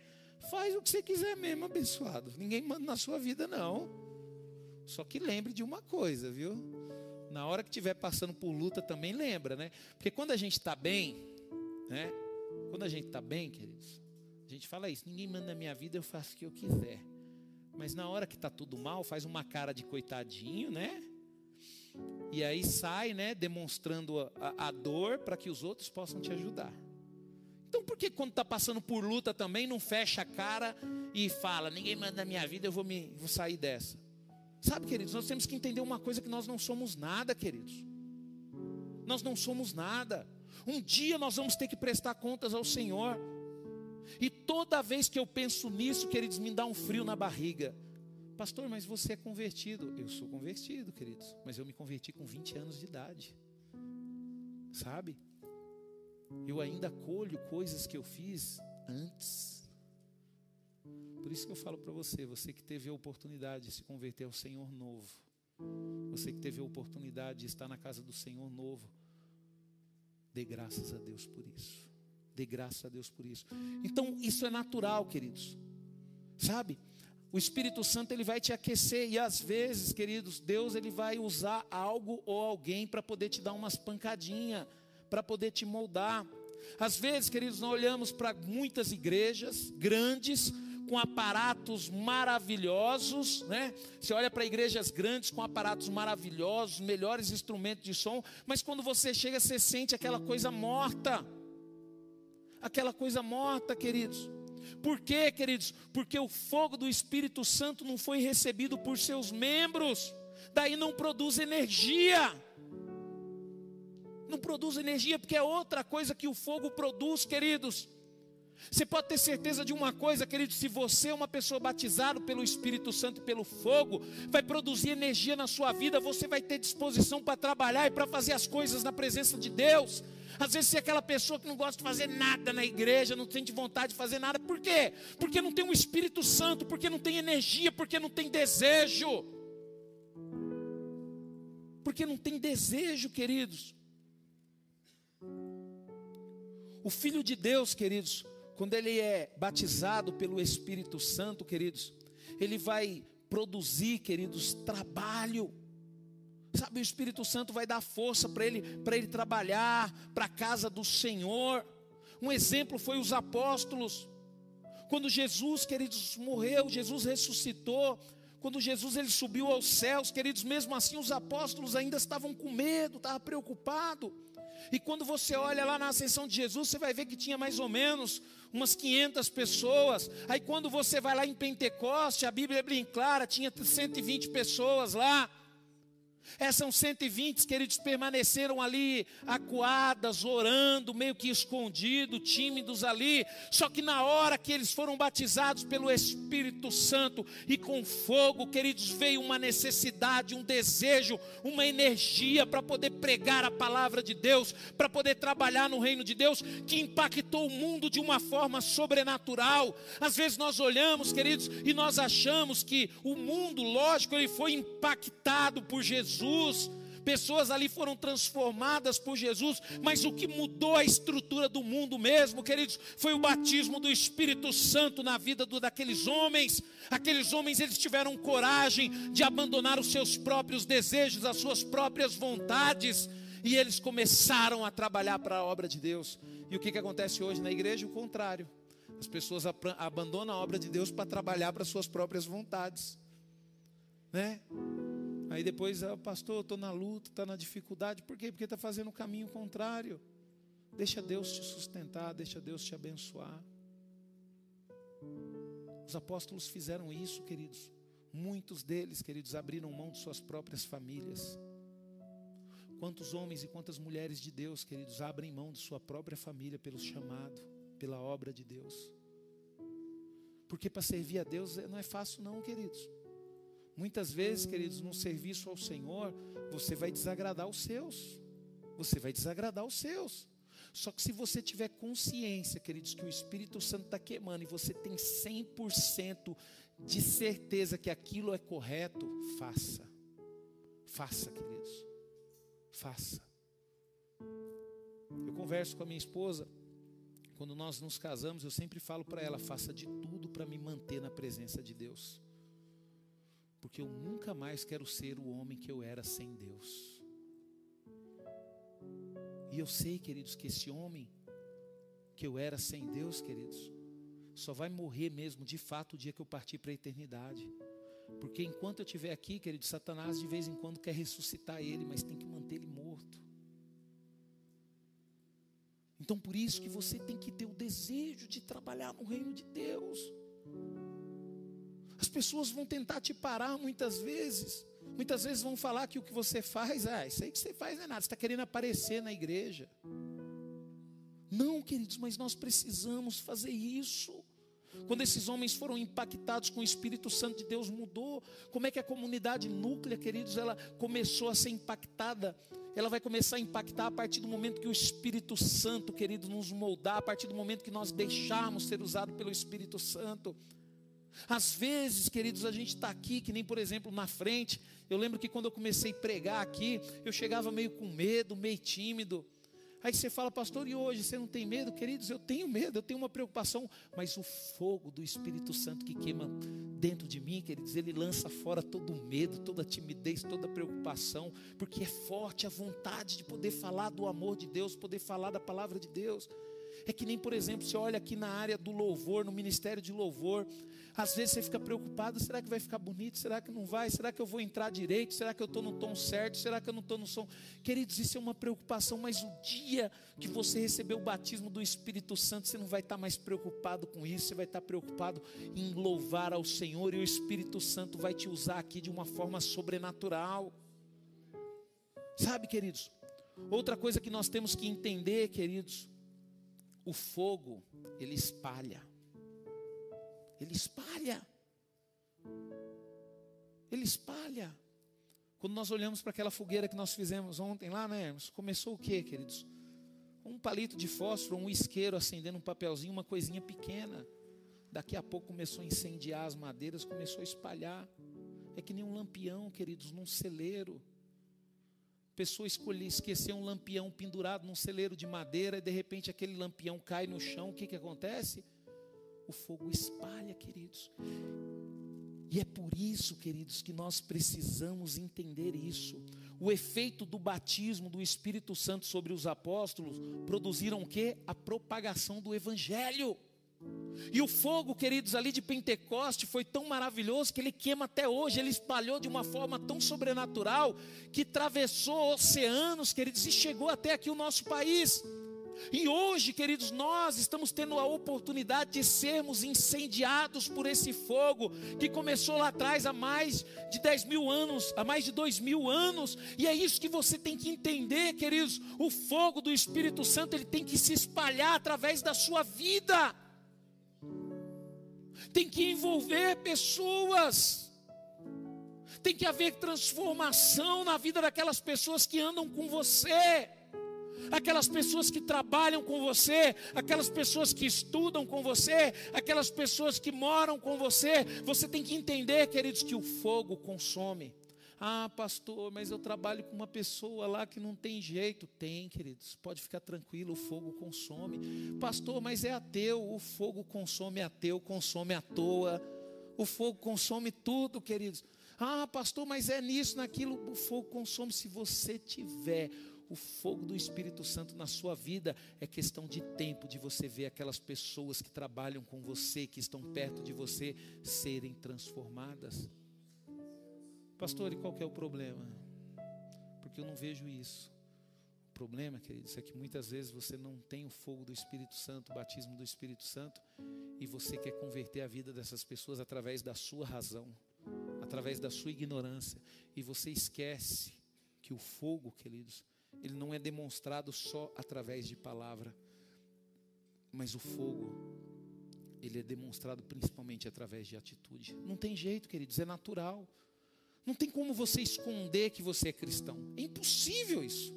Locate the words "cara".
19.43-19.73, 30.25-30.75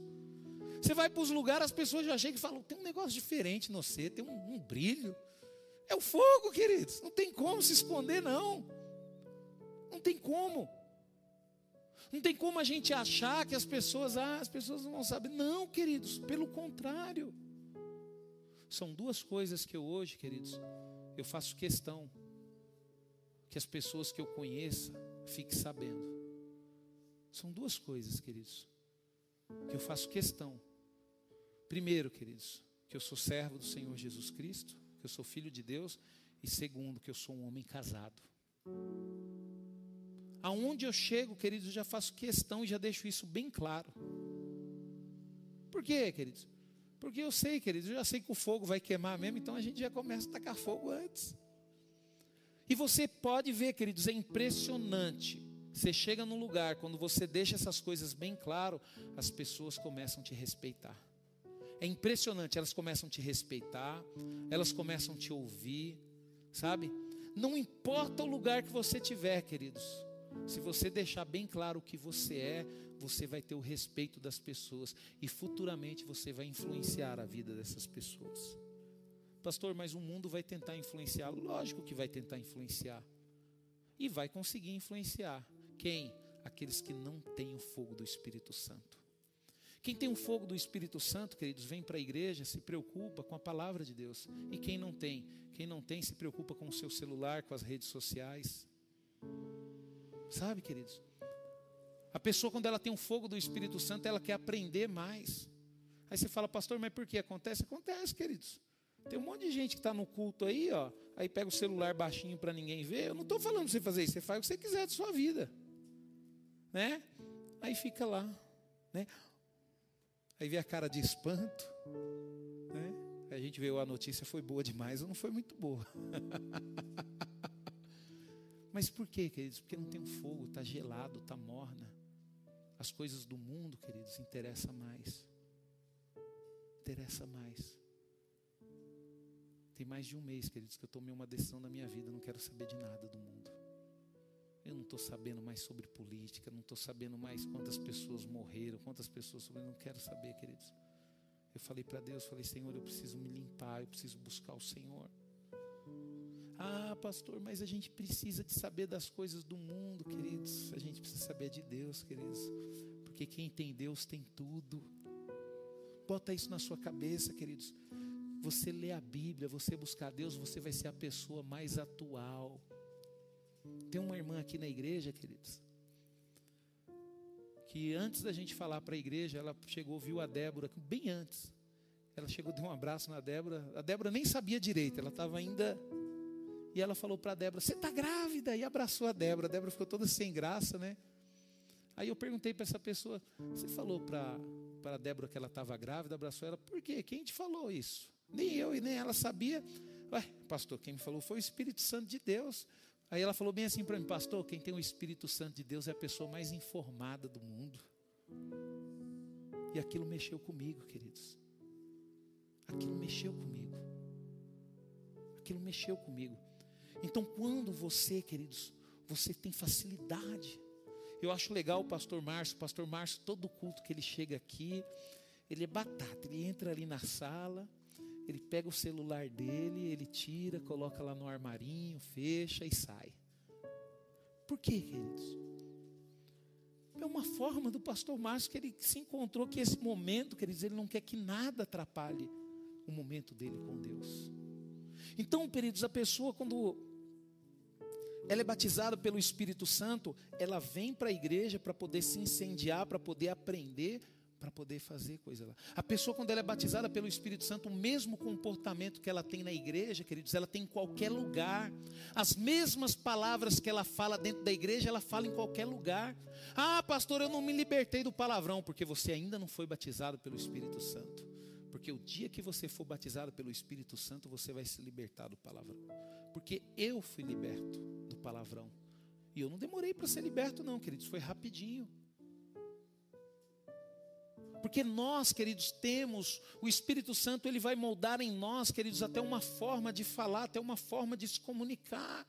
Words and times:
Você 0.82 0.94
vai 0.94 1.08
para 1.08 1.22
os 1.22 1.30
lugares, 1.30 1.66
as 1.66 1.72
pessoas 1.72 2.06
já 2.06 2.18
chegam 2.18 2.36
e 2.36 2.40
falam: 2.40 2.62
tem 2.62 2.78
um 2.78 2.82
negócio 2.82 3.10
diferente 3.10 3.70
no 3.70 3.82
você, 3.82 4.10
tem 4.10 4.24
um, 4.24 4.54
um 4.54 4.58
brilho. 4.58 5.14
É 5.88 5.94
o 5.94 6.00
fogo, 6.00 6.50
queridos. 6.50 7.00
Não 7.00 7.10
tem 7.10 7.32
como 7.32 7.62
se 7.62 7.72
esconder, 7.72 8.20
não. 8.20 8.66
Não 9.90 10.00
tem 10.00 10.18
como. 10.18 10.68
Não 12.12 12.20
tem 12.20 12.34
como 12.34 12.58
a 12.58 12.64
gente 12.64 12.92
achar 12.92 13.44
que 13.46 13.54
as 13.54 13.64
pessoas, 13.64 14.16
ah, 14.16 14.38
as 14.40 14.48
pessoas 14.48 14.84
não 14.84 14.92
vão 14.92 15.04
saber. 15.04 15.28
Não, 15.28 15.66
queridos, 15.66 16.18
pelo 16.18 16.46
contrário. 16.48 17.32
São 18.68 18.92
duas 18.92 19.22
coisas 19.22 19.64
que 19.64 19.76
eu 19.76 19.84
hoje, 19.84 20.16
queridos, 20.16 20.60
eu 21.16 21.24
faço 21.24 21.54
questão 21.54 22.10
que 23.48 23.56
as 23.56 23.66
pessoas 23.66 24.12
que 24.12 24.20
eu 24.20 24.26
conheça 24.26 24.92
fiquem 25.24 25.56
sabendo. 25.56 26.15
São 27.36 27.52
duas 27.52 27.78
coisas, 27.78 28.18
queridos, 28.18 28.66
que 29.68 29.76
eu 29.76 29.78
faço 29.78 30.08
questão. 30.08 30.58
Primeiro, 31.68 32.10
queridos, 32.10 32.62
que 32.88 32.96
eu 32.96 33.00
sou 33.00 33.18
servo 33.18 33.58
do 33.58 33.64
Senhor 33.64 33.94
Jesus 33.94 34.30
Cristo, 34.30 34.74
que 34.98 35.04
eu 35.04 35.10
sou 35.10 35.22
filho 35.22 35.50
de 35.50 35.62
Deus, 35.62 35.98
e 36.42 36.48
segundo, 36.48 36.98
que 36.98 37.10
eu 37.10 37.14
sou 37.14 37.36
um 37.36 37.46
homem 37.46 37.62
casado. 37.62 38.22
Aonde 40.42 40.86
eu 40.86 40.92
chego, 40.94 41.36
queridos, 41.36 41.66
eu 41.66 41.74
já 41.74 41.84
faço 41.84 42.14
questão 42.14 42.64
e 42.64 42.66
já 42.66 42.78
deixo 42.78 43.06
isso 43.06 43.26
bem 43.26 43.50
claro. 43.50 43.92
Por 45.70 45.82
quê, 45.82 46.10
queridos? 46.12 46.48
Porque 46.98 47.20
eu 47.20 47.30
sei, 47.30 47.60
queridos, 47.60 47.90
eu 47.90 47.96
já 47.96 48.04
sei 48.04 48.18
que 48.18 48.32
o 48.32 48.34
fogo 48.34 48.64
vai 48.64 48.80
queimar 48.80 49.18
mesmo, 49.18 49.36
então 49.36 49.54
a 49.54 49.60
gente 49.60 49.78
já 49.78 49.90
começa 49.90 50.26
a 50.30 50.32
tacar 50.32 50.56
fogo 50.56 50.90
antes. 50.90 51.36
E 52.66 52.74
você 52.74 53.06
pode 53.06 53.52
ver, 53.52 53.74
queridos, 53.74 54.08
é 54.08 54.12
impressionante 54.12 55.45
você 55.76 55.92
chega 55.92 56.24
num 56.24 56.40
lugar, 56.40 56.76
quando 56.76 56.96
você 56.96 57.26
deixa 57.26 57.54
essas 57.54 57.82
coisas 57.82 58.14
bem 58.14 58.34
claro, 58.34 58.80
as 59.14 59.30
pessoas 59.30 59.76
começam 59.76 60.22
a 60.22 60.24
te 60.24 60.34
respeitar. 60.34 60.98
É 61.78 61.86
impressionante, 61.86 62.56
elas 62.56 62.72
começam 62.72 63.08
a 63.08 63.10
te 63.10 63.20
respeitar, 63.20 64.02
elas 64.50 64.72
começam 64.72 65.14
a 65.14 65.18
te 65.18 65.34
ouvir, 65.34 65.98
sabe? 66.50 66.90
Não 67.36 67.58
importa 67.58 68.22
o 68.22 68.26
lugar 68.26 68.62
que 68.62 68.72
você 68.72 68.98
tiver, 68.98 69.42
queridos. 69.42 69.84
Se 70.46 70.60
você 70.60 70.88
deixar 70.88 71.26
bem 71.26 71.46
claro 71.46 71.80
o 71.80 71.82
que 71.82 71.98
você 71.98 72.36
é, 72.36 72.66
você 72.98 73.26
vai 73.26 73.42
ter 73.42 73.54
o 73.54 73.60
respeito 73.60 74.18
das 74.18 74.38
pessoas 74.38 74.96
e 75.20 75.28
futuramente 75.28 76.04
você 76.04 76.32
vai 76.32 76.46
influenciar 76.46 77.20
a 77.20 77.26
vida 77.26 77.54
dessas 77.54 77.86
pessoas. 77.86 78.58
Pastor, 79.42 79.74
mas 79.74 79.92
o 79.92 80.00
mundo 80.00 80.26
vai 80.26 80.42
tentar 80.42 80.74
influenciá-lo? 80.74 81.38
Lógico 81.38 81.82
que 81.82 81.94
vai 81.94 82.08
tentar 82.08 82.38
influenciar. 82.38 83.04
E 83.98 84.08
vai 84.08 84.26
conseguir 84.26 84.70
influenciar. 84.70 85.46
Quem? 85.78 86.12
Aqueles 86.44 86.80
que 86.80 86.92
não 86.92 87.20
têm 87.36 87.54
o 87.54 87.58
fogo 87.58 87.94
do 87.94 88.04
Espírito 88.04 88.52
Santo. 88.52 88.96
Quem 89.86 89.94
tem 89.94 90.08
o 90.08 90.16
fogo 90.16 90.46
do 90.46 90.56
Espírito 90.56 90.98
Santo, 90.98 91.36
queridos, 91.36 91.64
vem 91.64 91.80
para 91.80 91.96
a 91.96 92.00
igreja, 92.00 92.44
se 92.44 92.60
preocupa 92.60 93.22
com 93.22 93.36
a 93.36 93.38
palavra 93.38 93.84
de 93.84 93.94
Deus. 93.94 94.28
E 94.50 94.58
quem 94.58 94.76
não 94.76 94.92
tem? 94.92 95.24
Quem 95.54 95.64
não 95.64 95.80
tem 95.80 96.02
se 96.02 96.12
preocupa 96.12 96.56
com 96.56 96.66
o 96.66 96.72
seu 96.72 96.90
celular, 96.90 97.44
com 97.44 97.54
as 97.54 97.62
redes 97.62 97.86
sociais. 97.86 98.66
Sabe, 100.28 100.60
queridos? 100.60 101.00
A 102.12 102.18
pessoa, 102.18 102.50
quando 102.50 102.66
ela 102.66 102.80
tem 102.80 102.92
o 102.92 102.96
fogo 102.96 103.28
do 103.28 103.36
Espírito 103.36 103.78
Santo, 103.78 104.08
ela 104.08 104.18
quer 104.18 104.32
aprender 104.32 104.88
mais. 104.88 105.48
Aí 106.10 106.18
você 106.18 106.28
fala, 106.28 106.48
pastor, 106.48 106.80
mas 106.80 106.92
por 106.92 107.06
que 107.06 107.18
acontece? 107.18 107.62
Acontece, 107.62 108.12
queridos. 108.12 108.60
Tem 109.08 109.16
um 109.16 109.22
monte 109.22 109.42
de 109.42 109.52
gente 109.52 109.76
que 109.76 109.80
está 109.80 109.94
no 109.94 110.04
culto 110.04 110.46
aí, 110.46 110.72
ó. 110.72 110.90
Aí 111.14 111.28
pega 111.28 111.46
o 111.46 111.52
celular 111.52 111.94
baixinho 111.94 112.36
para 112.36 112.52
ninguém 112.52 112.82
ver. 112.82 113.10
Eu 113.10 113.14
não 113.14 113.22
estou 113.22 113.38
falando 113.38 113.62
para 113.62 113.70
você 113.70 113.80
fazer 113.80 114.02
isso, 114.02 114.14
você 114.14 114.20
faz 114.20 114.38
o 114.38 114.40
que 114.40 114.46
você 114.48 114.58
quiser 114.58 114.84
da 114.84 114.92
sua 114.92 115.12
vida 115.12 115.48
né? 116.76 117.02
Aí 117.62 117.74
fica 117.74 118.04
lá, 118.04 118.22
né? 118.92 119.06
Aí 120.38 120.46
vê 120.46 120.58
a 120.58 120.62
cara 120.62 120.88
de 120.88 121.00
espanto, 121.00 121.64
né? 122.74 122.92
A 123.34 123.40
gente 123.40 123.58
vê 123.58 123.70
a 123.70 123.86
notícia 123.86 124.26
foi 124.26 124.42
boa 124.42 124.62
demais 124.62 125.00
ou 125.00 125.08
não 125.08 125.14
foi 125.14 125.30
muito 125.30 125.56
boa. 125.56 125.86
Mas 128.74 128.90
por 128.90 129.08
quê, 129.08 129.30
queridos? 129.30 129.58
Porque 129.58 129.74
não 129.74 129.86
tem 129.86 130.04
fogo, 130.04 130.44
está 130.44 130.62
gelado, 130.62 131.20
está 131.20 131.34
morna. 131.34 131.90
As 132.78 132.92
coisas 132.92 133.24
do 133.24 133.38
mundo, 133.38 133.78
queridos, 133.78 134.18
interessa 134.18 134.70
mais. 134.70 135.26
Interessa 136.82 137.26
mais. 137.26 137.78
Tem 139.74 139.86
mais 139.86 140.04
de 140.04 140.14
um 140.14 140.20
mês, 140.20 140.50
queridos, 140.50 140.76
que 140.76 140.84
eu 140.84 140.90
tomei 140.90 141.14
uma 141.14 141.26
decisão 141.26 141.58
na 141.58 141.70
minha 141.70 141.88
vida. 141.88 142.12
Não 142.12 142.20
quero 142.20 142.38
saber 142.38 142.66
de 142.66 142.76
nada 142.76 143.08
do 143.08 143.16
mundo. 143.16 143.50
Eu 144.66 144.74
não 144.74 144.82
estou 144.82 144.98
sabendo 144.98 145.40
mais 145.40 145.60
sobre 145.60 145.86
política, 145.86 146.50
não 146.50 146.60
estou 146.60 146.76
sabendo 146.76 147.16
mais 147.16 147.44
quantas 147.44 147.78
pessoas 147.78 148.24
morreram, 148.24 148.78
quantas 148.78 149.08
pessoas. 149.08 149.48
Eu 149.54 149.62
não 149.62 149.74
quero 149.74 149.98
saber, 149.98 150.34
queridos. 150.34 150.74
Eu 151.54 151.60
falei 151.60 151.84
para 151.84 152.00
Deus, 152.00 152.26
falei, 152.26 152.44
Senhor, 152.44 152.74
eu 152.74 152.82
preciso 152.82 153.16
me 153.18 153.28
limpar, 153.28 153.80
eu 153.80 153.86
preciso 153.86 154.18
buscar 154.18 154.54
o 154.54 154.60
Senhor. 154.60 155.08
Ah, 156.58 156.96
pastor, 157.00 157.38
mas 157.40 157.60
a 157.62 157.66
gente 157.66 157.90
precisa 157.90 158.42
de 158.42 158.52
saber 158.52 158.86
das 158.86 159.08
coisas 159.08 159.44
do 159.44 159.56
mundo, 159.56 160.04
queridos. 160.04 160.72
A 160.72 160.78
gente 160.78 161.00
precisa 161.00 161.24
saber 161.24 161.48
de 161.50 161.62
Deus, 161.62 162.02
queridos. 162.02 162.40
Porque 163.04 163.26
quem 163.26 163.48
tem 163.48 163.74
Deus 163.74 164.04
tem 164.04 164.26
tudo. 164.34 164.82
Bota 166.06 166.32
isso 166.32 166.50
na 166.50 166.58
sua 166.58 166.76
cabeça, 166.76 167.32
queridos. 167.32 167.74
Você 168.42 168.70
lê 168.70 168.92
a 168.92 169.00
Bíblia, 169.00 169.48
você 169.48 169.76
buscar 169.76 170.10
Deus, 170.10 170.36
você 170.36 170.60
vai 170.60 170.72
ser 170.72 170.88
a 170.88 170.92
pessoa 170.92 171.42
mais 171.42 171.78
atual. 171.78 172.60
Tem 173.90 174.00
uma 174.00 174.16
irmã 174.16 174.40
aqui 174.40 174.58
na 174.58 174.66
igreja, 174.66 175.12
queridos, 175.12 175.60
que 177.68 177.94
antes 177.94 178.22
da 178.22 178.32
gente 178.32 178.54
falar 178.54 178.80
para 178.80 178.94
a 178.94 178.98
igreja, 178.98 179.38
ela 179.38 179.54
chegou, 179.66 179.98
viu 179.98 180.20
a 180.20 180.26
Débora, 180.26 180.70
bem 180.76 181.10
antes. 181.10 181.52
Ela 182.16 182.26
chegou, 182.26 182.52
deu 182.52 182.64
um 182.64 182.70
abraço 182.70 183.10
na 183.10 183.20
Débora. 183.20 183.70
A 183.74 183.82
Débora 183.82 184.10
nem 184.10 184.24
sabia 184.24 184.58
direito, 184.58 184.98
ela 184.98 185.10
estava 185.10 185.36
ainda. 185.36 185.78
E 186.74 186.80
ela 186.80 186.94
falou 186.94 187.18
para 187.18 187.32
a 187.32 187.34
Débora: 187.34 187.60
Você 187.60 187.74
está 187.74 187.90
grávida? 187.90 188.56
E 188.56 188.64
abraçou 188.64 189.06
a 189.06 189.12
Débora. 189.12 189.46
A 189.46 189.50
Débora 189.50 189.70
ficou 189.70 189.86
toda 189.86 190.06
sem 190.06 190.32
graça, 190.32 190.78
né? 190.78 190.96
Aí 191.94 192.08
eu 192.08 192.16
perguntei 192.16 192.54
para 192.54 192.64
essa 192.64 192.78
pessoa: 192.78 193.20
Você 193.50 193.68
falou 193.68 194.00
para 194.00 194.38
a 194.84 194.96
Débora 194.96 195.28
que 195.28 195.36
ela 195.36 195.46
estava 195.46 195.76
grávida? 195.76 196.14
Abraçou 196.14 196.48
ela. 196.48 196.56
Por 196.56 196.80
quê? 196.80 197.02
Quem 197.02 197.22
te 197.22 197.32
falou 197.32 197.70
isso? 197.70 198.10
Nem 198.28 198.54
eu 198.54 198.74
e 198.74 198.80
nem 198.80 198.94
ela 198.94 199.12
sabia. 199.12 199.62
Ué, 200.12 200.22
pastor, 200.48 200.78
quem 200.78 200.94
me 200.94 201.00
falou 201.00 201.20
foi 201.20 201.36
o 201.36 201.38
Espírito 201.38 201.80
Santo 201.80 202.06
de 202.06 202.18
Deus. 202.18 202.66
Aí 203.10 203.22
ela 203.22 203.32
falou 203.32 203.52
bem 203.52 203.64
assim 203.64 203.84
para 203.84 203.98
mim, 203.98 204.04
pastor, 204.04 204.44
quem 204.44 204.60
tem 204.60 204.74
o 204.74 204.78
Espírito 204.78 205.28
Santo 205.28 205.54
de 205.56 205.64
Deus 205.64 205.86
é 205.86 205.92
a 205.92 205.94
pessoa 205.94 206.28
mais 206.28 206.50
informada 206.50 207.28
do 207.28 207.40
mundo. 207.40 207.78
E 209.74 209.78
aquilo 209.78 210.04
mexeu 210.04 210.38
comigo, 210.38 210.84
queridos. 210.84 211.38
Aquilo 212.66 212.96
mexeu 212.96 213.32
comigo. 213.32 213.76
Aquilo 215.38 215.60
mexeu 215.60 215.96
comigo. 215.96 216.36
Então, 217.02 217.24
quando 217.24 217.72
você, 217.72 218.22
queridos, 218.22 218.72
você 219.06 219.32
tem 219.32 219.52
facilidade. 219.52 220.60
Eu 221.22 221.30
acho 221.30 221.52
legal 221.52 221.80
o 221.80 221.84
pastor 221.84 222.20
Márcio. 222.20 222.56
O 222.56 222.58
pastor 222.58 222.86
Márcio, 222.86 223.20
todo 223.24 223.48
culto 223.48 223.82
que 223.82 223.92
ele 223.92 224.02
chega 224.02 224.36
aqui, 224.36 224.82
ele 225.48 225.62
é 225.62 225.66
batata. 225.66 226.26
Ele 226.26 226.44
entra 226.44 226.72
ali 226.72 226.86
na 226.86 226.98
sala, 226.98 227.68
ele 228.26 228.38
pega 228.38 228.68
o 228.68 228.72
celular 228.72 229.28
dele, 229.28 229.86
ele 229.86 230.06
tira, 230.06 230.60
coloca 230.60 231.02
lá 231.02 231.14
no 231.14 231.28
armarinho, 231.28 231.98
fecha 231.98 232.64
e 232.64 232.74
sai. 232.74 233.12
Por 234.46 234.58
quê, 234.58 234.80
queridos? 234.80 235.36
É 237.00 237.04
uma 237.04 237.22
forma 237.22 237.70
do 237.70 237.78
pastor 237.78 238.18
Márcio 238.18 238.50
que 238.50 238.58
ele 238.58 238.74
se 238.78 238.98
encontrou 238.98 239.46
que 239.46 239.60
esse 239.60 239.78
momento, 239.78 240.34
queridos, 240.34 240.62
ele 240.62 240.74
não 240.74 240.86
quer 240.86 241.00
que 241.00 241.16
nada 241.16 241.62
atrapalhe 241.62 242.28
o 242.86 242.92
momento 242.92 243.34
dele 243.34 243.58
com 243.58 243.76
Deus. 243.76 244.30
Então, 245.18 245.48
queridos, 245.48 245.84
a 245.84 245.88
pessoa 245.88 246.32
quando 246.32 246.76
ela 248.28 248.40
é 248.40 248.44
batizada 248.44 248.96
pelo 248.96 249.18
Espírito 249.18 249.66
Santo, 249.66 250.16
ela 250.38 250.58
vem 250.58 250.92
para 250.92 251.08
a 251.08 251.12
igreja 251.12 251.58
para 251.58 251.74
poder 251.74 252.02
se 252.02 252.18
incendiar, 252.18 252.86
para 252.86 252.98
poder 252.98 253.28
aprender, 253.28 254.00
para 254.38 254.50
poder 254.50 254.78
fazer 254.78 255.18
coisa 255.18 255.46
lá. 255.46 255.54
A 255.74 255.82
pessoa, 255.82 256.14
quando 256.14 256.30
ela 256.30 256.40
é 256.40 256.42
batizada 256.42 256.88
pelo 256.88 257.06
Espírito 257.06 257.44
Santo, 257.44 257.68
o 257.68 257.74
mesmo 257.74 258.16
comportamento 258.16 259.00
que 259.00 259.10
ela 259.10 259.22
tem 259.22 259.42
na 259.42 259.52
igreja, 259.52 260.04
queridos, 260.04 260.34
ela 260.34 260.46
tem 260.46 260.62
em 260.62 260.66
qualquer 260.66 261.10
lugar. 261.10 261.72
As 262.14 262.34
mesmas 262.36 262.94
palavras 262.94 263.58
que 263.58 263.68
ela 263.68 263.84
fala 263.84 264.16
dentro 264.18 264.44
da 264.44 264.52
igreja, 264.52 264.88
ela 264.88 265.00
fala 265.00 265.26
em 265.26 265.34
qualquer 265.34 265.64
lugar. 265.64 266.16
Ah, 266.54 266.82
pastor, 266.82 267.20
eu 267.20 267.28
não 267.28 267.40
me 267.40 267.52
libertei 267.52 268.02
do 268.02 268.12
palavrão, 268.12 268.62
porque 268.62 268.84
você 268.84 269.12
ainda 269.12 269.38
não 269.38 269.48
foi 269.48 269.66
batizado 269.66 270.18
pelo 270.18 270.36
Espírito 270.36 270.80
Santo. 270.80 271.24
Porque 271.70 271.92
o 271.92 271.98
dia 271.98 272.28
que 272.28 272.40
você 272.40 272.68
for 272.68 272.84
batizado 272.84 273.32
pelo 273.32 273.50
Espírito 273.50 273.96
Santo, 273.96 274.28
você 274.28 274.52
vai 274.52 274.64
se 274.64 274.80
libertar 274.80 275.28
do 275.28 275.36
palavrão. 275.36 275.76
Porque 276.32 276.62
eu 276.76 277.02
fui 277.02 277.22
liberto 277.22 277.78
do 278.08 278.16
palavrão. 278.16 278.70
E 279.34 279.40
eu 279.40 279.50
não 279.50 279.58
demorei 279.58 279.92
para 279.92 280.06
ser 280.06 280.22
liberto, 280.22 280.64
não, 280.64 280.80
queridos, 280.80 281.06
foi 281.06 281.18
rapidinho. 281.18 281.86
Porque 284.66 284.82
nós, 284.82 285.32
queridos, 285.32 285.70
temos 285.70 286.42
o 286.60 286.66
Espírito 286.66 287.14
Santo, 287.14 287.46
ele 287.46 287.60
vai 287.60 287.76
moldar 287.76 288.20
em 288.20 288.32
nós, 288.32 288.72
queridos, 288.72 289.00
até 289.00 289.20
uma 289.20 289.40
forma 289.40 289.92
de 289.92 290.02
falar, 290.02 290.42
até 290.42 290.58
uma 290.58 290.76
forma 290.76 291.16
de 291.16 291.28
se 291.28 291.38
comunicar. 291.38 292.26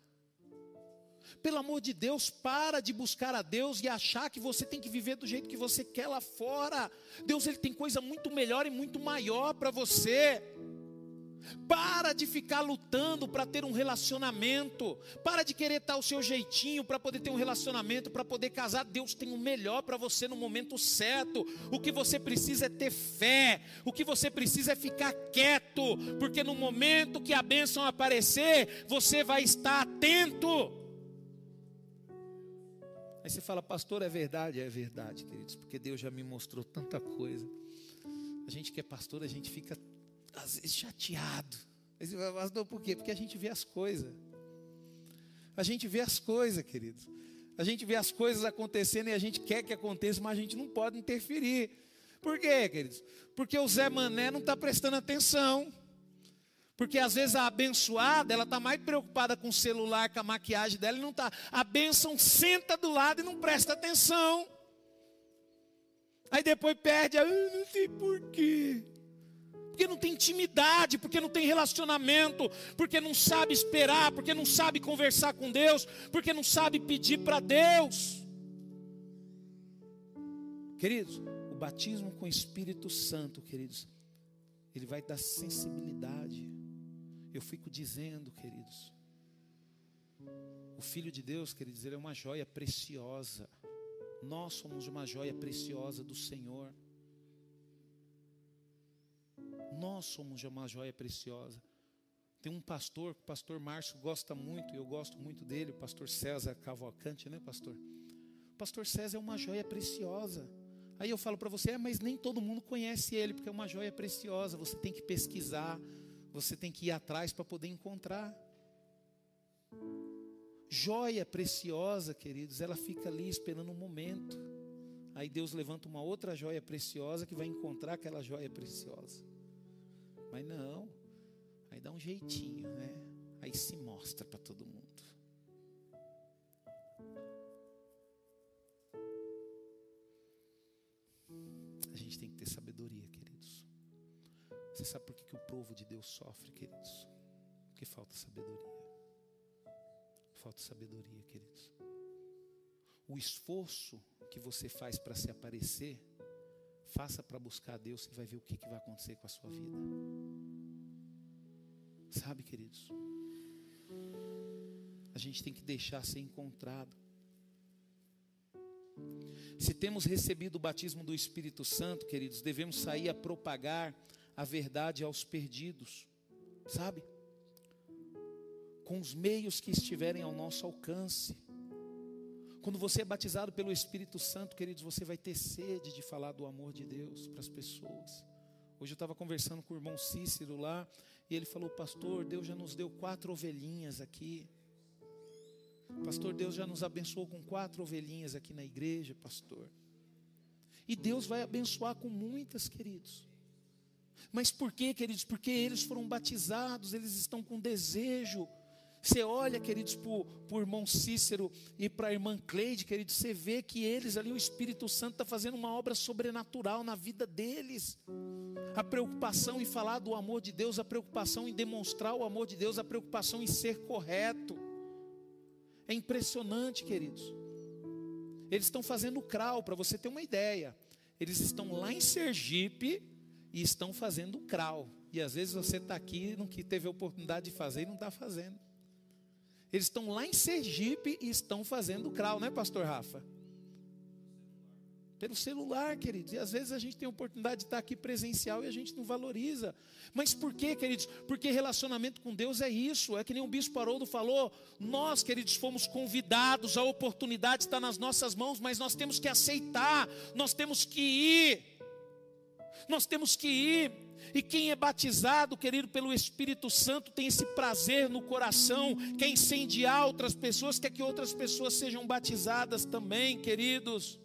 Pelo 1.42 1.58
amor 1.58 1.82
de 1.82 1.94
Deus, 1.94 2.30
para 2.30 2.80
de 2.80 2.94
buscar 2.94 3.34
a 3.34 3.42
Deus 3.42 3.82
e 3.82 3.88
achar 3.88 4.30
que 4.30 4.40
você 4.40 4.66
tem 4.66 4.80
que 4.80 4.88
viver 4.88 5.16
do 5.16 5.26
jeito 5.26 5.50
que 5.50 5.58
você 5.58 5.84
quer 5.84 6.06
lá 6.06 6.22
fora. 6.22 6.92
Deus 7.26 7.48
ele 7.48 7.58
tem 7.58 7.74
coisa 7.74 8.00
muito 8.02 8.30
melhor 8.30 8.68
e 8.68 8.70
muito 8.70 9.00
maior 9.00 9.56
para 9.56 9.72
você. 9.72 10.40
Para 11.68 12.14
de 12.14 12.26
ficar 12.26 12.62
lutando 12.62 13.28
para 13.28 13.46
ter 13.46 13.66
um 13.66 13.72
relacionamento. 13.72 14.98
Para 15.24 15.44
de 15.44 15.54
querer 15.54 15.82
estar 15.82 15.98
o 15.98 16.04
seu 16.04 16.22
jeitinho 16.22 16.84
para 16.84 17.00
poder 17.00 17.20
ter 17.20 17.30
um 17.30 17.36
relacionamento, 17.36 18.10
para 18.10 18.24
poder 18.24 18.50
casar. 18.50 18.86
Deus 18.86 19.14
tem 19.14 19.32
o 19.32 19.38
melhor 19.38 19.82
para 19.82 19.98
você 19.98 20.28
no 20.28 20.36
momento 20.36 20.78
certo. 20.78 21.46
O 21.72 21.80
que 21.80 21.92
você 21.92 22.20
precisa 22.20 22.68
é 22.68 22.70
ter 22.70 22.92
fé. 22.92 23.62
O 23.84 23.92
que 23.92 24.04
você 24.04 24.30
precisa 24.30 24.74
é 24.74 24.76
ficar 24.76 25.14
quieto, 25.32 25.98
porque 26.20 26.44
no 26.44 26.56
momento 26.56 27.22
que 27.22 27.34
a 27.34 27.42
bênção 27.42 27.84
aparecer, 27.84 28.86
você 28.88 29.24
vai 29.24 29.44
estar 29.44 29.82
atento. 29.82 30.72
Aí 33.24 33.30
você 33.30 33.42
fala, 33.42 33.62
pastor, 33.62 34.02
é 34.02 34.10
verdade? 34.10 34.60
É 34.60 34.70
verdade, 34.70 35.26
queridos, 35.26 35.56
porque 35.56 35.78
Deus 35.78 36.00
já 36.00 36.10
me 36.10 36.24
mostrou 36.24 36.64
tanta 36.64 37.00
coisa. 37.00 37.46
A 38.48 38.50
gente 38.50 38.72
que 38.72 38.80
é 38.80 38.84
pastor, 38.84 39.22
a 39.24 39.28
gente 39.28 39.52
fica 39.52 39.78
às 40.44 40.56
vezes 40.56 40.76
chateado. 40.76 41.58
Mas 42.36 42.52
não, 42.52 42.66
por 42.66 42.82
quê? 42.82 42.96
Porque 42.96 43.12
a 43.12 43.16
gente 43.16 43.38
vê 43.38 43.50
as 43.50 43.64
coisas. 43.64 44.14
A 45.56 45.64
gente 45.64 45.88
vê 45.88 46.02
as 46.02 46.20
coisas, 46.20 46.64
queridos. 46.64 47.10
A 47.58 47.64
gente 47.64 47.84
vê 47.86 47.96
as 47.96 48.12
coisas 48.12 48.46
acontecendo 48.46 49.08
e 49.08 49.14
a 49.14 49.18
gente 49.18 49.40
quer 49.40 49.64
que 49.64 49.74
aconteça, 49.74 50.22
mas 50.22 50.38
a 50.38 50.42
gente 50.42 50.56
não 50.56 50.68
pode 50.68 50.98
interferir. 50.98 51.72
Por 52.22 52.40
quê, 52.40 52.70
queridos? 52.70 53.04
Porque 53.36 53.58
o 53.58 53.68
Zé 53.68 53.90
Mané 53.90 54.30
não 54.30 54.40
está 54.40 54.56
prestando 54.56 54.96
atenção. 54.96 55.74
Porque 56.76 57.00
às 57.00 57.16
vezes 57.16 57.36
a 57.36 57.48
abençoada, 57.48 58.32
ela 58.32 58.44
está 58.44 58.60
mais 58.60 58.80
preocupada 58.80 59.36
com 59.36 59.50
o 59.50 59.54
celular, 59.54 60.10
com 60.14 60.20
a 60.20 60.24
maquiagem 60.24 60.80
dela, 60.80 61.00
e 61.00 61.02
não 61.02 61.10
está. 61.10 61.32
A 61.52 61.64
bênção 61.64 62.20
senta 62.20 62.78
do 62.78 62.92
lado 62.92 63.22
e 63.22 63.24
não 63.24 63.40
presta 63.40 63.74
atenção. 63.74 64.48
Aí 66.30 66.44
depois 66.44 66.76
perde, 66.76 67.18
eu 67.18 67.26
não 67.28 67.66
sei 67.66 67.88
porquê 67.88 68.84
porque 69.78 69.88
não 69.88 69.98
tem 69.98 70.14
intimidade, 70.14 70.98
porque 70.98 71.22
não 71.22 71.30
tem 71.30 71.46
relacionamento, 71.46 72.50
porque 72.76 73.00
não 73.00 73.14
sabe 73.14 73.54
esperar, 73.54 74.12
porque 74.12 74.34
não 74.34 74.44
sabe 74.44 74.80
conversar 74.80 75.34
com 75.36 75.52
Deus, 75.52 75.86
porque 76.12 76.34
não 76.34 76.42
sabe 76.42 76.80
pedir 76.80 77.20
para 77.20 77.40
Deus. 77.40 78.26
Queridos, 80.80 81.22
o 81.52 81.56
batismo 81.56 82.12
com 82.14 82.26
o 82.26 82.28
Espírito 82.28 82.90
Santo, 82.90 83.40
queridos, 83.40 83.88
ele 84.74 84.88
vai 84.88 85.00
dar 85.00 85.18
sensibilidade. 85.18 86.50
Eu 87.32 87.42
fico 87.42 87.70
dizendo, 87.70 88.32
queridos, 88.32 88.92
o 90.76 90.82
Filho 90.82 91.12
de 91.12 91.22
Deus, 91.22 91.54
queridos, 91.54 91.86
ele 91.86 91.94
é 91.94 92.00
uma 92.00 92.16
joia 92.16 92.48
preciosa. 92.48 93.48
Nós 94.24 94.56
somos 94.56 94.88
uma 94.88 95.06
joia 95.06 95.36
preciosa 95.36 96.04
do 96.04 96.16
Senhor. 96.16 96.74
Nós 99.78 100.06
somos 100.06 100.44
uma 100.44 100.68
joia 100.68 100.92
preciosa. 100.92 101.62
Tem 102.42 102.52
um 102.52 102.62
pastor, 102.62 103.12
o 103.12 103.26
pastor 103.26 103.60
Márcio 103.60 103.98
gosta 104.00 104.34
muito, 104.34 104.74
e 104.74 104.78
eu 104.78 104.86
gosto 104.86 105.18
muito 105.18 105.44
dele, 105.44 105.72
o 105.72 105.76
pastor 105.76 106.08
César 106.08 106.56
Cavalcante, 106.56 107.30
né, 107.30 107.40
pastor? 107.40 107.76
O 107.76 108.58
pastor 108.58 108.86
César 108.86 109.18
é 109.18 109.20
uma 109.20 109.38
joia 109.38 109.64
preciosa. 109.64 110.50
Aí 111.00 111.10
eu 111.10 111.18
falo 111.18 111.38
para 111.38 111.50
você, 111.50 111.72
é, 111.72 111.78
mas 111.78 112.00
nem 112.00 112.18
todo 112.18 112.42
mundo 112.42 112.62
conhece 112.62 113.16
ele, 113.16 113.34
porque 113.34 113.50
é 113.50 113.52
uma 113.52 113.68
joia 113.68 113.92
preciosa. 113.92 114.58
Você 114.58 114.76
tem 114.78 114.92
que 114.92 115.02
pesquisar, 115.02 115.80
você 116.32 116.56
tem 116.56 116.72
que 116.72 116.88
ir 116.88 116.92
atrás 116.92 117.32
para 117.32 117.46
poder 117.46 117.68
encontrar. 117.68 118.36
Joia 120.70 121.26
preciosa, 121.26 122.14
queridos, 122.14 122.62
ela 122.62 122.76
fica 122.76 123.10
ali 123.10 123.30
esperando 123.30 123.72
um 123.72 123.76
momento. 123.76 124.38
Aí 125.14 125.30
Deus 125.30 125.54
levanta 125.54 125.88
uma 125.88 126.02
outra 126.02 126.36
joia 126.36 126.62
preciosa 126.62 127.26
que 127.26 127.36
vai 127.36 127.48
encontrar 127.48 127.94
aquela 127.94 128.22
joia 128.22 128.50
preciosa. 128.50 129.37
Mas 130.32 130.46
não, 130.46 130.90
aí 131.72 131.80
dá 131.80 131.92
um 131.92 132.00
jeitinho, 132.00 132.68
né? 132.76 132.94
Aí 133.42 133.54
se 133.56 133.76
mostra 133.76 134.26
para 134.26 134.40
todo 134.40 134.66
mundo. 134.66 134.88
A 141.94 141.96
gente 141.96 142.20
tem 142.20 142.30
que 142.30 142.38
ter 142.38 142.48
sabedoria, 142.48 143.08
queridos. 143.08 143.66
Você 144.74 144.86
sabe 144.86 145.06
por 145.06 145.16
que, 145.16 145.26
que 145.26 145.36
o 145.36 145.40
povo 145.40 145.74
de 145.74 145.86
Deus 145.86 146.06
sofre, 146.06 146.52
queridos? 146.52 147.08
Porque 147.70 147.86
falta 147.86 148.14
sabedoria. 148.14 148.78
Falta 150.36 150.60
sabedoria, 150.60 151.24
queridos. 151.24 151.72
O 153.08 153.18
esforço 153.18 154.02
que 154.30 154.40
você 154.40 154.68
faz 154.70 155.00
para 155.00 155.16
se 155.16 155.32
aparecer, 155.32 156.00
faça 156.88 157.22
para 157.22 157.38
buscar 157.38 157.78
Deus 157.78 158.08
e 158.08 158.16
vai 158.16 158.26
ver 158.26 158.38
o 158.38 158.42
que, 158.42 158.58
que 158.58 158.68
vai 158.68 158.78
acontecer 158.78 159.16
com 159.16 159.28
a 159.28 159.30
sua 159.30 159.50
vida. 159.50 159.78
Sabe, 162.10 162.44
queridos? 162.44 162.90
A 165.14 165.20
gente 165.20 165.44
tem 165.44 165.54
que 165.54 165.62
deixar 165.62 166.04
ser 166.06 166.20
encontrado. 166.20 166.92
Se 169.60 169.74
temos 169.74 170.06
recebido 170.06 170.56
o 170.56 170.60
batismo 170.60 171.04
do 171.04 171.14
Espírito 171.14 171.66
Santo, 171.66 172.06
queridos, 172.06 172.42
devemos 172.42 172.78
sair 172.78 173.10
a 173.10 173.14
propagar 173.14 173.96
a 174.36 174.44
verdade 174.44 175.04
aos 175.04 175.24
perdidos, 175.24 176.08
sabe? 176.68 177.04
Com 178.86 179.00
os 179.00 179.14
meios 179.14 179.60
que 179.60 179.72
estiverem 179.72 180.22
ao 180.22 180.32
nosso 180.32 180.66
alcance. 180.66 181.36
Quando 182.68 182.80
você 182.80 183.02
é 183.02 183.06
batizado 183.06 183.54
pelo 183.54 183.72
Espírito 183.72 184.20
Santo, 184.20 184.54
queridos, 184.54 184.84
você 184.84 185.06
vai 185.06 185.16
ter 185.16 185.34
sede 185.36 185.96
de 185.96 186.02
falar 186.02 186.34
do 186.34 186.46
amor 186.46 186.74
de 186.74 186.84
Deus 186.84 187.26
para 187.30 187.40
as 187.40 187.48
pessoas. 187.48 188.26
Hoje 188.78 188.92
eu 188.92 188.96
estava 188.96 189.16
conversando 189.16 189.64
com 189.64 189.74
o 189.74 189.78
irmão 189.78 189.98
Cícero 189.98 190.58
lá, 190.58 190.86
e 191.30 191.36
ele 191.38 191.46
falou: 191.46 191.70
Pastor, 191.70 192.26
Deus 192.26 192.46
já 192.46 192.54
nos 192.54 192.76
deu 192.76 192.90
quatro 192.90 193.32
ovelhinhas 193.32 194.02
aqui. 194.02 194.46
Pastor, 196.04 196.34
Deus 196.34 196.56
já 196.56 196.68
nos 196.68 196.84
abençoou 196.84 197.26
com 197.26 197.42
quatro 197.42 197.82
ovelhinhas 197.82 198.36
aqui 198.36 198.54
na 198.54 198.66
igreja, 198.66 199.16
pastor. 199.16 199.70
E 200.86 200.94
Deus 200.94 201.26
vai 201.26 201.44
abençoar 201.44 201.96
com 201.96 202.10
muitas, 202.10 202.68
queridos. 202.68 203.26
Mas 204.30 204.52
por 204.52 204.74
quê, 204.74 204.94
queridos? 204.94 205.24
Porque 205.24 205.52
eles 205.52 205.84
foram 205.84 206.06
batizados, 206.06 206.94
eles 206.94 207.16
estão 207.16 207.42
com 207.42 207.62
desejo. 207.62 208.46
Você 209.08 209.24
olha, 209.24 209.58
queridos, 209.58 209.96
para 209.96 210.10
o 210.58 210.60
irmão 210.60 210.86
Cícero 210.86 211.50
e 211.80 211.88
para 211.88 212.10
a 212.10 212.12
irmã 212.12 212.38
Cleide, 212.46 212.84
queridos, 212.84 213.16
você 213.16 213.34
vê 213.34 213.62
que 213.62 213.86
eles 213.86 214.18
ali, 214.18 214.34
o 214.34 214.36
Espírito 214.36 214.90
Santo 214.90 215.14
está 215.14 215.24
fazendo 215.24 215.56
uma 215.56 215.74
obra 215.74 215.96
sobrenatural 215.96 216.84
na 216.84 216.94
vida 216.94 217.26
deles. 217.26 217.98
A 218.76 218.84
preocupação 218.84 219.62
em 219.62 219.66
falar 219.66 220.00
do 220.00 220.14
amor 220.14 220.42
de 220.42 220.52
Deus, 220.52 220.78
a 220.78 220.84
preocupação 220.84 221.48
em 221.48 221.54
demonstrar 221.54 222.16
o 222.16 222.26
amor 222.26 222.46
de 222.48 222.58
Deus, 222.58 222.78
a 222.78 222.84
preocupação 222.84 223.42
em 223.42 223.48
ser 223.48 223.86
correto. 223.86 224.58
É 225.88 225.94
impressionante, 225.94 226.84
queridos. 226.84 227.34
Eles 228.52 228.66
estão 228.66 228.84
fazendo 228.84 229.22
crawl, 229.22 229.64
para 229.64 229.74
você 229.74 229.98
ter 229.98 230.10
uma 230.10 230.22
ideia. 230.22 230.76
Eles 231.18 231.40
estão 231.40 231.72
lá 231.72 231.94
em 231.94 232.02
Sergipe 232.02 233.02
e 233.54 233.62
estão 233.62 233.94
fazendo 233.94 234.42
crawl. 234.42 234.90
E 235.14 235.22
às 235.22 235.36
vezes 235.36 235.54
você 235.54 235.78
está 235.78 235.96
aqui, 235.96 236.36
não 236.38 236.46
que 236.46 236.62
teve 236.62 236.88
a 236.88 236.92
oportunidade 236.92 237.50
de 237.50 237.56
fazer 237.56 237.84
e 237.84 237.86
não 237.86 237.94
está 237.94 238.12
fazendo. 238.12 238.67
Eles 239.72 239.86
estão 239.86 240.10
lá 240.10 240.26
em 240.26 240.34
Sergipe 240.34 241.18
e 241.22 241.30
estão 241.30 241.64
fazendo 241.64 242.12
crawl, 242.12 242.40
né, 242.40 242.50
pastor 242.50 242.86
Rafa? 242.86 243.24
Pelo 245.20 245.36
celular, 245.36 245.98
queridos. 245.98 246.34
E 246.34 246.38
às 246.38 246.52
vezes 246.52 246.72
a 246.72 246.78
gente 246.78 246.96
tem 246.96 247.08
a 247.08 247.10
oportunidade 247.10 247.62
de 247.62 247.64
estar 247.66 247.80
aqui 247.80 247.96
presencial 247.96 248.64
e 248.64 248.68
a 248.68 248.72
gente 248.72 248.96
não 248.96 249.04
valoriza. 249.04 249.76
Mas 250.14 250.34
por 250.34 250.54
quê, 250.54 250.76
queridos? 250.76 251.08
Porque 251.28 251.50
relacionamento 251.50 252.22
com 252.22 252.36
Deus 252.36 252.62
é 252.62 252.70
isso. 252.70 253.18
É 253.18 253.24
que 253.24 253.34
nem 253.34 253.42
o 253.42 253.48
bispo 253.48 253.80
Haroldo 253.80 254.06
falou. 254.06 254.52
Nós, 254.80 255.24
queridos, 255.24 255.56
fomos 255.56 255.88
convidados. 255.88 256.78
A 256.78 256.84
oportunidade 256.84 257.64
está 257.64 257.80
nas 257.80 257.98
nossas 257.98 258.36
mãos, 258.36 258.60
mas 258.60 258.78
nós 258.78 258.94
temos 258.94 259.20
que 259.20 259.28
aceitar. 259.28 260.08
Nós 260.36 260.54
temos 260.54 260.86
que 260.86 261.02
ir. 261.02 261.64
Nós 262.88 263.08
temos 263.08 263.36
que 263.36 263.48
ir. 263.48 264.07
E 264.38 264.42
quem 264.44 264.70
é 264.70 264.76
batizado, 264.76 265.58
querido, 265.58 265.88
pelo 265.88 266.14
Espírito 266.14 266.70
Santo, 266.70 267.12
tem 267.12 267.26
esse 267.26 267.44
prazer 267.56 268.08
no 268.08 268.22
coração, 268.22 268.96
quer 269.18 269.28
incendiar 269.28 270.06
outras 270.06 270.36
pessoas, 270.36 270.78
quer 270.78 270.92
que 270.92 271.02
outras 271.02 271.34
pessoas 271.34 271.74
sejam 271.74 272.06
batizadas 272.06 272.86
também, 272.86 273.40
queridos. 273.40 274.20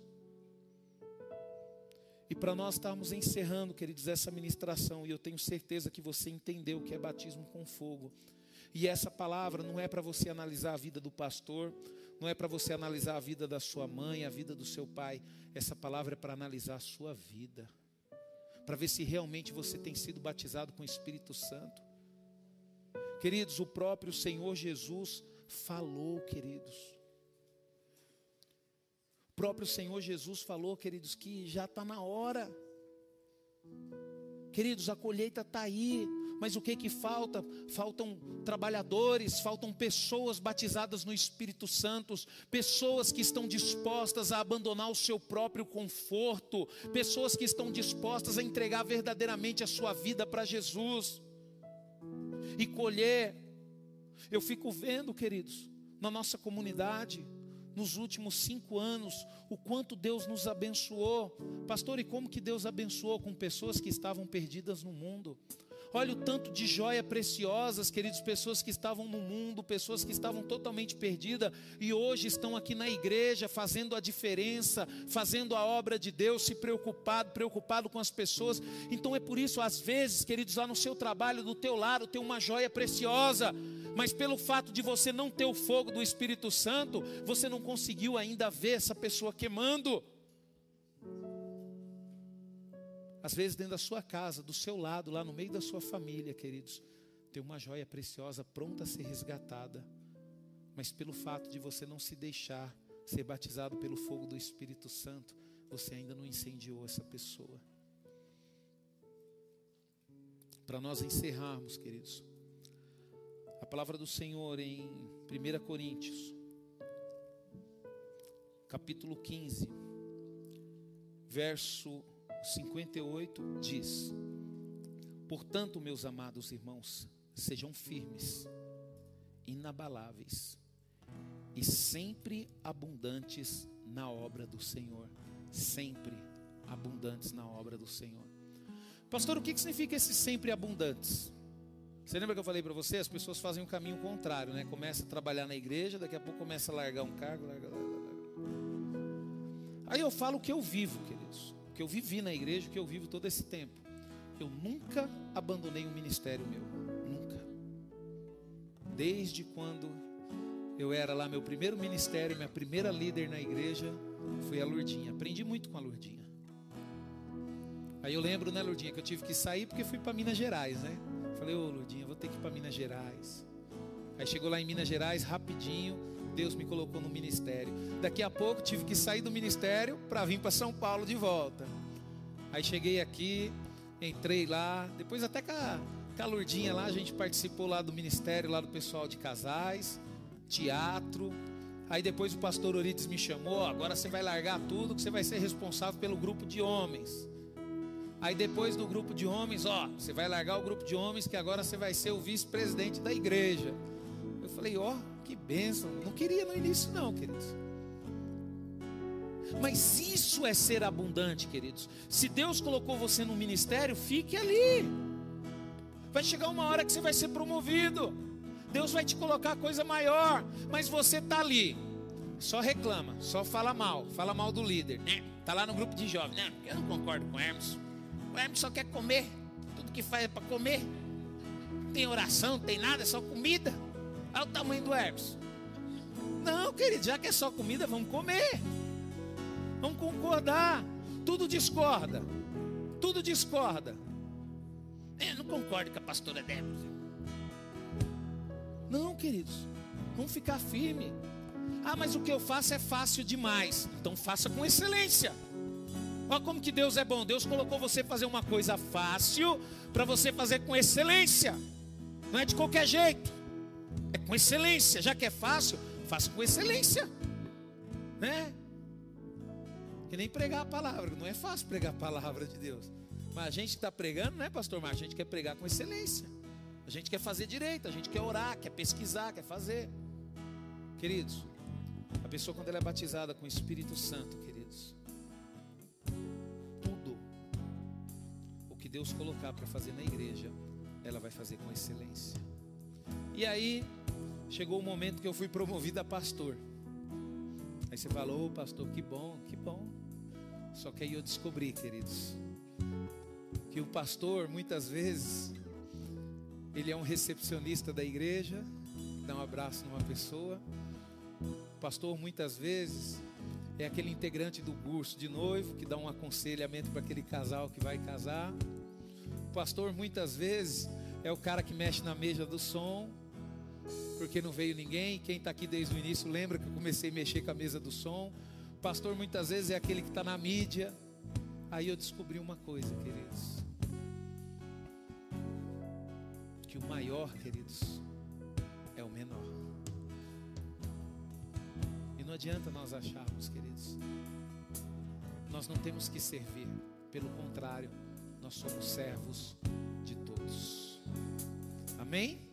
E 2.29 2.35
para 2.35 2.55
nós 2.55 2.75
estarmos 2.75 3.11
encerrando, 3.11 3.73
queridos, 3.73 4.07
essa 4.07 4.31
ministração, 4.31 5.07
e 5.07 5.11
eu 5.11 5.19
tenho 5.19 5.39
certeza 5.39 5.91
que 5.91 6.03
você 6.03 6.29
entendeu 6.29 6.77
o 6.77 6.83
que 6.83 6.93
é 6.93 6.99
batismo 6.99 7.47
com 7.47 7.65
fogo. 7.65 8.13
E 8.75 8.87
essa 8.87 9.11
palavra 9.11 9.63
não 9.63 9.81
é 9.81 9.89
para 9.89 10.03
você 10.03 10.29
analisar 10.29 10.75
a 10.75 10.77
vida 10.77 11.01
do 11.01 11.11
pastor, 11.11 11.73
não 12.21 12.29
é 12.29 12.35
para 12.35 12.47
você 12.47 12.75
analisar 12.75 13.17
a 13.17 13.21
vida 13.21 13.49
da 13.49 13.59
sua 13.59 13.89
mãe, 13.89 14.27
a 14.27 14.31
vida 14.31 14.55
do 14.55 14.67
seu 14.67 14.87
pai. 14.87 15.23
Essa 15.55 15.75
palavra 15.75 16.13
é 16.13 16.17
para 16.17 16.35
analisar 16.35 16.75
a 16.75 16.81
sua 16.81 17.15
vida, 17.15 17.67
para 18.67 18.77
ver 18.77 18.89
se 18.89 19.05
realmente 19.05 19.53
você 19.53 19.79
tem 19.79 19.95
sido 19.95 20.21
batizado 20.21 20.73
com 20.73 20.83
o 20.83 20.87
Espírito 20.87 21.35
Santo. 21.35 21.83
Queridos, 23.21 23.61
o 23.61 23.67
próprio 23.67 24.13
Senhor 24.13 24.55
Jesus 24.55 25.23
falou, 25.47 26.21
queridos 26.21 27.03
próprio 29.43 29.67
Senhor 29.67 30.01
Jesus 30.01 30.43
falou, 30.43 30.77
queridos, 30.77 31.17
que 31.17 31.49
já 31.49 31.65
está 31.65 31.85
na 31.85 32.01
hora. 32.01 32.49
Queridos, 34.53 34.89
a 34.89 34.95
colheita 34.95 35.41
está 35.41 35.63
aí, 35.63 36.07
mas 36.43 36.57
o 36.57 36.61
que 36.61 36.75
que 36.75 36.89
falta? 36.89 37.45
Faltam 37.69 38.19
trabalhadores, 38.45 39.39
faltam 39.39 39.73
pessoas 39.73 40.41
batizadas 40.41 41.05
no 41.05 41.13
Espírito 41.13 41.69
Santo, 41.69 42.17
pessoas 42.51 43.13
que 43.13 43.21
estão 43.21 43.47
dispostas 43.47 44.33
a 44.33 44.41
abandonar 44.41 44.91
o 44.91 44.95
seu 44.97 45.21
próprio 45.21 45.65
conforto, 45.65 46.67
pessoas 46.93 47.37
que 47.37 47.45
estão 47.45 47.71
dispostas 47.71 48.39
a 48.39 48.43
entregar 48.43 48.83
verdadeiramente 48.83 49.63
a 49.63 49.69
sua 49.69 49.93
vida 49.93 50.27
para 50.27 50.45
Jesus 50.45 51.23
e 52.59 52.67
colher. 52.67 53.37
Eu 54.29 54.41
fico 54.41 54.73
vendo, 54.73 55.15
queridos, 55.15 55.71
na 56.01 56.11
nossa 56.11 56.37
comunidade, 56.37 57.25
nos 57.77 57.97
últimos 57.97 58.35
cinco 58.35 58.81
anos, 58.81 59.15
o 59.49 59.57
quanto 59.57 59.95
Deus 59.95 60.27
nos 60.27 60.49
abençoou. 60.49 61.31
Pastor, 61.69 62.01
e 62.01 62.05
como 62.05 62.29
que 62.29 62.41
Deus 62.41 62.67
abençoou 62.67 63.21
com 63.21 63.33
pessoas 63.33 63.81
que 63.81 63.89
estavam 63.89 64.27
perdidas 64.27 64.83
no 64.83 64.93
mundo? 64.93 65.39
Olha 65.95 66.15
o 66.15 66.17
tanto 66.17 66.51
de 66.51 66.67
joia 66.67 67.03
preciosas, 67.03 67.91
queridos, 67.91 68.23
pessoas 68.23 68.63
que 68.63 68.71
estavam 68.71 69.07
no 69.07 69.19
mundo, 69.21 69.63
pessoas 69.63 70.03
que 70.05 70.13
estavam 70.13 70.43
totalmente 70.43 70.97
perdidas 70.97 71.53
e 71.79 71.93
hoje 71.93 72.29
estão 72.29 72.57
aqui 72.57 72.75
na 72.75 72.89
igreja 72.89 73.47
fazendo 73.47 73.95
a 73.95 74.01
diferença, 74.01 74.89
fazendo 75.07 75.55
a 75.55 75.65
obra 75.65 75.99
de 75.99 76.11
Deus, 76.11 76.45
se 76.45 76.55
preocupado, 76.55 77.33
preocupado 77.33 77.91
com 77.91 77.99
as 77.99 78.11
pessoas. 78.11 78.63
Então 78.91 79.15
é 79.15 79.21
por 79.21 79.39
isso, 79.39 79.61
às 79.61 79.79
vezes, 79.79 80.25
queridos, 80.25 80.57
lá 80.57 80.67
no 80.67 80.75
seu 80.75 80.95
trabalho, 80.95 81.43
do 81.43 81.55
teu 81.55 81.77
lado, 81.77 82.07
tem 82.07 82.21
uma 82.21 82.41
joia 82.41 82.71
preciosa, 82.71 83.55
mas 83.95 84.15
pelo 84.15 84.39
fato 84.39 84.73
de 84.73 84.81
você 84.81 85.13
não 85.13 85.31
ter 85.31 85.45
o 85.45 85.53
fogo 85.53 85.93
do 85.93 86.03
Espírito 86.03 86.51
Santo, 86.51 87.03
você 87.27 87.51
não 87.51 87.61
conseguiu 87.61 88.17
ainda 88.17 88.51
ver 88.51 88.71
essa 88.71 88.95
pessoa 88.95 89.31
queimando. 89.31 90.03
Às 93.23 93.35
vezes, 93.35 93.55
dentro 93.55 93.71
da 93.71 93.79
sua 93.79 94.03
casa, 94.03 94.43
do 94.43 94.53
seu 94.53 94.77
lado, 94.77 95.11
lá 95.11 95.23
no 95.23 95.33
meio 95.33 95.53
da 95.53 95.61
sua 95.61 95.81
família, 95.81 96.35
queridos, 96.35 96.83
tem 97.33 97.41
uma 97.43 97.59
joia 97.59 97.87
preciosa 97.87 98.45
pronta 98.45 98.83
a 98.83 98.87
ser 98.87 99.05
resgatada, 99.05 99.85
mas 100.75 100.91
pelo 100.91 101.13
fato 101.13 101.49
de 101.49 101.59
você 101.59 101.87
não 101.87 101.99
se 101.99 102.17
deixar 102.17 102.77
ser 103.07 103.23
batizado 103.23 103.77
pelo 103.77 103.97
fogo 103.97 104.27
do 104.27 104.37
Espírito 104.37 104.89
Santo, 104.89 105.35
você 105.71 105.95
ainda 105.95 106.15
não 106.15 106.25
incendiou 106.25 106.85
essa 106.85 107.03
pessoa. 107.05 107.61
Para 110.67 110.81
nós 110.81 111.01
encerrarmos, 111.01 111.77
queridos, 111.77 112.25
a 113.61 113.67
palavra 113.67 113.97
do 113.97 114.07
Senhor 114.07 114.59
em 114.59 114.89
1 114.89 115.65
Coríntios, 115.65 116.35
capítulo 118.69 119.17
15, 119.17 119.69
verso 121.29 122.05
58 122.43 123.61
diz: 123.61 124.13
Portanto, 125.29 125.81
meus 125.81 126.05
amados 126.05 126.51
irmãos, 126.51 127.09
sejam 127.35 127.73
firmes, 127.73 128.47
inabaláveis 129.47 130.59
e 131.55 131.65
sempre 131.65 132.51
abundantes 132.65 133.69
na 133.87 134.11
obra 134.11 134.47
do 134.47 134.61
Senhor. 134.61 135.09
Sempre 135.51 136.15
abundantes 136.67 137.33
na 137.33 137.47
obra 137.47 137.79
do 137.79 137.87
Senhor. 137.87 138.27
Pastor, 139.09 139.37
o 139.37 139.43
que 139.43 139.57
significa 139.57 139.95
esse 139.95 140.15
sempre 140.15 140.51
abundantes? 140.51 141.33
Você 142.05 142.19
lembra 142.19 142.35
que 142.35 142.41
eu 142.41 142.45
falei 142.45 142.63
para 142.63 142.73
você? 142.73 142.97
As 142.97 143.07
pessoas 143.07 143.39
fazem 143.39 143.63
o 143.63 143.67
um 143.67 143.69
caminho 143.69 143.99
contrário, 143.99 144.53
né? 144.53 144.65
Começa 144.65 145.05
a 145.05 145.07
trabalhar 145.07 145.47
na 145.47 145.55
igreja, 145.55 145.99
daqui 145.99 146.17
a 146.17 146.21
pouco 146.21 146.39
começa 146.39 146.73
a 146.73 146.75
largar 146.75 147.03
um 147.05 147.15
cargo, 147.17 147.47
larga, 147.47 147.69
larga, 147.69 147.89
larga. 147.89 148.13
Aí 149.87 150.01
eu 150.01 150.11
falo 150.11 150.39
o 150.39 150.41
que 150.41 150.51
eu 150.51 150.61
vivo, 150.61 150.99
queridos 151.05 151.23
que 151.75 151.83
eu 151.83 151.87
vivi 151.87 152.23
na 152.23 152.33
igreja, 152.33 152.69
que 152.69 152.79
eu 152.79 152.87
vivo 152.87 153.07
todo 153.07 153.27
esse 153.27 153.45
tempo. 153.45 153.73
Eu 154.39 154.49
nunca 154.49 155.09
abandonei 155.35 155.87
um 155.87 155.93
ministério 155.93 156.45
meu, 156.47 156.61
nunca. 157.09 157.45
Desde 158.97 159.45
quando 159.45 159.89
eu 160.79 160.93
era 160.93 161.15
lá, 161.15 161.29
meu 161.29 161.43
primeiro 161.43 161.77
ministério, 161.77 162.37
minha 162.37 162.49
primeira 162.49 162.91
líder 162.91 163.29
na 163.29 163.41
igreja 163.41 163.93
foi 164.49 164.61
a 164.61 164.65
Lurdinha. 164.65 165.13
Aprendi 165.13 165.45
muito 165.45 165.69
com 165.69 165.79
a 165.79 165.81
Lurdinha. 165.81 166.23
Aí 168.03 168.15
eu 168.15 168.21
lembro, 168.21 168.51
né, 168.51 168.63
Lurdinha, 168.63 168.93
que 168.93 168.99
eu 168.99 169.05
tive 169.05 169.23
que 169.23 169.33
sair 169.33 169.67
porque 169.67 169.85
fui 169.85 169.99
para 169.99 170.13
Minas 170.13 170.37
Gerais, 170.37 170.83
né? 170.83 170.99
Falei, 171.39 171.55
ô 171.55 171.71
Lourdinha, 171.71 172.05
vou 172.05 172.17
ter 172.17 172.29
que 172.29 172.37
ir 172.37 172.41
para 172.41 172.51
Minas 172.51 172.75
Gerais. 172.75 173.47
Aí 174.19 174.27
chegou 174.27 174.51
lá 174.51 174.61
em 174.61 174.65
Minas 174.65 174.89
Gerais, 174.89 175.23
rapidinho, 175.23 175.97
Deus 176.33 176.55
me 176.55 176.65
colocou 176.65 177.01
no 177.01 177.09
ministério. 177.09 177.73
Daqui 178.01 178.23
a 178.23 178.31
pouco 178.31 178.63
tive 178.63 178.85
que 178.85 178.95
sair 178.95 179.21
do 179.21 179.31
ministério 179.31 179.99
para 180.09 180.25
vir 180.25 180.39
para 180.39 180.51
São 180.51 180.73
Paulo 180.73 181.07
de 181.07 181.15
volta. 181.15 181.67
Aí 182.53 182.63
cheguei 182.63 183.01
aqui, 183.01 183.53
entrei 184.01 184.47
lá, 184.47 184.89
depois 184.99 185.23
até 185.23 185.41
com 185.41 185.53
a, 185.53 185.81
com 186.17 186.23
a 186.23 186.27
Lourdinha 186.27 186.75
lá, 186.75 186.85
a 186.85 186.93
gente 186.93 187.13
participou 187.13 187.67
lá 187.67 187.81
do 187.81 187.93
ministério, 187.93 188.51
lá 188.51 188.61
do 188.61 188.69
pessoal 188.69 189.07
de 189.07 189.17
casais, 189.17 190.01
teatro. 190.49 191.33
Aí 191.89 192.03
depois 192.03 192.35
o 192.35 192.39
pastor 192.39 192.77
Orides 192.77 193.07
me 193.07 193.19
chamou, 193.19 193.65
agora 193.65 193.95
você 193.95 194.09
vai 194.09 194.23
largar 194.23 194.59
tudo, 194.61 194.95
que 194.95 195.03
você 195.03 195.11
vai 195.11 195.25
ser 195.25 195.39
responsável 195.39 195.99
pelo 196.01 196.17
grupo 196.17 196.45
de 196.45 196.61
homens. 196.61 197.29
Aí 198.21 198.35
depois 198.35 198.77
do 198.77 198.87
grupo 198.87 199.13
de 199.13 199.27
homens, 199.27 199.67
ó, 199.67 199.89
você 199.89 200.13
vai 200.13 200.29
largar 200.29 200.59
o 200.59 200.63
grupo 200.63 200.85
de 200.85 200.95
homens, 200.95 201.27
que 201.27 201.37
agora 201.37 201.65
você 201.65 201.77
vai 201.77 201.93
ser 201.93 202.13
o 202.13 202.21
vice-presidente 202.21 203.01
da 203.01 203.13
igreja. 203.13 203.75
Eu 204.41 204.49
falei, 204.49 204.77
ó, 204.77 204.95
que 205.33 205.37
bênção. 205.37 205.91
Não 206.05 206.13
queria 206.13 206.45
no 206.45 206.55
início, 206.55 206.93
não, 206.93 207.13
queridos. 207.13 207.47
Mas 209.61 209.99
isso 210.01 210.45
é 210.45 210.53
ser 210.53 210.85
abundante, 210.85 211.47
queridos. 211.47 211.89
Se 212.09 212.29
Deus 212.29 212.61
colocou 212.61 212.99
você 212.99 213.25
no 213.25 213.35
ministério, 213.35 213.97
fique 213.97 214.37
ali. 214.37 214.85
Vai 216.13 216.23
chegar 216.23 216.49
uma 216.49 216.65
hora 216.65 216.85
que 216.85 216.93
você 216.93 217.01
vai 217.01 217.15
ser 217.15 217.29
promovido. 217.29 218.13
Deus 218.73 218.93
vai 218.93 219.05
te 219.05 219.17
colocar 219.17 219.57
coisa 219.57 219.83
maior, 219.85 220.45
mas 220.71 220.89
você 220.89 221.21
tá 221.21 221.41
ali. 221.41 221.77
Só 222.39 222.61
reclama, 222.61 223.15
só 223.21 223.45
fala 223.45 223.73
mal, 223.73 224.05
fala 224.15 224.35
mal 224.35 224.53
do 224.53 224.63
líder, 224.63 224.99
né? 225.01 225.23
Tá 225.45 225.55
lá 225.55 225.67
no 225.67 225.75
grupo 225.75 225.95
de 225.95 226.09
jovens, 226.09 226.37
né? 226.37 226.53
Eu 226.67 226.77
não 226.77 226.83
concordo 226.83 227.25
com 227.27 227.37
o 227.37 227.41
Hermes. 227.41 227.79
O 228.35 228.39
Hermes 228.39 228.59
só 228.59 228.71
quer 228.71 228.85
comer, 228.85 229.27
tudo 229.77 229.93
que 229.93 230.03
faz 230.03 230.25
é 230.25 230.29
para 230.29 230.43
comer. 230.47 230.83
Não 231.71 231.93
tem 231.93 232.07
oração, 232.07 232.53
não 232.53 232.65
tem 232.65 232.79
nada, 232.79 233.03
é 233.03 233.07
só 233.07 233.21
comida. 233.21 233.73
Olha 234.35 234.45
o 234.45 234.47
tamanho 234.47 234.83
do 234.83 234.95
Hermes. 234.95 235.37
Não, 236.43 236.73
querido, 236.73 237.05
já 237.05 237.19
que 237.19 237.29
é 237.29 237.33
só 237.33 237.51
comida, 237.51 237.87
vamos 237.87 238.09
comer. 238.09 238.61
Vamos 239.81 239.99
concordar. 239.99 240.85
Tudo 241.25 241.47
discorda. 241.47 242.23
Tudo 243.01 243.23
discorda. 243.23 243.95
Eu 245.21 245.37
não 245.37 245.45
concordo 245.45 245.91
com 245.91 245.99
a 245.99 246.03
pastora 246.03 246.43
Débora. 246.43 246.93
Não, 248.91 249.15
queridos. 249.15 249.69
Vamos 250.17 250.33
ficar 250.33 250.59
firme. 250.59 251.13
Ah, 251.85 251.97
mas 251.97 252.15
o 252.15 252.21
que 252.21 252.31
eu 252.31 252.41
faço 252.41 252.75
é 252.75 252.79
fácil 252.79 253.25
demais. 253.25 253.89
Então 254.01 254.17
faça 254.17 254.51
com 254.51 254.65
excelência. 254.65 255.33
Olha 256.29 256.41
como 256.41 256.61
que 256.61 256.73
Deus 256.73 256.97
é 256.97 257.05
bom. 257.05 257.25
Deus 257.25 257.45
colocou 257.45 257.79
você 257.79 258.03
fazer 258.03 258.27
uma 258.27 258.43
coisa 258.43 258.77
fácil 258.77 259.61
para 259.93 260.05
você 260.05 260.33
fazer 260.33 260.61
com 260.61 260.75
excelência. 260.75 261.55
Não 262.33 262.41
é 262.41 262.45
de 262.45 262.55
qualquer 262.55 262.87
jeito. 262.87 263.33
Com 264.33 264.37
excelência. 264.37 265.03
Já 265.03 265.15
que 265.15 265.27
é 265.27 265.31
fácil, 265.31 265.79
faça 266.09 266.31
com 266.31 266.43
excelência. 266.43 267.07
Né? 268.19 268.51
Que 270.09 270.17
nem 270.17 270.27
pregar 270.27 270.63
a 270.63 270.65
palavra. 270.65 271.15
Não 271.15 271.27
é 271.27 271.35
fácil 271.35 271.67
pregar 271.67 271.93
a 271.93 271.99
palavra 271.99 272.47
de 272.47 272.57
Deus. 272.57 272.91
Mas 273.35 273.49
a 273.49 273.51
gente 273.51 273.69
está 273.69 273.93
pregando, 273.93 274.39
né, 274.39 274.49
pastor 274.49 274.81
Mar? 274.81 274.93
A 274.93 274.95
gente 274.95 275.15
quer 275.15 275.27
pregar 275.27 275.55
com 275.57 275.67
excelência. 275.67 276.27
A 276.87 276.91
gente 276.91 277.11
quer 277.11 277.19
fazer 277.19 277.47
direito, 277.47 277.87
a 277.87 277.91
gente 277.91 278.09
quer 278.09 278.23
orar, 278.23 278.57
quer 278.57 278.71
pesquisar, 278.71 279.35
quer 279.35 279.45
fazer. 279.45 279.91
Queridos, 280.99 281.45
a 282.25 282.29
pessoa 282.31 282.55
quando 282.55 282.69
ela 282.69 282.79
é 282.79 282.83
batizada 282.83 283.35
com 283.35 283.45
o 283.45 283.49
Espírito 283.49 283.95
Santo, 283.95 284.39
queridos, 284.39 284.95
tudo 286.81 287.19
o 288.71 288.77
que 288.77 288.89
Deus 288.89 289.13
colocar 289.13 289.53
para 289.53 289.67
fazer 289.67 289.93
na 289.93 290.03
igreja, 290.03 290.51
ela 291.05 291.21
vai 291.21 291.31
fazer 291.31 291.59
com 291.59 291.71
excelência. 291.71 292.41
E 293.35 293.45
aí, 293.45 293.85
chegou 294.53 294.79
o 294.79 294.83
momento 294.83 295.23
que 295.23 295.27
eu 295.27 295.33
fui 295.33 295.49
promovido 295.49 295.99
a 295.99 296.05
pastor. 296.05 296.55
Aí 297.91 297.97
você 297.97 298.07
falou, 298.11 298.47
oh, 298.47 298.51
pastor, 298.51 298.87
que 298.91 299.01
bom, 299.01 299.41
que 299.49 299.57
bom. 299.57 299.89
Só 300.75 300.93
que 300.93 301.05
aí 301.05 301.15
eu 301.15 301.23
descobri, 301.23 301.73
queridos, 301.73 302.37
que 303.71 303.81
o 303.81 303.87
pastor 303.87 304.49
muitas 304.49 304.87
vezes 304.87 305.55
ele 306.75 306.91
é 306.91 306.97
um 306.97 307.01
recepcionista 307.01 307.95
da 307.95 308.05
igreja, 308.05 308.63
dá 309.27 309.35
um 309.35 309.41
abraço 309.41 309.87
numa 309.87 310.03
pessoa. 310.03 310.61
O 311.41 311.81
pastor 311.81 312.19
muitas 312.19 312.59
vezes 312.59 313.23
é 313.79 313.87
aquele 313.87 314.11
integrante 314.11 314.61
do 314.61 314.75
curso 314.75 315.19
de 315.19 315.31
noivo 315.31 315.77
que 315.77 315.87
dá 315.87 315.97
um 315.97 316.07
aconselhamento 316.07 316.91
para 316.91 317.01
aquele 317.01 317.23
casal 317.23 317.71
que 317.71 317.83
vai 317.83 317.97
casar. 317.97 318.53
O 319.49 319.55
pastor 319.55 319.95
muitas 319.95 320.37
vezes 320.37 320.91
é 321.25 321.33
o 321.33 321.39
cara 321.39 321.63
que 321.63 321.73
mexe 321.73 322.03
na 322.03 322.15
mesa 322.15 322.45
do 322.45 322.59
som, 322.59 323.09
porque 324.19 324.41
não 324.41 324.53
veio 324.53 324.75
ninguém. 324.75 325.19
Quem 325.19 325.37
está 325.37 325.51
aqui 325.51 325.67
desde 325.67 325.95
o 325.95 325.99
início 325.99 326.31
lembra 326.31 326.59
que 326.59 326.67
eu 326.67 326.73
comecei 326.73 327.11
a 327.11 327.13
mexer 327.13 327.43
com 327.43 327.51
a 327.51 327.55
mesa 327.55 327.81
do 327.81 327.91
som. 327.91 328.33
O 328.75 328.81
pastor 328.83 329.15
muitas 329.15 329.49
vezes 329.49 329.71
é 329.71 329.77
aquele 329.77 330.03
que 330.03 330.09
está 330.09 330.23
na 330.23 330.37
mídia. 330.39 330.95
Aí 331.71 331.89
eu 331.89 331.97
descobri 331.97 332.39
uma 332.39 332.57
coisa, 332.57 332.95
queridos. 332.97 333.65
Que 336.69 336.79
o 336.79 336.87
maior, 336.87 337.33
queridos, 337.35 338.01
é 338.97 339.03
o 339.03 339.09
menor. 339.09 339.45
E 342.19 342.25
não 342.25 342.35
adianta 342.35 342.71
nós 342.71 342.93
acharmos, 342.93 343.49
queridos, 343.49 343.97
nós 345.51 345.69
não 345.69 345.77
temos 345.77 346.09
que 346.09 346.21
servir, 346.21 346.69
pelo 347.11 347.29
contrário, 347.31 347.91
nós 348.41 348.55
somos 348.55 348.85
servos 348.85 349.57
de 350.05 350.15
todos. 350.17 351.01
Amém? 351.99 352.53